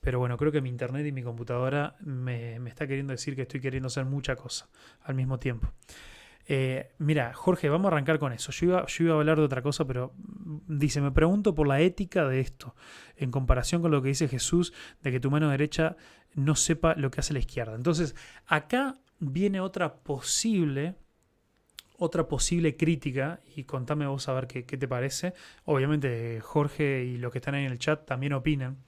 [0.00, 3.42] pero bueno, creo que mi internet y mi computadora me, me está queriendo decir que
[3.42, 4.68] estoy queriendo hacer mucha cosa
[5.02, 5.72] al mismo tiempo.
[6.52, 8.50] Eh, mira, Jorge, vamos a arrancar con eso.
[8.50, 11.68] Yo iba, yo iba, a hablar de otra cosa, pero mm, dice, me pregunto por
[11.68, 12.74] la ética de esto,
[13.16, 15.96] en comparación con lo que dice Jesús, de que tu mano derecha
[16.34, 17.76] no sepa lo que hace la izquierda.
[17.76, 18.16] Entonces,
[18.46, 20.96] acá viene otra posible,
[21.98, 25.34] otra posible crítica, y contame vos a ver qué, qué te parece.
[25.66, 28.78] Obviamente, Jorge y los que están ahí en el chat también opinan.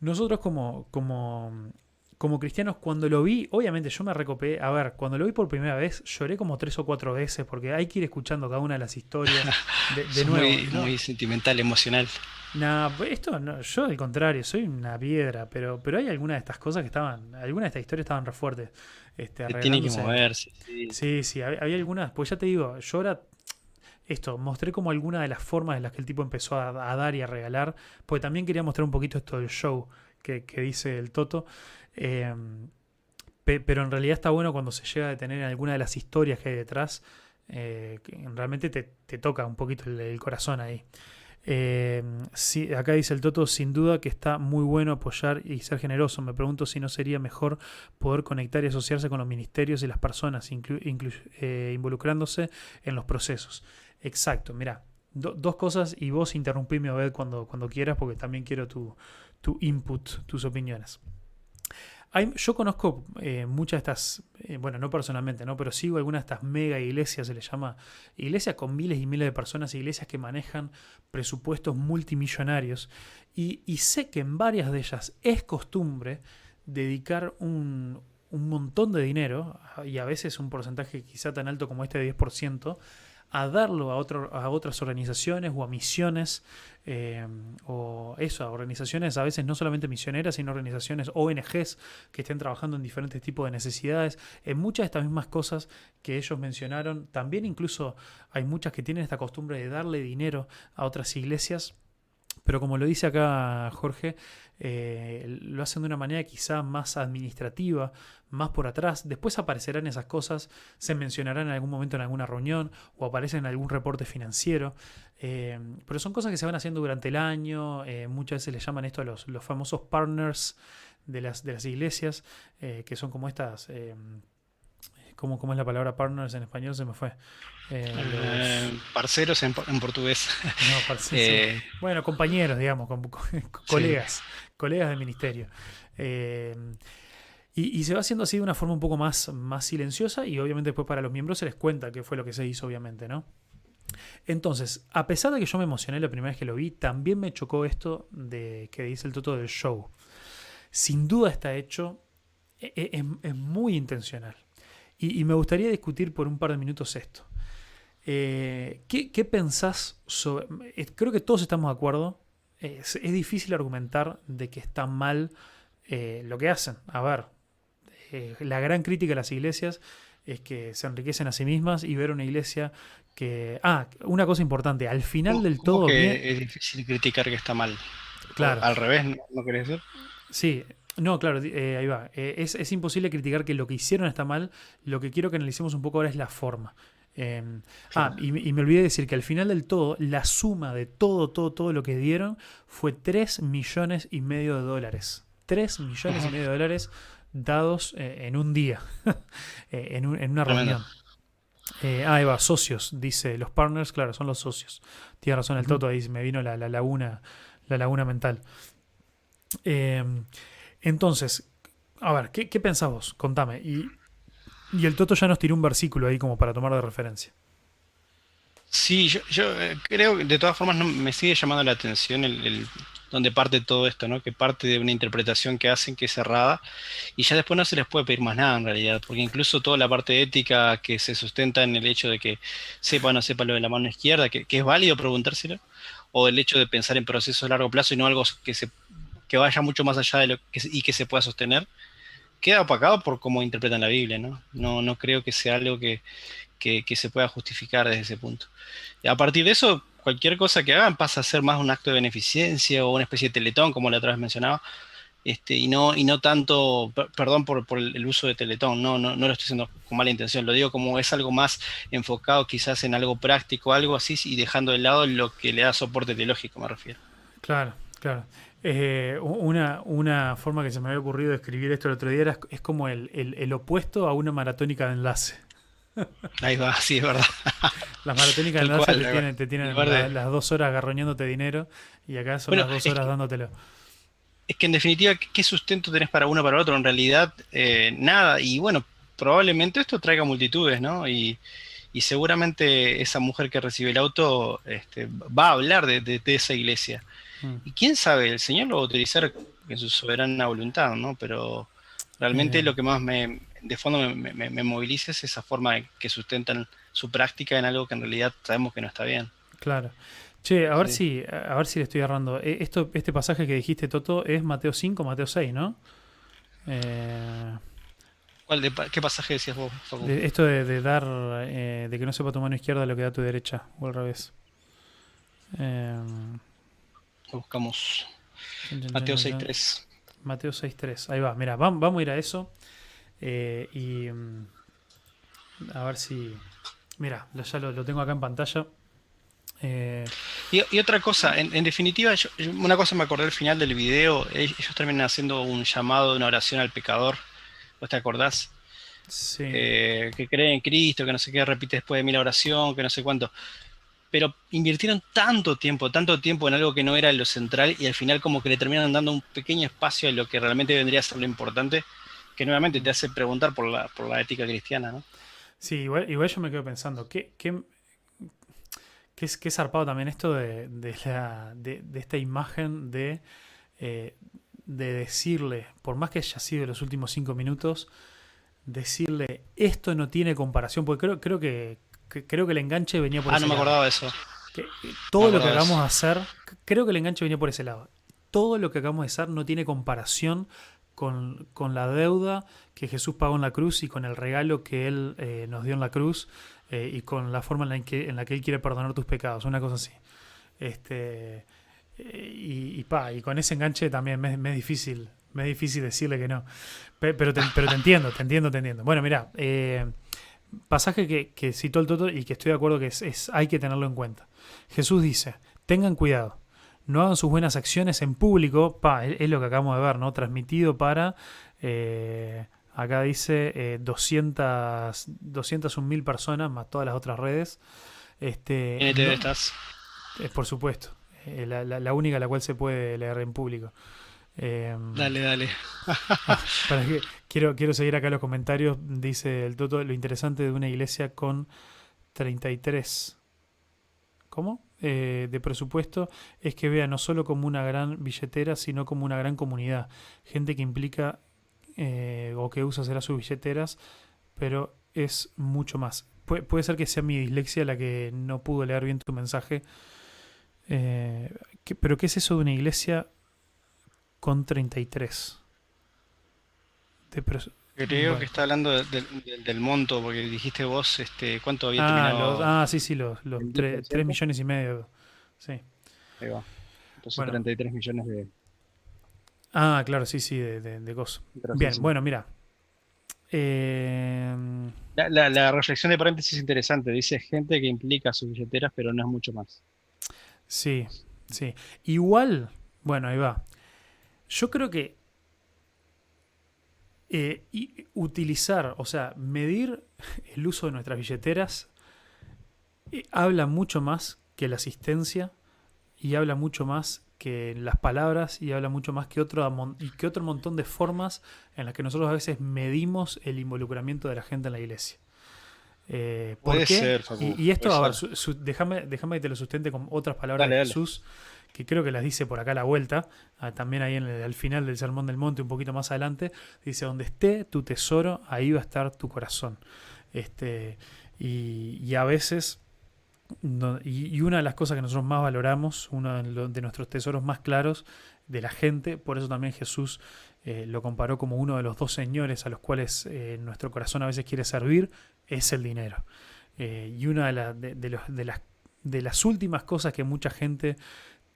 [0.00, 1.72] Nosotros como, como
[2.18, 4.60] como cristianos, cuando lo vi, obviamente yo me recopé.
[4.60, 7.72] A ver, cuando lo vi por primera vez, lloré como tres o cuatro veces porque
[7.72, 9.46] hay que ir escuchando cada una de las historias
[10.16, 10.48] de, nuevo.
[10.48, 12.08] Muy, muy sentimental, emocional.
[12.54, 16.38] No, pues esto no, yo al contrario, soy una piedra, pero, pero hay algunas de
[16.38, 18.70] estas cosas que estaban, algunas de estas historias estaban re fuertes.
[19.16, 20.50] Este, tiene que moverse.
[20.90, 23.20] Sí, sí, había, algunas, pues ya te digo, yo ahora
[24.08, 27.14] esto, mostré como algunas de las formas en las que el tipo empezó a, dar
[27.14, 27.76] y a regalar,
[28.06, 29.88] porque también quería mostrar un poquito esto del show
[30.22, 31.46] que, que dice el Toto.
[31.94, 32.68] Em,
[33.44, 36.50] pero en realidad está bueno cuando se llega a detener alguna de las historias que
[36.50, 37.02] hay detrás.
[37.48, 37.98] Eh,
[38.34, 40.84] realmente te, toca un poquito el, corazón ahí.
[41.44, 42.24] Em,
[42.76, 46.20] acá dice el Toto, sin duda que está muy bueno apoyar y ser generoso.
[46.20, 47.58] Me pregunto si no sería mejor
[47.98, 52.50] poder conectar y asociarse con los ministerios y las personas, eh, involucrándose
[52.82, 53.64] en los procesos.
[54.00, 58.96] Exacto, mira, dos cosas y vos interrumpime, Obed, cuando, cuando quieras, porque también quiero tu,
[59.40, 61.00] tu input, tus opiniones
[62.36, 65.56] yo conozco eh, muchas de estas, eh, bueno, no personalmente, ¿no?
[65.56, 67.76] pero sigo algunas de estas mega iglesias, se les llama
[68.16, 70.70] iglesias con miles y miles de personas, iglesias que manejan
[71.10, 72.88] presupuestos multimillonarios.
[73.34, 76.22] Y, sé que en varias de ellas es costumbre
[76.66, 78.00] dedicar un,
[78.30, 82.78] un montón de dinero, y a veces un porcentaje quizá tan alto como este 10%,
[83.30, 86.42] a darlo a, otro, a otras organizaciones o a misiones,
[86.86, 87.26] eh,
[87.66, 91.78] o eso, a organizaciones a veces no solamente misioneras, sino organizaciones ONGs
[92.12, 95.68] que estén trabajando en diferentes tipos de necesidades, en muchas de estas mismas cosas
[96.02, 97.06] que ellos mencionaron.
[97.08, 97.96] También incluso
[98.30, 101.74] hay muchas que tienen esta costumbre de darle dinero a otras iglesias.
[102.44, 104.16] Pero como lo dice acá Jorge,
[104.60, 107.92] eh, lo hacen de una manera quizá más administrativa,
[108.30, 109.08] más por atrás.
[109.08, 113.46] Después aparecerán esas cosas, se mencionarán en algún momento en alguna reunión o aparecen en
[113.46, 114.74] algún reporte financiero.
[115.18, 117.84] Eh, pero son cosas que se van haciendo durante el año.
[117.84, 120.56] Eh, muchas veces le llaman esto a los, los famosos partners
[121.06, 122.22] de las, de las iglesias,
[122.58, 123.70] que son como estas
[125.18, 126.74] ¿cómo, ¿cómo, es la palabra partners en español?
[126.74, 127.12] Se me fue.
[127.70, 130.30] Eh, parceros en, portugués.
[130.44, 131.62] No, parceros.
[131.80, 132.88] bueno, compañeros, digamos,
[133.66, 134.22] colegas,
[134.56, 135.48] colegas del ministerio.
[137.54, 140.68] Y, se va haciendo así de una forma un poco más, más silenciosa y obviamente
[140.68, 143.24] después para los miembros se les cuenta qué fue lo que se hizo, obviamente, ¿no?
[144.26, 147.18] Entonces, a pesar de que yo me emocioné la primera vez que lo vi, también
[147.18, 149.90] me chocó esto de que dice el Toto del show.
[150.70, 152.00] Sin duda está hecho,
[152.60, 154.36] e, e, es, muy intencional.
[155.00, 157.24] Y, me gustaría discutir por un par de minutos esto.
[158.04, 160.48] Eh, ¿qué, pensás sobre.?
[160.76, 162.20] Eh, creo que todos estamos de acuerdo.
[162.58, 165.30] Es, difícil argumentar de que está mal
[165.84, 166.76] eh, lo que hacen.
[166.88, 167.26] A ver,
[168.10, 169.80] eh, la gran crítica a las iglesias
[170.26, 172.72] es que se enriquecen a sí mismas y ver una iglesia
[173.14, 173.60] que...
[173.62, 175.86] Ah, una cosa importante, al final del todo...
[175.86, 177.76] Que Es difícil criticar que está mal.
[178.34, 178.62] Claro.
[178.62, 179.82] al revés, ¿no, querés decir?
[180.30, 180.64] Sí,
[180.98, 182.10] no, claro, eh, ahí va.
[182.14, 184.50] Eh, es, imposible criticar que lo que hicieron está mal.
[184.84, 186.74] Lo que quiero que analicemos un poco ahora es la forma.
[187.14, 187.62] Em,
[187.96, 191.30] ah, y, y, me olvidé decir que al final del todo, la suma de todo,
[191.30, 195.26] todo, todo lo que dieron fue 3 millones y medio de dólares.
[195.46, 196.90] 3 millones y medio de dólares
[197.32, 198.80] dados eh, en un día,
[199.70, 200.82] eh, en, una reunión.
[201.82, 204.82] Eh, ah, Eva, socios, dice, los partners, claro, son los socios.
[205.20, 207.22] Tiene razón el Toto, ahí me vino la, laguna,
[207.66, 208.40] la laguna mental.
[209.64, 210.24] Em,
[210.80, 211.44] entonces,
[212.00, 213.14] a ver, ¿qué, ¿qué, pensás vos?
[213.14, 213.58] Contame.
[213.58, 213.90] Y,
[214.84, 217.32] el Toto ya nos tiró un versículo ahí como para tomar de referencia.
[218.68, 222.66] Sí, yo, yo creo que de todas formas no, me sigue llamando la atención el,
[223.10, 224.22] donde parte todo esto, ¿no?
[224.22, 226.60] Que parte de una interpretación que hacen que es cerrada
[227.16, 229.76] y ya después no se les puede pedir más nada en realidad, porque incluso toda
[229.76, 232.38] la parte ética que se sustenta en el hecho de que
[232.80, 235.58] sepa o no sepa lo de la mano izquierda, que, es válido preguntárselo,
[236.12, 238.70] o el hecho de pensar en procesos a largo plazo y no algo que, se,
[239.28, 241.66] que vaya mucho más allá de lo que, y que se pueda sostener,
[242.40, 244.42] queda opacado por cómo interpretan la Biblia, ¿no?
[244.52, 246.00] No, no creo que sea algo que,
[246.58, 248.46] que se pueda justificar desde ese punto.
[249.02, 251.90] Y a partir de eso, cualquier cosa que hagan pasa a ser más un acto
[251.90, 254.62] de beneficencia o una especie de teletón, como la otra vez mencionaba,
[255.24, 259.26] este, y, no, y no tanto, perdón por, el uso de teletón, no, no, no
[259.26, 261.60] lo estoy haciendo con mala intención, lo digo como es algo más
[261.90, 265.72] enfocado quizás en algo práctico, algo así, y dejando de lado lo que le da
[265.72, 266.98] soporte teológico, me refiero.
[267.42, 268.24] Claro, claro.
[268.64, 272.22] Eh, una, una forma que se me había ocurrido de escribir esto el otro día
[272.22, 275.36] era, es como el, el opuesto a una maratónica de enlace.
[276.42, 277.24] Ahí va, sí, es verdad.
[278.04, 279.74] Las maratónicas de te tienen,
[280.14, 281.68] las dos horas agarroñándote dinero
[282.06, 283.50] y acá son las dos horas dándotelo.
[284.46, 286.74] Es que en definitiva, ¿qué sustento tenés para uno para el otro?
[286.74, 288.40] En realidad, eh, nada.
[288.40, 288.84] Y bueno,
[289.16, 291.06] probablemente esto traiga multitudes, ¿no?
[291.06, 291.38] Y,
[292.00, 297.02] seguramente esa mujer que recibe el auto este, va a hablar de, esa iglesia.
[297.42, 297.56] Mm.
[297.64, 299.32] Y quién sabe, el Señor lo va a utilizar
[299.68, 301.14] en su soberana voluntad, ¿no?
[301.16, 301.68] Pero
[302.18, 302.62] realmente eh.
[302.62, 306.66] lo que más me, de fondo me, me, moviliza es esa forma de que sustentan
[306.92, 309.30] su práctica en algo que en realidad sabemos que no está bien.
[309.60, 309.90] Claro.
[310.42, 312.40] Che, a ver si, a ver si le estoy agarrando.
[312.40, 315.76] Eh, esto, este pasaje que dijiste, Toto, es Mateo 5, Mateo 6, ¿no?
[316.66, 317.58] Eh,
[318.92, 319.70] ¿Qué pasaje decías vos,
[320.08, 321.04] esto de, dar,
[321.46, 323.94] eh, de que no sepa tu mano izquierda lo que da tu derecha, o al
[323.94, 324.32] revés.
[327.36, 328.06] Buscamos.
[328.92, 329.84] Mateo 6.3.
[330.24, 331.10] Mateo 6.3.
[331.10, 332.52] Ahí va, mira, vamos, vamos a ir a eso.
[333.20, 334.46] Eh, y mm,
[335.74, 336.34] a ver si.
[336.98, 338.66] Mira, ya lo, tengo acá en pantalla.
[339.60, 340.04] Eh,
[340.52, 342.14] y, otra cosa, en, definitiva,
[342.54, 346.60] una cosa me acordé al final del video, ellos terminan haciendo un llamado, una oración
[346.60, 347.16] al pecador,
[347.80, 348.52] ¿vos te acordás?
[349.08, 349.42] Sí.
[349.46, 352.76] Eh, que cree en Cristo, que no sé qué, repite después de mí la oración,
[352.76, 353.32] que no sé cuánto.
[354.10, 357.94] Pero invirtieron tanto tiempo, tanto tiempo en algo que no era lo central y al
[357.94, 361.02] final como que le terminan dando un pequeño espacio a lo que realmente vendría a
[361.02, 361.84] ser lo importante
[362.38, 365.02] que nuevamente te hace preguntar por la, por la ética cristiana, ¿no?
[365.58, 367.62] Sí, igual, yo me quedo pensando, ¿qué, qué,
[369.16, 373.20] qué, es, qué zarpado también esto de, de, la, de, esta imagen de,
[373.78, 374.16] eh,
[374.66, 377.88] de decirle, por más que haya sido los últimos cinco minutos,
[378.66, 381.78] decirle, esto no tiene comparación, porque creo, creo que,
[382.08, 383.54] creo que el enganche venía por ah, ese lado.
[383.54, 384.12] Ah, no me acordaba de eso.
[385.10, 386.20] todo lo que acabamos de hacer,
[386.64, 387.88] creo que el enganche venía por ese lado.
[388.30, 390.48] Todo lo que acabamos de hacer no tiene comparación
[390.98, 392.44] con, la deuda
[392.74, 395.74] que Jesús pagó en la cruz y con el regalo que Él eh, nos dio
[395.74, 396.28] en la cruz
[396.70, 399.04] eh, y con la forma en la, que, en la que Él quiere perdonar tus
[399.04, 399.92] pecados, una cosa así.
[400.58, 401.46] Este,
[401.98, 406.18] eh, y, pa, y con ese enganche también me, es difícil, me es difícil decirle
[406.18, 406.44] que no.
[406.98, 408.82] Pero te, pero te entiendo, te entiendo, te entiendo.
[408.82, 409.30] Bueno, mira,
[410.68, 413.58] pasaje que, que, citó el Toto y que estoy de acuerdo que es, hay que
[413.58, 414.28] tenerlo en cuenta.
[414.70, 415.34] Jesús dice,
[415.66, 416.38] tengan cuidado
[416.86, 420.14] no hagan sus buenas acciones en público, pa, es, lo que acabamos de ver, ¿no?
[420.14, 421.16] Transmitido para...
[421.60, 422.46] Eh,
[422.78, 427.58] Acá dice eh, 200, 201.000 personas, más todas las otras redes.
[428.20, 429.52] Este, NTV estás.
[430.20, 430.90] Eh, por supuesto.
[431.26, 433.72] Eh, la, la, única a la cual se puede leer en público.
[434.40, 435.48] Em, dale, dale.
[436.68, 438.78] para que, quiero, quiero seguir acá los comentarios.
[438.80, 441.48] Dice el Toto, lo interesante de una iglesia con
[442.12, 443.18] 33.
[444.28, 444.64] ¿Cómo?
[444.80, 446.08] Eh, de presupuesto
[446.40, 449.88] es que vea no solo como una gran billetera, sino como una gran comunidad.
[450.22, 451.18] Gente que implica
[451.76, 453.76] eh, o que usa será sus billeteras,
[454.36, 456.08] pero es mucho más.
[456.24, 459.62] puede ser que sea mi dislexia la que no pudo leer bien tu mensaje.
[460.68, 461.34] Eh,
[461.80, 463.08] ¿Pero qué es eso de una iglesia
[464.20, 465.38] con 33?
[467.10, 467.22] De
[467.86, 472.44] Creo que está hablando del monto, porque dijiste vos este, cuánto había ah, terminado.
[472.44, 474.88] ah, sí, sí, los, 3 millones y medio.
[475.38, 475.52] Sí.
[476.20, 476.42] Ahí va.
[476.96, 478.28] Entonces 33 millones de.
[479.52, 481.22] Ah, claro, sí, sí, de, de, cosas.
[481.56, 482.26] Bien, bueno, mira.
[483.30, 484.36] Eh...
[484.96, 486.90] La, la, reflexión de paréntesis es interesante.
[486.90, 489.62] Dice gente que implica sus billeteras, pero no es mucho más.
[490.48, 490.86] Sí,
[491.30, 491.54] sí.
[491.84, 492.50] Igual,
[492.82, 493.44] bueno, ahí va.
[494.28, 494.96] Yo creo que
[497.10, 497.44] eh,
[497.94, 499.82] utilizar, o sea, medir
[500.36, 501.68] el uso de nuestras billeteras
[502.92, 505.32] eh, habla mucho más que la asistencia
[505.96, 510.06] y habla mucho más que las palabras y habla mucho más que otro, y que
[510.06, 511.22] otro montón de formas
[511.56, 514.98] en las que nosotros a veces medimos el involucramiento de la gente en la iglesia.
[515.88, 517.94] Eh, puede ser, Y, esto, a ver,
[518.40, 521.02] déjame, déjame que te lo sustente con otras palabras de Jesús,
[521.58, 523.08] que creo que las dice por acá la vuelta,
[523.40, 526.30] ah, también ahí al final del Sermón del Monte, un poquito más adelante,
[526.64, 529.58] dice, donde esté tu tesoro, ahí va a estar tu corazón.
[530.12, 530.78] Este,
[531.18, 532.60] y, a veces,
[533.82, 537.84] y, una de las cosas que nosotros más valoramos, uno de, nuestros tesoros más claros
[538.28, 539.98] de la gente, por eso también Jesús
[540.44, 544.04] eh, lo comparó como uno de los dos señores a los cuales eh, nuestro corazón
[544.04, 544.90] a veces quiere servir,
[545.26, 546.04] es el dinero.
[546.56, 548.42] Eh, y una de, de, las,
[548.84, 550.76] de las últimas cosas que mucha gente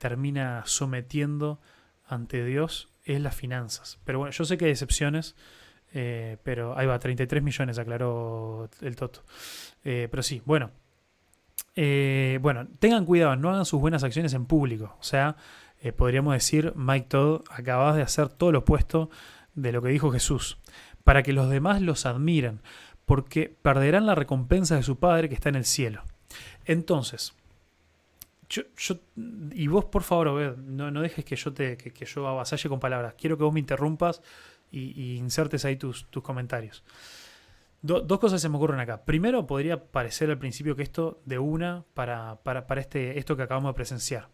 [0.03, 1.61] termina sometiendo
[2.05, 3.99] ante Dios es las finanzas.
[4.03, 5.37] Pero bueno, yo sé que hay excepciones,
[5.93, 9.23] eh, pero ahí va, 33 millones aclaró el Toto.
[9.85, 10.71] Eh, pero sí, bueno.
[12.41, 14.97] bueno, tengan cuidado, no hagan sus buenas acciones en público.
[14.99, 15.37] O sea,
[15.95, 19.09] podríamos decir, Mike Todd, acabas de hacer todo lo opuesto
[19.55, 20.57] de lo que dijo Jesús,
[21.05, 22.59] para que los demás los admiren
[23.05, 26.03] porque perderán la recompensa de su Padre que está en el cielo.
[26.65, 27.33] Entonces,
[28.61, 28.95] yo,
[29.53, 33.15] y vos por favor, no, no dejes que yo te que, yo avasalle con palabras.
[33.17, 34.21] Quiero que vos me interrumpas
[34.71, 36.83] y, insertes ahí tus, tus comentarios.
[37.81, 39.05] dos cosas se me ocurren acá.
[39.05, 43.43] Primero, podría parecer al principio que esto de una para, para, para este, esto que
[43.43, 44.29] acabamos de presenciar.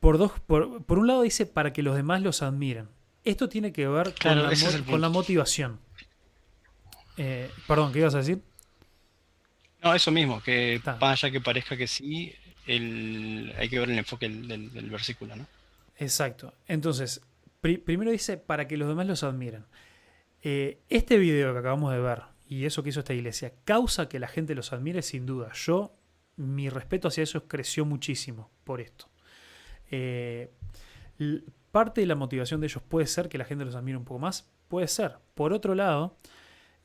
[0.00, 2.88] Por, dos, por, por, un lado dice para que los demás los admiren.
[3.24, 5.78] Esto tiene que ver con, con la motivación.
[7.16, 8.42] Eh, perdón, ¿qué ibas a decir?
[9.82, 12.32] No, eso mismo, que vaya que parezca que sí,
[12.66, 15.46] hay que ver el enfoque del, versículo, ¿no?
[15.98, 16.54] Exacto.
[16.66, 17.20] Entonces,
[17.60, 19.64] primero dice, para que los demás los admiren.
[20.42, 24.18] Eh, este video que acabamos de ver y eso que hizo esta iglesia, causa que
[24.18, 25.52] la gente los admire sin duda.
[25.54, 25.94] Yo,
[26.36, 29.08] mi respeto hacia eso creció muchísimo por esto.
[29.90, 30.50] Eh,
[31.70, 34.18] parte de la motivación de ellos puede ser que la gente los admire un poco
[34.18, 35.18] más, puede ser.
[35.34, 36.16] Por otro lado,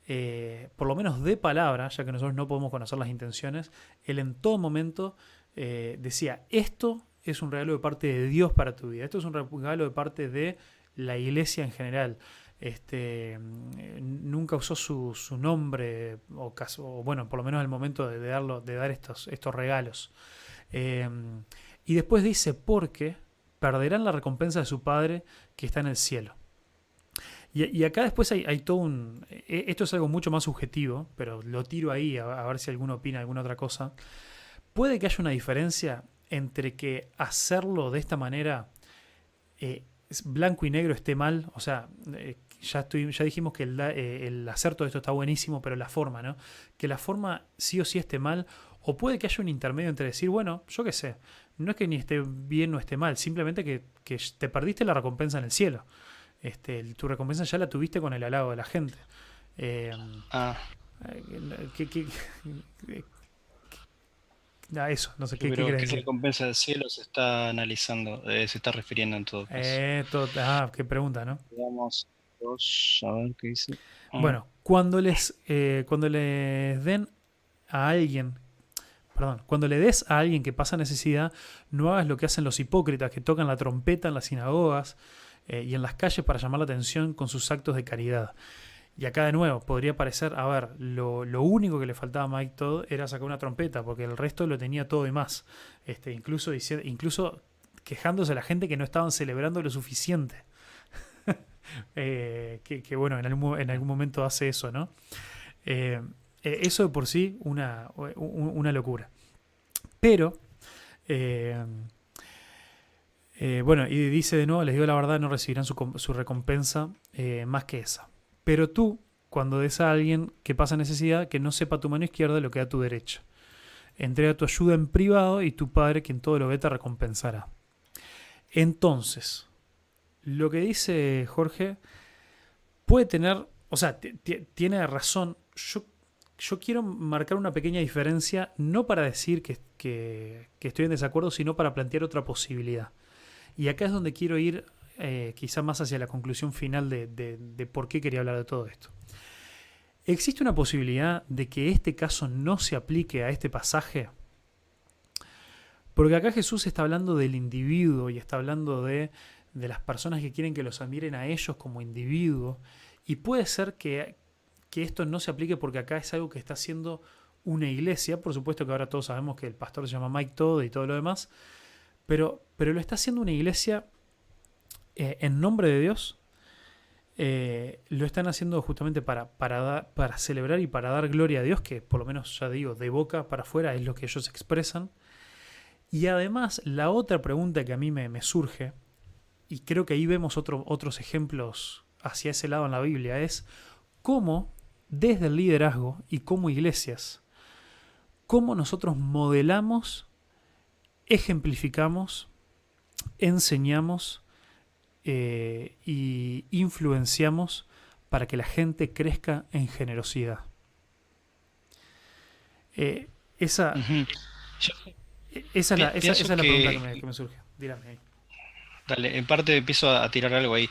[0.06, 3.70] eh, por lo menos de palabra, ya que nosotros no podemos conocer las intenciones,
[4.04, 5.16] él en todo momento
[5.60, 9.24] eh, decía, esto es un regalo de parte de Dios para tu vida, esto es
[9.24, 10.56] un regalo de parte de
[10.94, 12.18] la iglesia en general.
[12.60, 18.20] Este, mm, nunca usó su, nombre, o, o, bueno, por lo menos el momento de,
[18.20, 20.12] darlo, de dar estos, estos regalos.
[20.70, 21.42] Em,
[21.84, 23.16] y después dice, porque
[23.58, 25.24] perderán la recompensa de su Padre
[25.56, 26.36] que está en el cielo.
[27.52, 29.26] Y, acá después hay, todo un...
[29.28, 32.94] E, esto es algo mucho más subjetivo, pero lo tiro ahí a, ver si alguno
[32.94, 33.94] opina alguna otra cosa.
[34.78, 38.68] Puede que haya una diferencia entre que hacerlo de esta manera
[39.58, 39.82] eh,
[40.24, 44.28] blanco y negro esté mal, o sea, eh, ya, estoy, ya dijimos que el, eh,
[44.28, 46.36] el, hacer todo esto está buenísimo, pero la forma, ¿no?
[46.76, 48.46] Que la forma sí o sí esté mal,
[48.82, 51.16] o puede que haya un intermedio entre decir, bueno, yo qué sé,
[51.56, 54.94] no es que ni esté bien o esté mal, simplemente que, que te perdiste la
[54.94, 55.86] recompensa en el cielo.
[56.40, 58.98] Este, tu recompensa ya la tuviste con el halago de la gente.
[59.56, 59.90] Eh,
[60.30, 60.56] ah.
[64.76, 64.90] Ah.
[64.90, 68.72] eso, no sé qué, qué ¿qué recompensa del cielo se está analizando, eh, se está
[68.72, 69.60] refiriendo en todo caso?
[69.62, 70.04] Eh,
[70.36, 71.38] ah, qué pregunta, ¿no?
[73.02, 73.78] a ver qué dice.
[74.12, 74.20] Ah.
[74.20, 75.38] Bueno, cuando les,
[75.86, 77.08] cuando les den
[77.68, 78.38] a alguien
[79.18, 81.32] perdón, cuando le des a alguien que pasa necesidad,
[81.70, 84.96] no hagas lo que hacen los hipócritas que tocan la trompeta en las sinagogas
[85.48, 88.34] eh, y en las calles para llamar la atención con sus actos de caridad.
[88.98, 92.54] Y acá de nuevo podría parecer, a ver, lo, único que le faltaba a Mike
[92.56, 95.46] Todd era sacar una trompeta, porque el resto lo tenía todo y más.
[95.86, 96.52] Este, incluso,
[96.82, 97.40] incluso
[97.84, 100.44] quejándose a la gente que no estaban celebrando lo suficiente.
[101.96, 104.88] Eh, que, bueno, en algún, en algún momento hace eso, ¿no?
[105.66, 106.00] Eh,
[106.42, 109.10] eh, eso de por sí, una, una locura.
[110.00, 110.38] Pero,
[113.62, 116.88] bueno, y dice de nuevo, les digo la verdad, no recibirán su, su recompensa
[117.44, 118.08] más que esa.
[118.48, 118.98] Pero tú,
[119.28, 122.60] cuando des a alguien que pasa necesidad, que no sepa tu mano izquierda lo que
[122.60, 123.22] da tu derecha.
[123.94, 127.50] Entrega tu ayuda en privado y tu Padre, quien todo lo ve, te recompensará.
[128.48, 129.46] Entonces,
[130.22, 131.76] lo que dice Jorge
[132.86, 135.36] puede tener, o sea, tiene razón.
[135.54, 135.84] Yo,
[136.38, 141.54] yo, quiero marcar una pequeña diferencia, no para decir que, que, estoy en desacuerdo, sino
[141.54, 142.92] para plantear otra posibilidad.
[143.58, 144.64] Y acá es donde quiero ir
[145.00, 148.90] eh, quizá más hacia la conclusión final de, por qué quería hablar de todo esto.
[150.04, 154.10] ¿Existe una posibilidad de que este caso no se aplique a este pasaje?
[155.94, 159.12] Porque acá Jesús está hablando del individuo y está hablando de,
[159.54, 162.58] las personas que quieren que los admiren a ellos como individuo.
[163.06, 164.16] Y puede ser que,
[164.74, 167.02] esto no se aplique porque acá es algo que está haciendo
[167.44, 168.20] una iglesia.
[168.20, 170.86] Por supuesto que ahora todos sabemos que el pastor se llama Mike Todd y todo
[170.88, 171.28] lo demás.
[172.06, 173.86] Pero, pero lo está haciendo una iglesia
[174.98, 176.18] eh, en nombre de Dios.
[177.20, 181.60] Eh, lo están haciendo justamente para, para, para celebrar y para dar gloria a Dios,
[181.60, 184.90] que por lo menos ya digo, de boca para afuera es lo que ellos expresan.
[185.90, 188.72] Y además, la otra pregunta que a mí me, surge,
[189.48, 193.46] y creo que ahí vemos otros ejemplos hacia ese lado en la Biblia, es
[194.02, 194.52] cómo
[194.88, 197.22] desde el liderazgo y como iglesias,
[198.26, 200.08] cómo nosotros modelamos,
[201.06, 202.28] ejemplificamos,
[203.18, 204.22] enseñamos
[205.10, 207.66] eh, y influenciamos
[208.10, 210.40] para que la gente crezca en generosidad.
[212.76, 213.08] Eh,
[213.38, 213.72] esa,
[215.54, 215.92] esa es la,
[216.36, 217.38] pregunta que me, surge.
[217.56, 217.98] Dígame
[218.86, 220.68] Dale, en parte empiezo a tirar algo ahí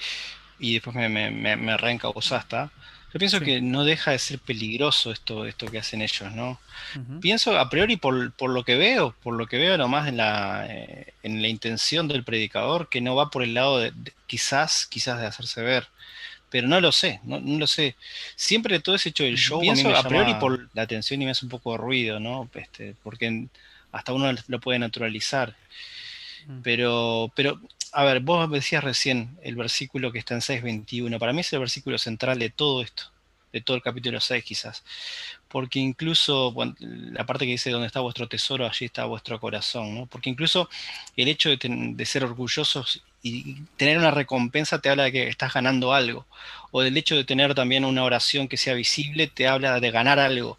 [0.59, 2.69] y después me, me, me, hasta.
[3.13, 6.59] Yo pienso que no deja de ser peligroso esto, esto que hacen ellos, ¿no?
[7.21, 8.13] Pienso a priori por,
[8.49, 12.23] lo que veo, por lo que veo nomás en la, eh, en la intención del
[12.23, 13.93] predicador, que no va por el lado de,
[14.25, 15.87] quizás, quizás de hacerse ver.
[16.49, 17.95] Pero no lo sé, no, lo sé.
[18.35, 19.59] Siempre todo ese hecho del show.
[19.59, 22.49] Pienso a, priori por la atención y me hace un poco de ruido, ¿no?
[22.53, 23.47] Este, porque
[23.91, 25.55] hasta uno lo puede naturalizar.
[26.45, 26.61] Mm.
[26.61, 27.59] Pero, pero,
[27.93, 31.19] a ver, vos decías recién el versículo que está en 6.21.
[31.19, 33.03] Para mí es el versículo central de todo esto,
[33.53, 34.83] de todo el capítulo 6 quizás.
[35.47, 40.05] Porque incluso, la parte que dice, donde está vuestro tesoro, allí está vuestro corazón, ¿no?
[40.05, 40.69] Porque incluso
[41.15, 45.53] el hecho de, de ser orgullosos y tener una recompensa te habla de que estás
[45.53, 46.25] ganando algo.
[46.71, 50.19] O del hecho de tener también una oración que sea visible, te habla de ganar
[50.19, 50.57] algo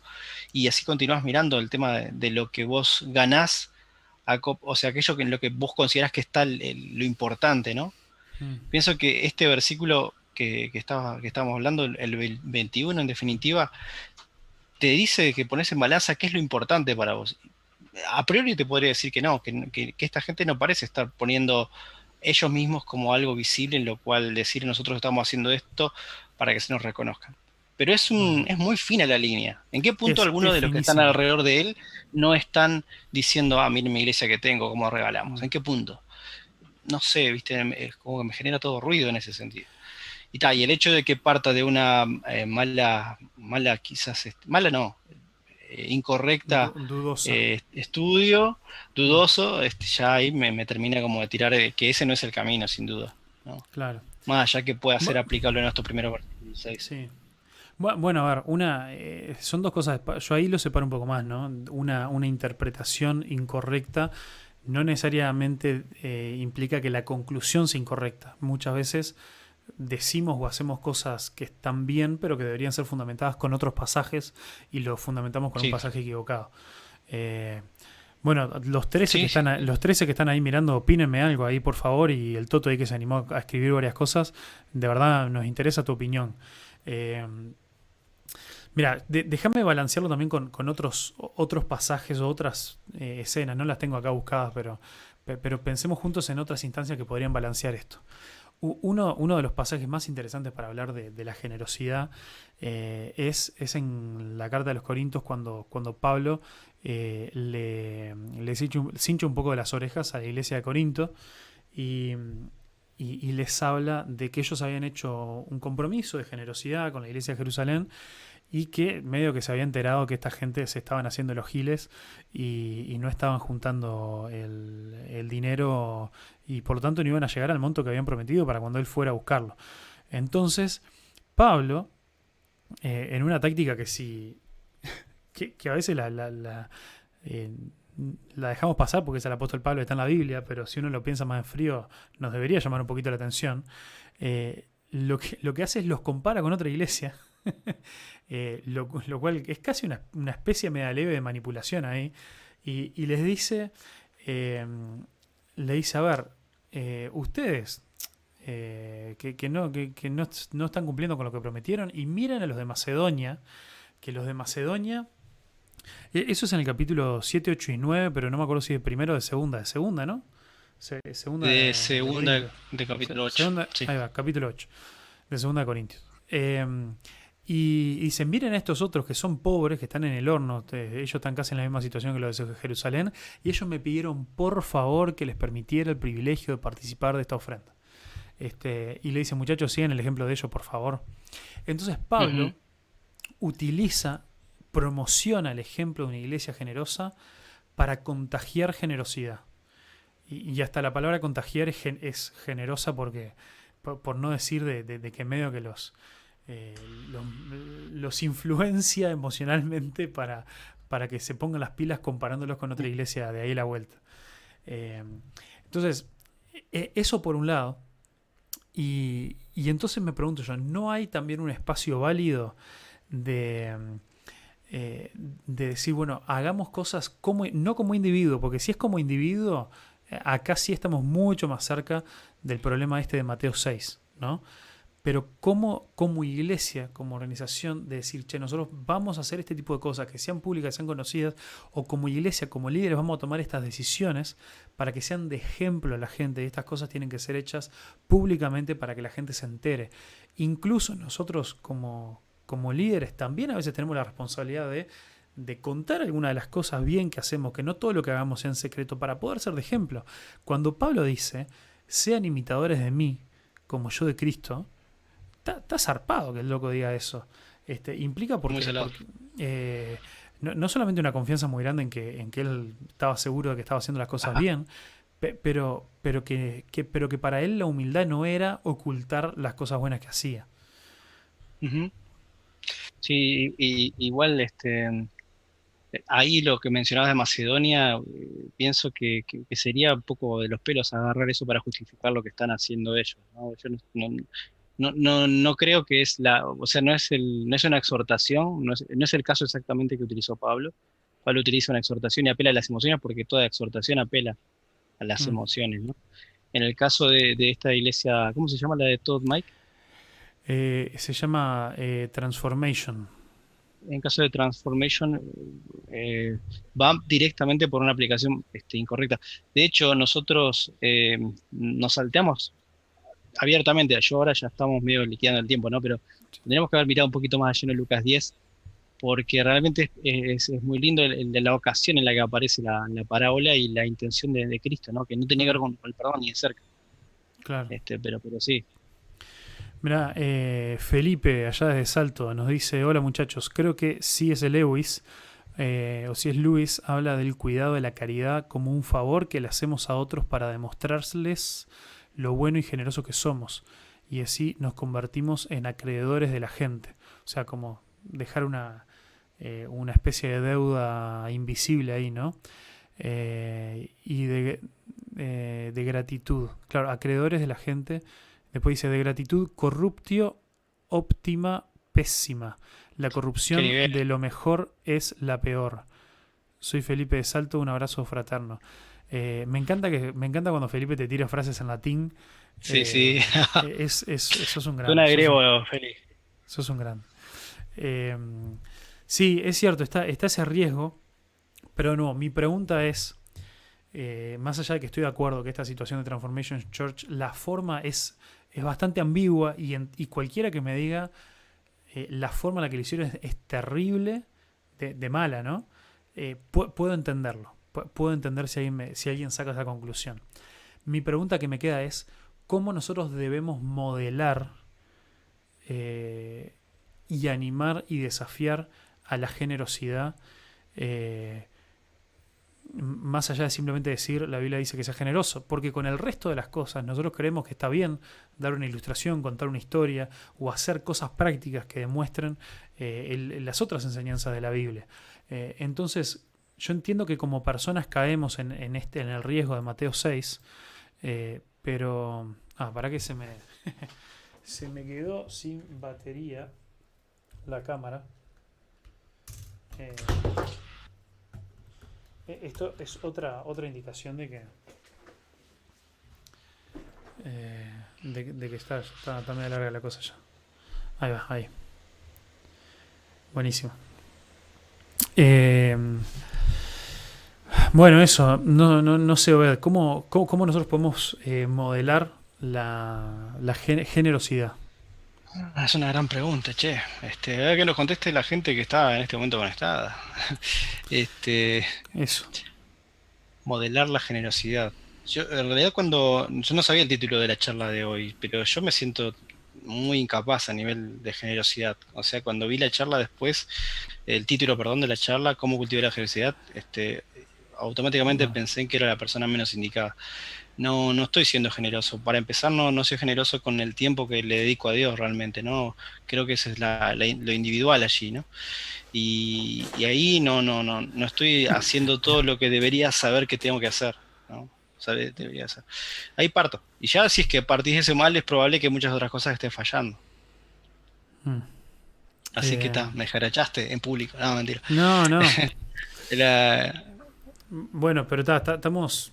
[0.52, 3.70] y así continúas mirando el tema de, lo que vos ganás,
[4.42, 7.92] o sea, aquello que en lo que vos considerás que está lo importante, ¿no?
[8.40, 8.70] Mm.
[8.70, 13.72] Pienso que este versículo que, que, estaba, que estamos hablando, el 21 en definitiva,
[14.78, 17.36] te dice que pones en balanza qué es lo importante para vos.
[18.10, 21.70] A priori te podría decir que no, que, que, esta gente no parece estar poniendo
[22.20, 25.92] ellos mismos como algo visible en lo cual decir nosotros estamos haciendo esto
[26.36, 27.34] para que se nos reconozcan.
[27.78, 29.62] Pero es, un, es muy fina la línea.
[29.70, 31.76] ¿En qué punto algunos de los que están alrededor de él
[32.12, 35.40] no están diciendo, ah, miren mi iglesia que tengo, cómo regalamos?
[35.42, 36.02] ¿En qué punto?
[36.90, 39.68] No sé, viste, es como que me genera todo ruido en ese sentido.
[40.32, 44.96] Y, y el hecho de que parta de una eh, mala, mala quizás, mala no,
[45.70, 46.72] eh, incorrecta
[47.26, 48.58] eh, estudio,
[48.92, 52.66] dudoso, este, ya ahí me, termina como de tirar que ese no es el camino,
[52.66, 53.14] sin duda.
[53.70, 54.00] Claro.
[54.26, 56.82] Más allá que pueda ser aplicable en estos primeros versículos.
[56.82, 57.08] Sí.
[57.78, 61.24] Bueno, a ver, una, eh, son dos cosas, yo ahí lo separo un poco más,
[61.24, 61.48] ¿no?
[61.70, 64.10] Una, una interpretación incorrecta
[64.68, 68.36] no necesariamente eh, implica que la conclusión sea incorrecta.
[68.40, 69.16] Muchas veces
[69.78, 74.34] decimos o hacemos cosas que están bien, pero que deberían ser fundamentadas con otros pasajes
[74.70, 76.50] y lo fundamentamos con un pasaje equivocado.
[77.08, 77.62] Eh,
[78.20, 81.74] bueno, los 13, que están, los 13 que están ahí mirando, opínenme algo ahí, por
[81.74, 84.34] favor, y el Toto ahí que se animó a escribir varias cosas,
[84.72, 86.34] de verdad nos interesa tu opinión.
[86.84, 87.26] Eh,
[88.78, 93.56] Mira, déjame balancearlo también con, otros, otros pasajes o otras eh, escenas.
[93.56, 94.78] No las tengo acá buscadas, pero,
[95.24, 98.00] pero pensemos juntos en otras instancias que podrían balancear esto.
[98.60, 102.10] Uno, uno de los pasajes más interesantes para hablar de, la generosidad
[102.60, 106.40] eh, es, es, en la carta de los Corintios cuando, cuando Pablo
[106.84, 111.14] eh, le cincha un poco de las orejas a la iglesia de Corinto
[111.72, 112.14] y,
[112.96, 117.34] y, les habla de que ellos habían hecho un compromiso de generosidad con la iglesia
[117.34, 117.88] de Jerusalén
[118.50, 121.90] y que medio que se había enterado que esta gente se estaban haciendo los giles
[122.32, 126.10] y, no estaban juntando el, dinero
[126.46, 128.78] y por lo tanto no iban a llegar al monto que habían prometido para cuando
[128.78, 129.56] él fuera a buscarlo.
[130.10, 130.82] Entonces,
[131.34, 131.90] Pablo,
[132.82, 134.40] eh, en una táctica que sí,
[135.32, 135.96] que, a veces
[137.24, 137.50] eh,
[138.34, 140.90] la dejamos pasar porque es el apóstol Pablo, está en la Biblia, pero si uno
[140.90, 141.88] lo piensa más en frío,
[142.18, 143.64] nos debería llamar un poquito la atención.
[144.18, 147.14] Eh, lo, que, lo que hace es los compara con otra iglesia,
[148.28, 152.12] eh, lo, cual es casi una, especie media leve de manipulación ahí,
[152.64, 153.70] y, les dice,
[154.26, 154.66] eh,
[155.56, 156.30] le dice, a ver,
[157.12, 157.82] ustedes
[158.44, 162.56] que, no, que, no, no están cumpliendo con lo que prometieron, y miren a los
[162.56, 163.40] de Macedonia,
[164.00, 165.08] que los de Macedonia
[166.12, 168.72] e, eso es en el capítulo 7, 8 y 9, pero no me acuerdo si
[168.72, 169.58] de primero o de segunda.
[169.58, 170.22] De segunda, ¿no?
[170.78, 173.66] segunda de, segunda de, capítulo 8.
[173.88, 174.68] Ahí va, capítulo 8.
[175.30, 176.02] De segunda de Corintios.
[176.28, 176.94] Em,
[177.50, 180.66] y, y se miren a estos otros que son pobres, que están en el horno.
[180.70, 183.10] Ellos están casi en la misma situación que los de Jerusalén.
[183.42, 187.36] Y ellos me pidieron, por favor, que les permitiera el privilegio de participar de esta
[187.36, 187.74] ofrenda.
[188.38, 191.02] Este, y le dice, muchachos, sigan el ejemplo de ellos, por favor.
[191.64, 192.52] Entonces Pablo
[193.40, 194.26] utiliza
[194.70, 197.14] promociona el ejemplo de una iglesia generosa
[197.76, 199.40] para contagiar generosidad.
[200.26, 203.32] Y, hasta la palabra contagiar es, generosa porque,
[203.80, 205.94] por, no decir de, que medio que los,
[206.48, 206.74] eh,
[207.92, 210.46] los, influencia emocionalmente para,
[210.88, 213.96] para que se pongan las pilas comparándolos con otra iglesia de ahí la vuelta.
[214.66, 215.04] Eh,
[215.64, 216.08] entonces,
[216.72, 217.78] e, eso por un lado.
[218.74, 222.56] Y, y entonces me pregunto yo, ¿no hay también un espacio válido
[223.08, 223.98] de
[224.70, 229.70] eh, de decir, bueno, hagamos cosas como, no como individuo, porque si es como individuo,
[230.10, 232.04] acá sí estamos mucho más cerca
[232.42, 234.42] del problema este de Mateo 6, ¿no?
[235.02, 239.72] Pero como, como iglesia, como organización, de decir, che, nosotros vamos a hacer este tipo
[239.72, 241.34] de cosas que sean públicas, sean conocidas,
[241.70, 244.36] o como iglesia, como líderes, vamos a tomar estas decisiones
[244.76, 246.42] para que sean de ejemplo a la gente.
[246.42, 247.70] Y estas cosas tienen que ser hechas
[248.06, 249.90] públicamente para que la gente se entere.
[250.36, 256.34] Incluso nosotros como, como líderes también a veces tenemos la responsabilidad de, contar algunas de
[256.34, 259.20] las cosas bien que hacemos, que no todo lo que hagamos sea en secreto, para
[259.20, 260.04] poder ser de ejemplo.
[260.44, 261.46] Cuando Pablo dice,
[261.86, 263.20] sean imitadores de mí,
[263.66, 264.66] como yo de Cristo,
[265.52, 267.26] está zarpado que el loco diga eso.
[267.66, 268.60] Este, implica porque,
[269.38, 269.98] eh,
[270.40, 273.62] no, solamente una confianza muy grande en que, en que él estaba seguro de que
[273.62, 274.66] estaba haciendo las cosas bien,
[275.18, 280.00] pero, pero, que, pero que para él la humildad no era ocultar las cosas buenas
[280.00, 280.46] que hacía.
[283.00, 285.08] Sí, y, igual este
[286.06, 287.98] ahí lo que mencionabas de Macedonia,
[288.56, 292.50] pienso que, sería un poco de los pelos agarrar eso para justificar lo que están
[292.50, 293.18] haciendo ellos.
[293.34, 293.52] ¿no?
[293.56, 294.24] Yo no, no,
[294.78, 298.72] no, creo que es la, o sea, no es, el, no es una exhortación, no
[298.72, 300.72] es, no es el caso exactamente que utilizó Pablo.
[301.24, 304.36] Pablo utiliza una exhortación y apela a las emociones porque toda exhortación apela
[304.98, 305.30] a las mm.
[305.30, 305.82] emociones.
[305.82, 305.96] ¿no?
[306.52, 309.48] En el caso de, de esta iglesia, ¿cómo se llama la de Todd Mike?
[310.50, 313.06] Eh, se llama eh, Transformation.
[313.86, 315.20] En caso de Transformation,
[315.92, 316.38] eh,
[316.80, 319.20] va directamente por una aplicación este, incorrecta.
[319.54, 320.72] De hecho, nosotros
[321.50, 322.54] nos salteamos
[323.38, 323.96] abiertamente.
[324.00, 325.80] Yo ahora ya estamos medio liquidando el tiempo, ¿no?
[325.80, 326.00] Pero
[326.42, 328.34] tendríamos que haber mirado un poquito más allá en Lucas 10,
[329.00, 333.54] porque realmente es, muy lindo el, de la ocasión en la que aparece la, parábola
[333.54, 335.04] y la intención de, Cristo, ¿no?
[335.04, 336.62] Que no tenía que ver con, el perdón ni de cerca.
[337.42, 337.68] Claro.
[337.70, 338.64] Este, pero, pero sí,
[339.80, 345.04] Mira, eh, Felipe, allá desde Salto, nos dice: Hola muchachos, creo que si es Lewis
[345.56, 349.40] eh, o si es Luis, habla del cuidado de la caridad como un favor que
[349.40, 351.66] le hacemos a otros para demostrarles
[352.18, 353.64] lo bueno y generoso que somos.
[354.10, 356.94] Y así nos convertimos en acreedores de la gente.
[357.24, 358.86] O sea, como dejar una,
[359.38, 362.34] eh, una especie de deuda invisible ahí, ¿no?
[363.00, 364.60] y de,
[365.14, 366.50] de gratitud.
[366.66, 368.02] Claro, acreedores de la gente
[368.52, 370.40] Después dice, de gratitud, corruptio
[370.88, 372.58] óptima pésima.
[372.96, 375.84] La corrupción de lo mejor es la peor.
[376.58, 378.58] Soy Felipe de Salto, un abrazo fraterno.
[379.10, 382.14] Eh, me, encanta que, me encanta cuando Felipe te tira frases en latín.
[382.60, 383.18] Sí, sí.
[383.64, 384.90] Eh, es, es, eso es un gran.
[384.90, 386.00] Un agrego, Felipe.
[386.46, 387.02] Eso es un gran.
[387.76, 388.16] Eh,
[389.06, 391.00] sí, es cierto, está, está ese riesgo.
[391.74, 393.16] Pero no, mi pregunta es,
[394.40, 397.80] más allá de que estoy de acuerdo que esta situación de Transformation Church, la forma
[397.80, 398.18] es
[398.50, 401.10] es bastante ambigua y, y cualquiera que me diga
[401.94, 404.24] eh, la forma en la que lo hicieron es, terrible,
[404.78, 405.66] de, mala, ¿no?
[406.14, 410.20] Eh, puedo entenderlo, puedo entender si alguien, saca esa conclusión.
[410.84, 412.08] Mi pregunta que me queda es,
[412.46, 414.52] cómo nosotros debemos modelar
[415.68, 416.54] eh,
[417.06, 418.68] y animar y desafiar
[419.04, 420.16] a la generosidad.
[420.76, 421.48] Eh,
[422.74, 426.28] más allá de simplemente decir la Biblia dice que sea generoso, porque con el resto
[426.28, 427.98] de las cosas nosotros creemos que está bien
[428.36, 432.38] dar una ilustración, contar una historia o hacer cosas prácticas que demuestren
[432.76, 434.86] eh, las otras enseñanzas de la Biblia.
[435.28, 436.27] entonces,
[436.58, 440.40] yo entiendo que como personas caemos en, este, en el riesgo de Mateo 6,
[441.62, 442.34] pero...
[442.56, 443.28] Ah, para que se me...
[444.42, 446.50] se me quedó sin batería
[447.46, 448.04] la cámara.
[449.78, 449.94] Eh,
[452.26, 454.42] eh, esto es otra, otra indicación de que
[457.24, 460.14] eh, de, que está, está, está medio larga la cosa ya.
[460.98, 461.48] Ahí va, ahí.
[463.32, 463.72] Buenísimo.
[467.72, 471.16] Bueno, eso, no, no, no sé, ¿cómo, cómo, nosotros podemos
[471.46, 474.52] modelar la, la generosidad?
[475.54, 476.80] Ah, es una gran pregunta, che.
[477.02, 479.96] Este, a ver que nos conteste la gente que está en este momento conectada.
[480.90, 482.26] este, Eso.
[483.44, 484.72] Modelar la generosidad.
[485.06, 486.26] Yo, en realidad, cuando.
[486.30, 489.14] Yo no sabía el título de la charla de hoy, pero yo me siento
[489.64, 491.76] muy incapaz a nivel de generosidad.
[491.92, 493.48] O sea, cuando vi la charla después,
[494.06, 497.04] el título, perdón, de la charla, cómo cultivar la generosidad, este,
[497.58, 499.94] automáticamente pensé en que era la persona menos indicada
[500.58, 501.98] no, no estoy siendo generoso.
[501.98, 505.42] Para empezar, no, no soy generoso con el tiempo que le dedico a Dios realmente,
[505.42, 505.76] ¿no?
[506.04, 508.24] Creo que eso es lo individual allí, ¿no?
[508.92, 513.60] Y, ahí no, no, no, no estoy haciendo todo lo que debería saber que tengo
[513.60, 513.94] que hacer,
[514.28, 514.50] ¿no?
[514.86, 515.62] Debería hacer.
[516.16, 516.60] Ahí parto.
[516.80, 519.50] Y ya si es que partís ese mal, es probable que muchas otras cosas estén
[519.50, 519.98] fallando.
[521.24, 521.40] Hmm.
[522.34, 522.90] Así que está, eh.
[522.94, 524.16] me jarachaste en público.
[524.18, 524.60] No, mentira.
[524.68, 525.20] No, no.
[527.50, 529.12] Bueno, pero estamos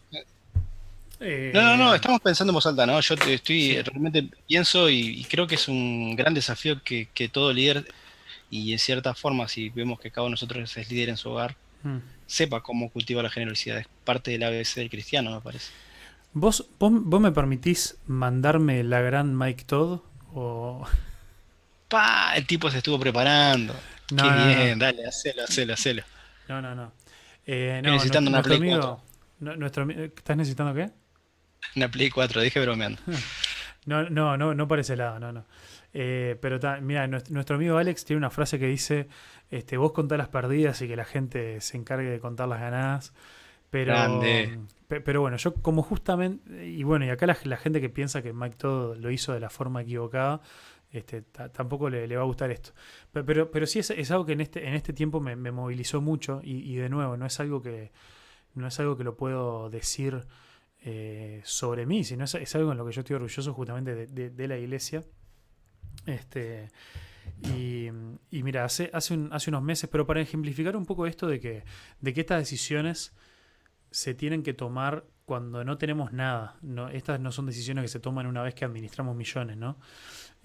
[1.19, 2.99] no, no, no, eh, estamos pensando en voz alta, ¿no?
[2.99, 7.85] Yo estoy, realmente pienso y, creo que es un gran desafío que, todo líder,
[8.49, 11.29] y en cierta forma, si vemos que cada uno de nosotros es líder en su
[11.29, 11.97] hogar, mm.
[12.27, 13.77] sepa cómo cultiva la generosidad.
[13.77, 15.71] Es parte del ABC del cristiano, me parece.
[16.33, 20.01] ¿Vos, vos, me permitís mandarme la gran Mike Todd?
[20.33, 20.85] O...
[21.87, 22.35] ¡Pa!
[22.35, 23.73] El tipo se estuvo preparando.
[24.07, 26.03] Qué bien, dale, hacelo, hacelo, hacelo.
[26.49, 26.91] No, no, no.
[27.45, 28.79] Eh, necesitando una Play
[29.39, 30.89] nuestro, ¿Estás necesitando qué?
[31.75, 32.99] Una Play 4, dije bromeando.
[33.85, 35.45] No, no, no, no por ese lado, no, no.
[35.93, 39.07] Eh, pero mira, nuestro, amigo Alex tiene una frase que dice,
[39.51, 43.13] este, vos contás las perdidas y que la gente se encargue de contar las ganadas.
[43.69, 43.93] Pero,
[44.87, 48.55] pero bueno, yo como justamente, y bueno, y acá la, gente que piensa que Mike
[48.57, 50.41] todo lo hizo de la forma equivocada,
[50.97, 52.71] este, tampoco le, va a gustar esto.
[53.11, 56.71] Pero, pero, sí es, algo que en este, en este tiempo me, movilizó mucho y,
[56.71, 57.91] y, de nuevo, no es algo que,
[58.55, 60.25] no es algo que lo puedo decir
[60.87, 64.57] eh, sobre mí, sino es, algo en lo que yo estoy orgulloso justamente de, la
[64.57, 65.03] iglesia.
[66.05, 66.69] Este,
[67.43, 67.89] y,
[68.43, 71.63] mira, hace, hace, hace, unos meses, pero para ejemplificar un poco esto de que,
[72.01, 73.15] de que estas decisiones
[73.89, 76.57] se tienen que tomar cuando no tenemos nada.
[76.61, 79.79] No, estas no son decisiones que se toman una vez que administramos millones, ¿no?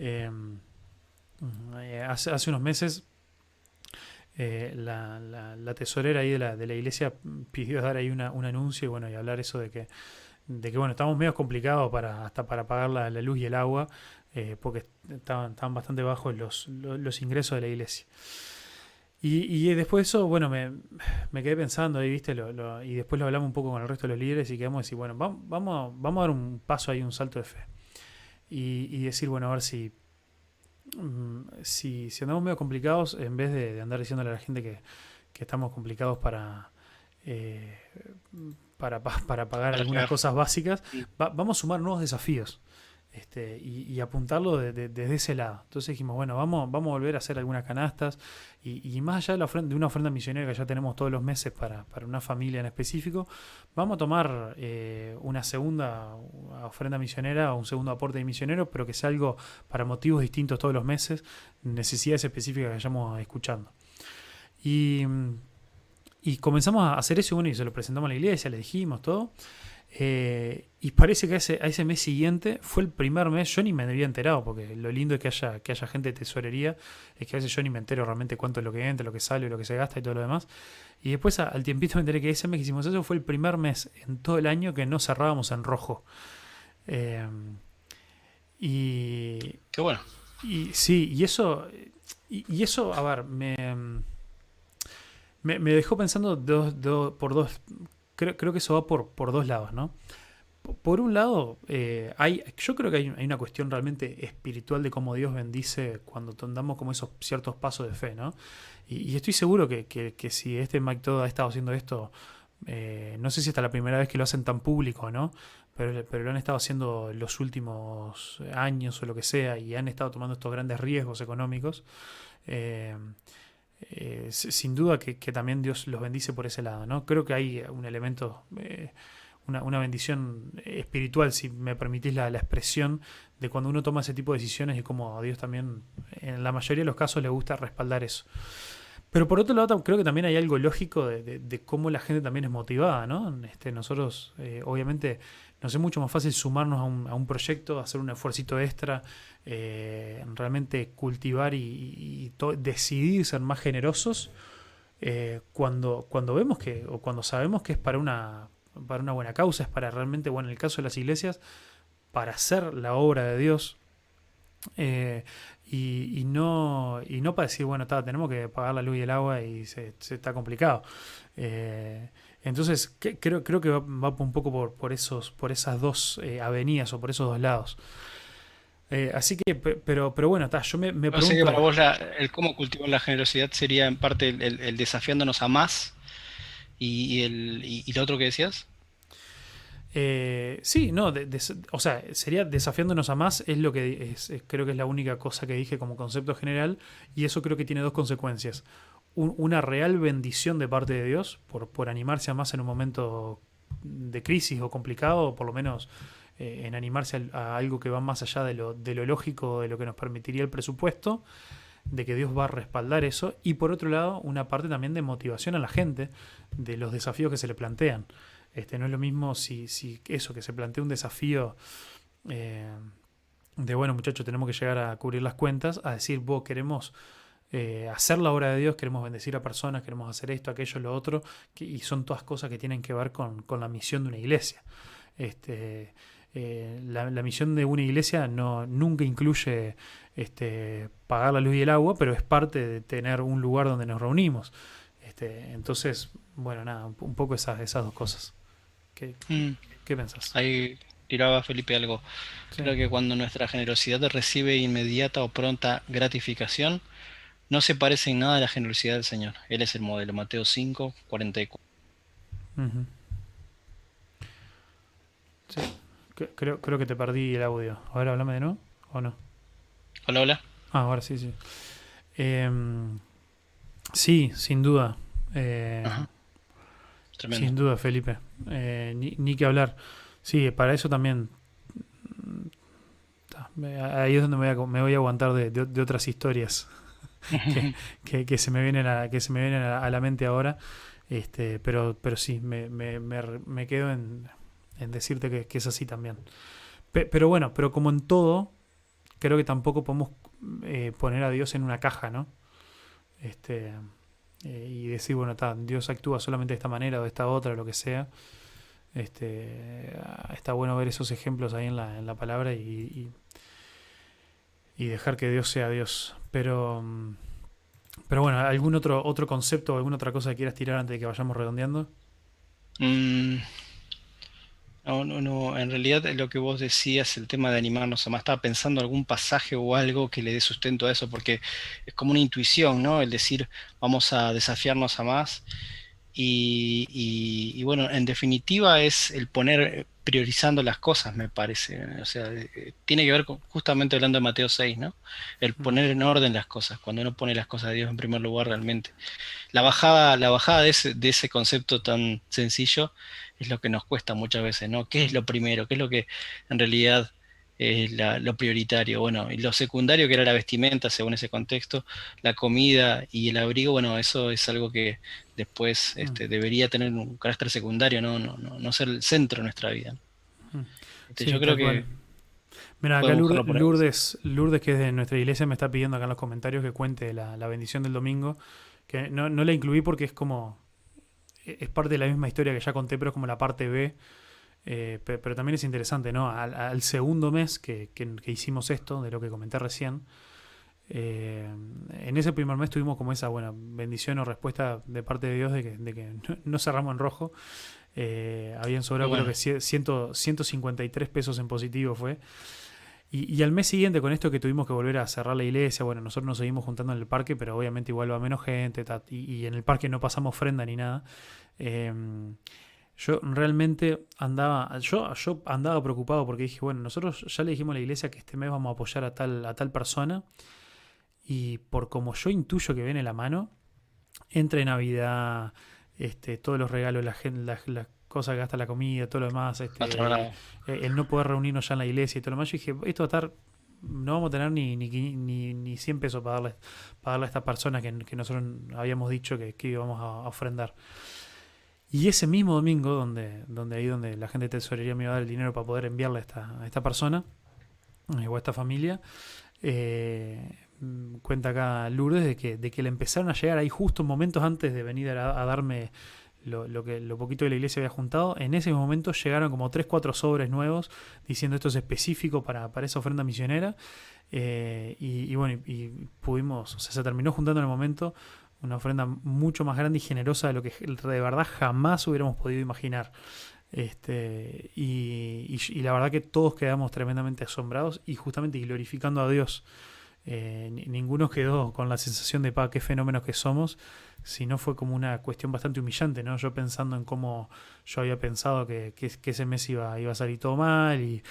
[0.03, 0.59] Em,
[1.83, 3.07] eh, hace, unos meses
[4.35, 7.13] eh, la, tesorera ahí de la, de la iglesia
[7.51, 9.89] pidió dar ahí una, un anuncio y bueno, y hablar eso de que
[10.49, 13.89] bueno, estamos medio complicados para, hasta para pagar la, luz y el agua,
[14.33, 18.07] eh, porque estaban, estaban, bastante bajos los, los, ingresos de la iglesia.
[19.21, 23.27] Y, y, después de eso, bueno, me, quedé pensando ahí, viste, lo, y después lo
[23.27, 25.93] hablamos un poco con el resto de los líderes y quedamos decir, bueno, vamos, vamos,
[26.01, 27.67] vamos a dar un paso ahí, un salto de fe.
[28.51, 29.93] Y, y decir, bueno, a ver si,
[30.97, 34.81] mm, si, si, andamos medio complicados, en vez de, andar diciéndole a la gente que,
[35.33, 36.71] que estamos complicados para...
[37.25, 37.79] Eh,
[38.77, 40.83] para, para pagar algunas cosas básicas,
[41.19, 42.61] vamos a sumar nuevos desafíos
[43.13, 45.61] este, y, apuntarlo desde ese lado.
[45.65, 48.19] Entonces dijimos, bueno, vamos, vamos a volver a hacer algunas canastas
[48.63, 52.21] y, más allá de, una ofrenda misionera que ya tenemos todos los meses para, una
[52.21, 53.27] familia en específico,
[53.75, 56.15] vamos a tomar eh, una segunda
[56.63, 59.37] ofrenda misionera o un segundo aporte de misionero, pero que sea algo
[59.69, 61.25] para motivos distintos todos los meses,
[61.63, 63.73] necesidades específicas que vayamos escuchando.
[64.63, 65.05] Y
[66.39, 69.33] comenzamos a hacer eso bueno, y se lo presentamos a la iglesia, le dijimos todo.
[69.93, 73.63] Eh, y parece que a ese, a ese mes siguiente fue el primer mes, yo
[73.63, 76.77] ni me había enterado, porque lo lindo es que haya, que haya gente de tesorería,
[77.17, 79.13] es que a veces yo ni me entero realmente cuánto es lo que entra, lo
[79.13, 80.49] que sale, lo que se gasta y todo lo demás.
[81.03, 83.57] Y después al tiempito me enteré que ese mes que hicimos eso fue el primer
[83.57, 86.05] mes en todo el año que no cerrábamos en rojo.
[86.87, 87.27] Eh,
[88.59, 89.39] y.
[89.71, 90.01] Qué bueno.
[90.43, 91.69] Y sí, y eso.
[92.29, 93.57] y eso, a ver, me
[95.43, 97.61] me, dejó pensando dos, por dos.
[98.21, 99.95] Creo, creo, que eso va por, por dos lados, ¿no?
[100.83, 105.15] por un lado, eh, hay, yo creo que hay, una cuestión realmente espiritual de cómo
[105.15, 108.35] Dios bendice cuando andamos como esos ciertos pasos de fe, ¿no?
[108.87, 112.13] Y, estoy seguro que, que, si este Mike Todd ha estado haciendo esto,
[112.67, 115.33] eh, no sé si es la primera vez que lo hacen tan público, ¿no?
[115.75, 119.89] Pero, pero, lo han estado haciendo los últimos años o lo que sea y han
[119.89, 121.85] estado tomando estos grandes riesgos económicos.
[122.47, 122.95] Eh,
[124.31, 127.07] sin duda que, también Dios los bendice por ese lado, ¿no?
[127.07, 128.45] Creo que hay un elemento
[129.59, 133.01] una, bendición espiritual, si me permitís la, expresión,
[133.39, 135.83] de cuando uno toma ese tipo de decisiones y como a Dios también,
[136.21, 138.25] en la mayoría de los casos, le gusta respaldar eso.
[139.11, 142.45] Pero por otro lado, creo que también hay algo lógico de, cómo la gente también
[142.45, 143.45] es motivada, ¿no?
[143.45, 145.19] Este, nosotros, eh, obviamente,
[145.61, 149.03] nos es mucho más fácil sumarnos a un, proyecto, hacer un esfuerzo extra,
[149.45, 154.31] eh, realmente cultivar y, decidir ser más generosos
[155.01, 158.49] eh, cuando, cuando vemos que, o cuando sabemos que es para una,
[158.87, 161.41] para una buena causa, es para realmente, bueno, en el caso de las iglesias,
[162.13, 163.77] para hacer la obra de Dios.
[164.77, 165.25] Eh,
[165.73, 169.43] y, no, y no para decir, bueno, tenemos que pagar la luz y el agua
[169.43, 170.83] y se, está complicado.
[172.43, 176.93] Entonces, creo, creo que va, un poco por, por, esos, por esas dos eh, avenidas
[176.93, 177.77] o por esos dos lados.
[179.15, 181.35] así que, pero, pero bueno, yo me, me pregunto...
[181.37, 181.77] que para vos
[182.19, 185.95] el cómo cultivar la generosidad sería en parte el desafiándonos a más
[186.81, 188.67] ¿Y, el, y, lo otro que decías?
[189.93, 191.13] Eh, sí, no,
[191.73, 195.19] o sea, sería desafiándonos a más, es lo que es, creo que es la única
[195.19, 196.79] cosa que dije como concepto general,
[197.15, 198.65] y eso creo que tiene dos consecuencias.
[199.15, 203.41] Una real bendición de parte de Dios por, por animarse a más en un momento
[203.83, 205.89] de crisis o complicado, o por lo menos
[206.39, 209.69] eh, en animarse a, algo que va más allá de lo, de lo lógico, de
[209.69, 211.23] lo que nos permitiría el presupuesto
[211.85, 215.03] de que Dios va a respaldar eso y por otro lado una parte también de
[215.03, 216.11] motivación a la gente
[216.57, 218.07] de los desafíos que se le plantean.
[218.55, 221.57] Este, no es lo mismo si, si eso, que se plantea un desafío
[222.29, 222.71] eh,
[223.57, 226.93] de, bueno muchachos, tenemos que llegar a cubrir las cuentas, a decir, vos queremos
[227.53, 230.95] eh, hacer la obra de Dios, queremos bendecir a personas, queremos hacer esto, aquello, lo
[230.95, 231.23] otro,
[231.59, 234.63] y son todas cosas que tienen que ver con, con la misión de una iglesia.
[235.19, 235.93] Este,
[236.33, 239.75] eh, la, misión de una iglesia no, nunca incluye
[240.15, 243.87] este, pagar la luz y el agua, pero es parte de tener un lugar donde
[243.87, 244.53] nos reunimos.
[245.03, 248.33] Este, entonces, bueno, nada, un poco esas, esas dos cosas.
[248.95, 249.51] ¿Qué, mm.
[249.85, 250.37] ¿qué pensás?
[250.37, 250.79] Ahí
[251.09, 252.01] tiraba Felipe algo.
[252.55, 256.81] Creo que cuando nuestra generosidad recibe inmediata o pronta gratificación,
[257.51, 259.35] no se parece en nada a la generosidad del Señor.
[259.49, 261.67] Él es el modelo, Mateo 5, 44.
[265.49, 265.61] Sí.
[266.37, 267.79] Creo, creo que te perdí el audio.
[267.93, 268.59] A ver, háblame de nuevo,
[268.93, 269.15] ¿o no?
[270.07, 270.41] Hola, hola.
[270.73, 271.33] Ah, ahora sí, sí.
[272.17, 273.01] Em,
[273.93, 274.97] sí, sin duda.
[275.35, 275.85] Eh,
[277.31, 278.19] sin duda, Felipe.
[278.49, 279.77] Eh, ni, que hablar.
[280.23, 281.31] Sí, para eso también.
[283.93, 286.69] Ahí es donde me voy a, me voy a aguantar de, otras historias
[288.05, 290.59] que, que, se me vienen a, que se me vienen a, la mente ahora.
[291.09, 294.29] Este, pero, pero sí, me, me, me quedo en,
[294.79, 296.19] en decirte que, es así también.
[296.93, 298.53] pero bueno, pero como en todo,
[299.19, 300.11] creo que tampoco podemos
[300.63, 302.27] eh, poner a Dios en una caja, ¿no?
[303.21, 303.75] Este,
[304.45, 307.57] eh, y decir, bueno, Dios actúa solamente de esta manera o de esta otra, o
[307.57, 308.09] lo que sea.
[308.95, 309.97] Este,
[310.33, 313.13] está bueno ver esos ejemplos ahí en la, en la palabra y, y,
[314.87, 316.15] dejar que Dios sea Dios.
[316.31, 316.85] Pero,
[318.09, 320.99] pero bueno, ¿algún otro, otro concepto o alguna otra cosa que quieras tirar antes de
[320.99, 321.89] que vayamos redondeando?
[322.79, 323.37] Mm,
[324.85, 325.59] no, no, no.
[325.59, 329.05] En realidad lo que vos decías, el tema de animarnos a más, estaba pensando algún
[329.05, 331.41] pasaje o algo que le dé sustento a eso, porque
[331.87, 333.03] es como una intuición, ¿no?
[333.03, 333.49] El decir,
[333.81, 335.45] vamos a desafiarnos a más.
[336.13, 341.85] Y, bueno, en definitiva es el poner priorizando las cosas, me parece.
[342.03, 344.97] O sea, eh, tiene que ver con, justamente hablando de Mateo 6, ¿no?
[345.41, 348.21] El poner en orden las cosas, cuando uno pone las cosas de Dios en primer
[348.21, 348.91] lugar realmente.
[349.53, 352.93] La bajada, la bajada de ese, de ese concepto tan sencillo
[353.39, 354.89] es lo que nos cuesta muchas veces, ¿no?
[354.89, 355.69] ¿Qué es lo primero?
[355.69, 356.09] ¿Qué es lo que
[356.49, 357.13] en realidad
[357.61, 357.93] es
[358.23, 359.01] lo prioritario?
[359.01, 361.85] Bueno, y lo secundario que era la vestimenta, según ese contexto,
[362.23, 364.99] la comida y el abrigo, bueno, eso es algo que
[365.37, 366.01] después mm.
[366.01, 368.19] este, debería tener un carácter secundario, ¿no?
[368.19, 369.95] No, no, ser el centro de nuestra vida.
[370.53, 370.61] Mm.
[371.11, 371.85] Este, yo creo que...
[372.81, 376.19] Mira, acá Lourdes, Lourdes, que es de nuestra iglesia, me está pidiendo acá en los
[376.19, 378.39] comentarios que cuente la, bendición del domingo,
[378.87, 380.59] que no, no la incluí porque es como
[381.45, 383.69] e-, es parte de la misma historia que ya conté, pero es como la parte
[383.69, 383.95] B.
[384.67, 386.31] Eh, pero, también es interesante, ¿no?
[386.31, 387.91] Al, segundo mes que,
[388.27, 390.03] hicimos esto, de lo que comenté recién,
[390.89, 395.53] en ese primer mes tuvimos como esa buena bendición o respuesta de parte de Dios
[395.53, 396.13] de que,
[396.45, 397.33] no, cerramos en rojo.
[398.59, 402.19] habían sobrado creo que 153 pesos en positivo fue.
[403.13, 406.01] Y, al mes siguiente, con esto que tuvimos que volver a cerrar la iglesia, bueno,
[406.01, 409.55] nosotros nos seguimos juntando en el parque, pero obviamente igual va menos gente, y, en
[409.55, 411.03] el parque no pasamos ofrenda ni nada.
[411.59, 412.37] Em,
[413.01, 417.79] yo realmente andaba, yo, yo andaba preocupado porque dije, bueno, nosotros ya le dijimos a
[417.79, 420.23] la iglesia que este mes vamos a apoyar a tal, a tal persona,
[421.25, 423.51] y por como yo intuyo que viene la mano,
[424.29, 425.55] entre Navidad,
[425.97, 429.63] este, todos los regalos, la gente, la, cosa que gasta la comida, todo lo demás,
[429.63, 430.33] este, eh,
[430.67, 433.03] el no poder reunirnos ya en la iglesia y todo lo demás, yo dije, esto
[433.03, 433.33] va a estar,
[433.81, 436.57] no vamos a tener ni, ni, ni, ni 100 pesos para darle,
[437.01, 438.45] para darle a esta persona que, nosotros
[438.77, 440.75] habíamos dicho que, que íbamos a, ofrendar.
[441.91, 445.15] Y ese mismo domingo, donde, donde ahí donde la gente de tesorería me iba a
[445.15, 447.25] dar el dinero para poder enviarle a esta, a esta persona
[448.21, 449.01] eh, o a esta familia,
[449.63, 450.67] eh,
[451.23, 454.73] cuenta acá Lourdes de que, de que le empezaron a llegar ahí justo momentos antes
[454.73, 455.91] de venir a darme
[456.45, 459.87] lo, que, lo poquito que la iglesia había juntado, en ese momento llegaron como 3,
[459.87, 460.91] 4 sobres nuevos
[461.29, 463.77] diciendo esto es específico para, para esa ofrenda misionera.
[464.33, 465.89] Eh, y, bueno, y,
[466.21, 468.15] pudimos, o sea, se terminó juntando en el momento
[468.63, 472.61] una ofrenda mucho más grande y generosa de lo que de verdad jamás hubiéramos podido
[472.61, 473.13] imaginar.
[473.73, 479.65] Este, y, la verdad que todos quedamos tremendamente asombrados y justamente glorificando a Dios.
[480.27, 483.79] Eh, ninguno quedó con la sensación de, pa, qué fenómenos que somos,
[484.23, 486.37] si no fue como una cuestión bastante humillante, ¿no?
[486.37, 487.49] Yo pensando en cómo
[487.87, 491.23] yo había pensado que, que, ese mes iba, iba a salir todo mal y,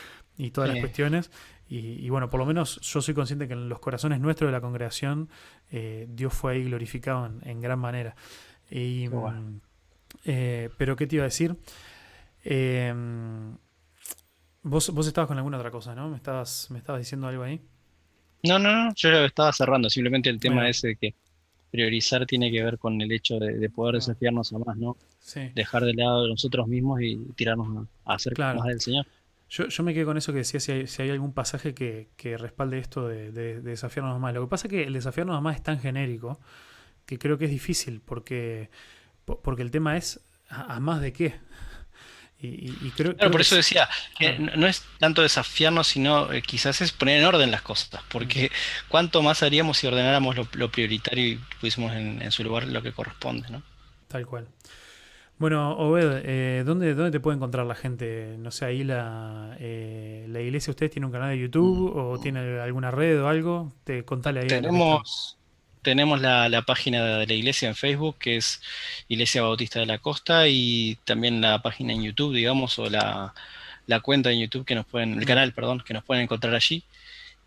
[0.52, 1.32] todas las cuestiones.
[1.72, 4.60] Y, bueno, por lo menos yo soy consciente que en los corazones nuestros de la
[4.60, 5.30] congregación
[5.72, 8.16] eh, Dios fue ahí glorificado en, gran manera.
[8.72, 9.06] Y,
[10.26, 11.56] eh, pero ¿qué te iba a decir?
[12.44, 12.92] Eh,
[14.64, 16.10] vos, vos estabas con alguna otra cosa, ¿no?
[16.10, 17.62] ¿Me estabas, me estabas diciendo algo ahí?
[18.44, 21.16] No, no, no, yo estaba cerrando, simplemente el tema ese de que
[21.70, 24.98] priorizar tiene que ver con el hecho de, poder desafiarnos a más, ¿no?
[25.54, 29.06] Dejar de lado de nosotros mismos y tirarnos a, hacer más del Señor.
[29.50, 32.38] Yo, yo, me quedé con eso que decía si hay, si hay algún pasaje que,
[32.38, 33.32] respalde esto de,
[33.62, 34.34] desafiarnos más.
[34.34, 36.40] Lo que pasa es que el desafiarnos más es tan genérico
[37.06, 38.70] que creo que es difícil porque,
[39.26, 40.20] porque el tema es
[40.50, 41.36] a más de qué.
[42.42, 46.94] Y, creo, claro, por eso decía, que no es tanto desafiarnos, sino eh, quizás es
[46.94, 48.50] poner en orden las cosas, porque
[48.88, 53.50] cuánto más haríamos si ordenáramos lo, prioritario y pusiésemos en, su lugar lo que corresponde,
[53.50, 53.62] ¿no?
[54.08, 54.48] Tal cual.
[55.40, 58.36] Bueno, Obed, eh, ¿dónde, ¿dónde te puede encontrar la gente?
[58.38, 62.22] No sé, ahí la, eh, la iglesia, ¿ustedes tienen un canal de YouTube o mm.
[62.22, 63.72] tiene alguna red o algo?
[63.86, 64.48] Te, contale ahí.
[64.48, 65.38] Tenemos,
[65.82, 68.62] tenemos la, página de la iglesia en Facebook, que es
[69.08, 73.34] Iglesia Bautista de la Costa, y también la página en YouTube, digamos, o la,
[74.02, 76.84] cuenta en YouTube que nos pueden, el canal, perdón, que nos pueden encontrar allí.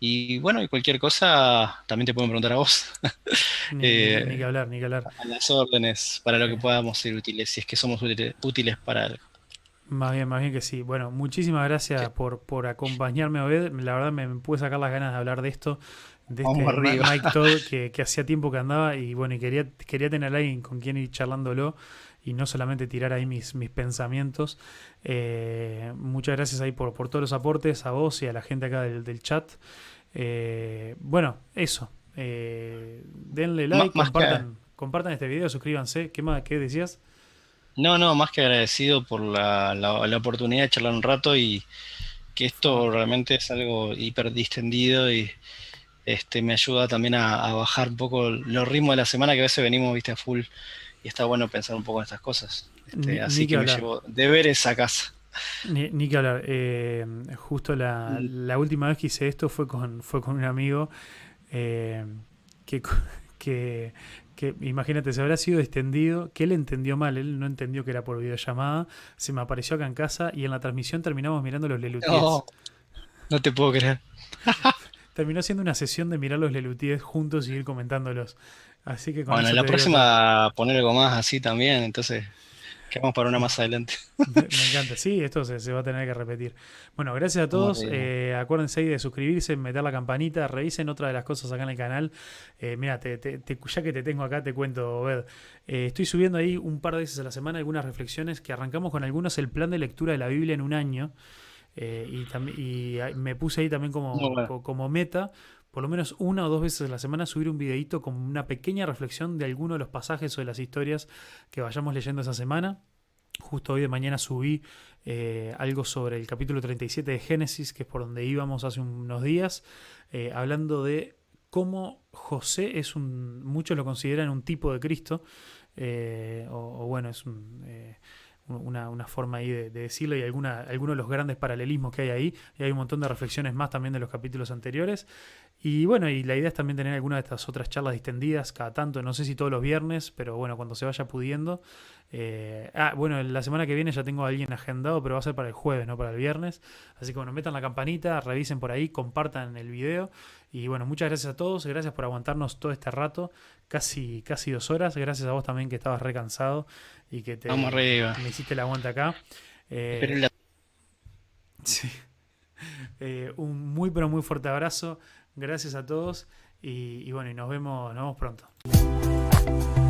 [0.05, 2.91] Y bueno, y cualquier cosa también te pueden preguntar a vos.
[3.71, 5.05] Ni, eh, que hablar, ni que hablar.
[5.17, 9.05] A las órdenes para lo que podamos ser útiles, si es que somos útiles, para
[9.05, 9.23] algo.
[9.87, 10.81] Más bien, más bien que sí.
[10.81, 13.71] Bueno, muchísimas gracias por, por acompañarme, Obed.
[13.79, 15.79] La verdad me, me pude sacar las ganas de hablar de esto
[16.27, 20.33] de este Mike Todd que, hacía tiempo que andaba y bueno, y quería, quería tener
[20.33, 21.75] a alguien con quien ir charlándolo
[22.23, 24.57] y no solamente tirar ahí mis, mis pensamientos.
[25.03, 28.67] Eh, muchas gracias ahí por, por todos los aportes, a vos y a la gente
[28.67, 29.51] acá del, chat.
[30.13, 31.89] Eh, bueno, eso.
[32.15, 36.11] Eh, denle like, compartan, compartan este video, suscríbanse.
[36.11, 36.43] ¿Qué más?
[36.43, 36.99] ¿Qué decías?
[37.75, 41.63] No, no, más que agradecido por la, la, oportunidad de charlar un rato y
[42.35, 45.31] que esto realmente es algo hiper distendido y
[46.05, 49.43] este, me ayuda también a, bajar un poco los ritmos de la semana que a
[49.43, 50.41] veces venimos viste a full
[51.03, 52.69] y está bueno pensar un poco en estas cosas.
[52.87, 55.13] Este, así que, me llevo deberes a casa.
[55.69, 56.43] Ni, que hablar.
[56.45, 57.05] Eh,
[57.37, 57.77] justo mm.
[58.19, 60.89] la, última vez que hice esto fue con, fue con un amigo
[61.51, 62.05] eh,
[62.65, 62.81] que,
[63.37, 63.93] que,
[64.35, 68.03] que, imagínate, se habrá sido extendido, que él entendió mal, él no entendió que era
[68.03, 68.87] por videollamada,
[69.17, 72.13] se me apareció acá en casa y en la transmisión terminamos mirando los Lelutiers.
[72.13, 72.45] No,
[73.29, 73.99] no te puedo creer.
[75.13, 78.35] terminó siendo una sesión de mirar los Lelutiers juntos y ir comentándolos.
[78.85, 82.25] Así que bueno, la próxima poner algo más así también, entonces
[83.13, 83.95] para una más adelante.
[84.17, 86.55] Me, encanta, sí, esto se, va a tener que repetir.
[86.95, 87.83] Bueno, gracias a todos.
[87.89, 91.69] Eh, acuérdense ahí de suscribirse, meter la campanita, revisen otra de las cosas acá en
[91.69, 92.11] el canal.
[92.59, 95.25] Eh, mira, te, ya que te tengo acá, te cuento, Obed.
[95.67, 98.91] Eh, estoy subiendo ahí un par de veces a la semana algunas reflexiones que arrancamos
[98.91, 101.11] con algunos el plan de lectura de la Biblia en un año.
[101.75, 105.31] Eh, y, y me puse ahí también como, como meta,
[105.73, 108.45] por lo menos una o dos veces a la semana, subir un videito con una
[108.45, 111.07] pequeña reflexión de alguno de los pasajes o de las historias
[111.49, 112.83] que vayamos leyendo esa semana.
[113.39, 114.61] Justo hoy de mañana subí
[115.03, 119.23] eh, algo sobre el capítulo 37 de Génesis, que es por donde íbamos hace unos
[119.23, 119.63] días,
[120.11, 121.17] eh, hablando de
[121.49, 125.23] cómo José es un, muchos lo consideran un tipo de Cristo,
[125.75, 127.23] eh, o, bueno, es
[127.63, 127.97] eh,
[128.47, 132.09] una, una, forma ahí de, decirlo y alguna, algunos de los grandes paralelismos que hay
[132.09, 135.07] ahí, y hay un montón de reflexiones más también de los capítulos anteriores.
[135.59, 138.73] Y bueno, y la idea es también tener alguna de estas otras charlas distendidas cada
[138.73, 141.61] tanto, no sé si todos los viernes, pero bueno, cuando se vaya pudiendo.
[142.15, 145.21] Eh, ah, bueno, la semana que viene ya tengo a alguien agendado, pero va a
[145.23, 146.61] ser para el jueves, no para el viernes.
[146.97, 150.11] Así que bueno, metan la campanita, revisen por ahí, compartan el video.
[150.51, 153.31] Y bueno, muchas gracias a todos, gracias por aguantarnos todo este rato,
[153.67, 154.95] casi, casi dos horas.
[154.95, 156.67] Gracias a vos también que estabas recansado
[157.13, 159.13] y que te me hiciste el aguante acá.
[159.69, 160.27] Eh,
[161.63, 161.87] sí.
[162.99, 164.99] Eh, un muy pero muy fuerte abrazo.
[165.35, 166.27] Gracias a todos
[166.59, 169.82] y, bueno, y nos vemos, nos vemos pronto.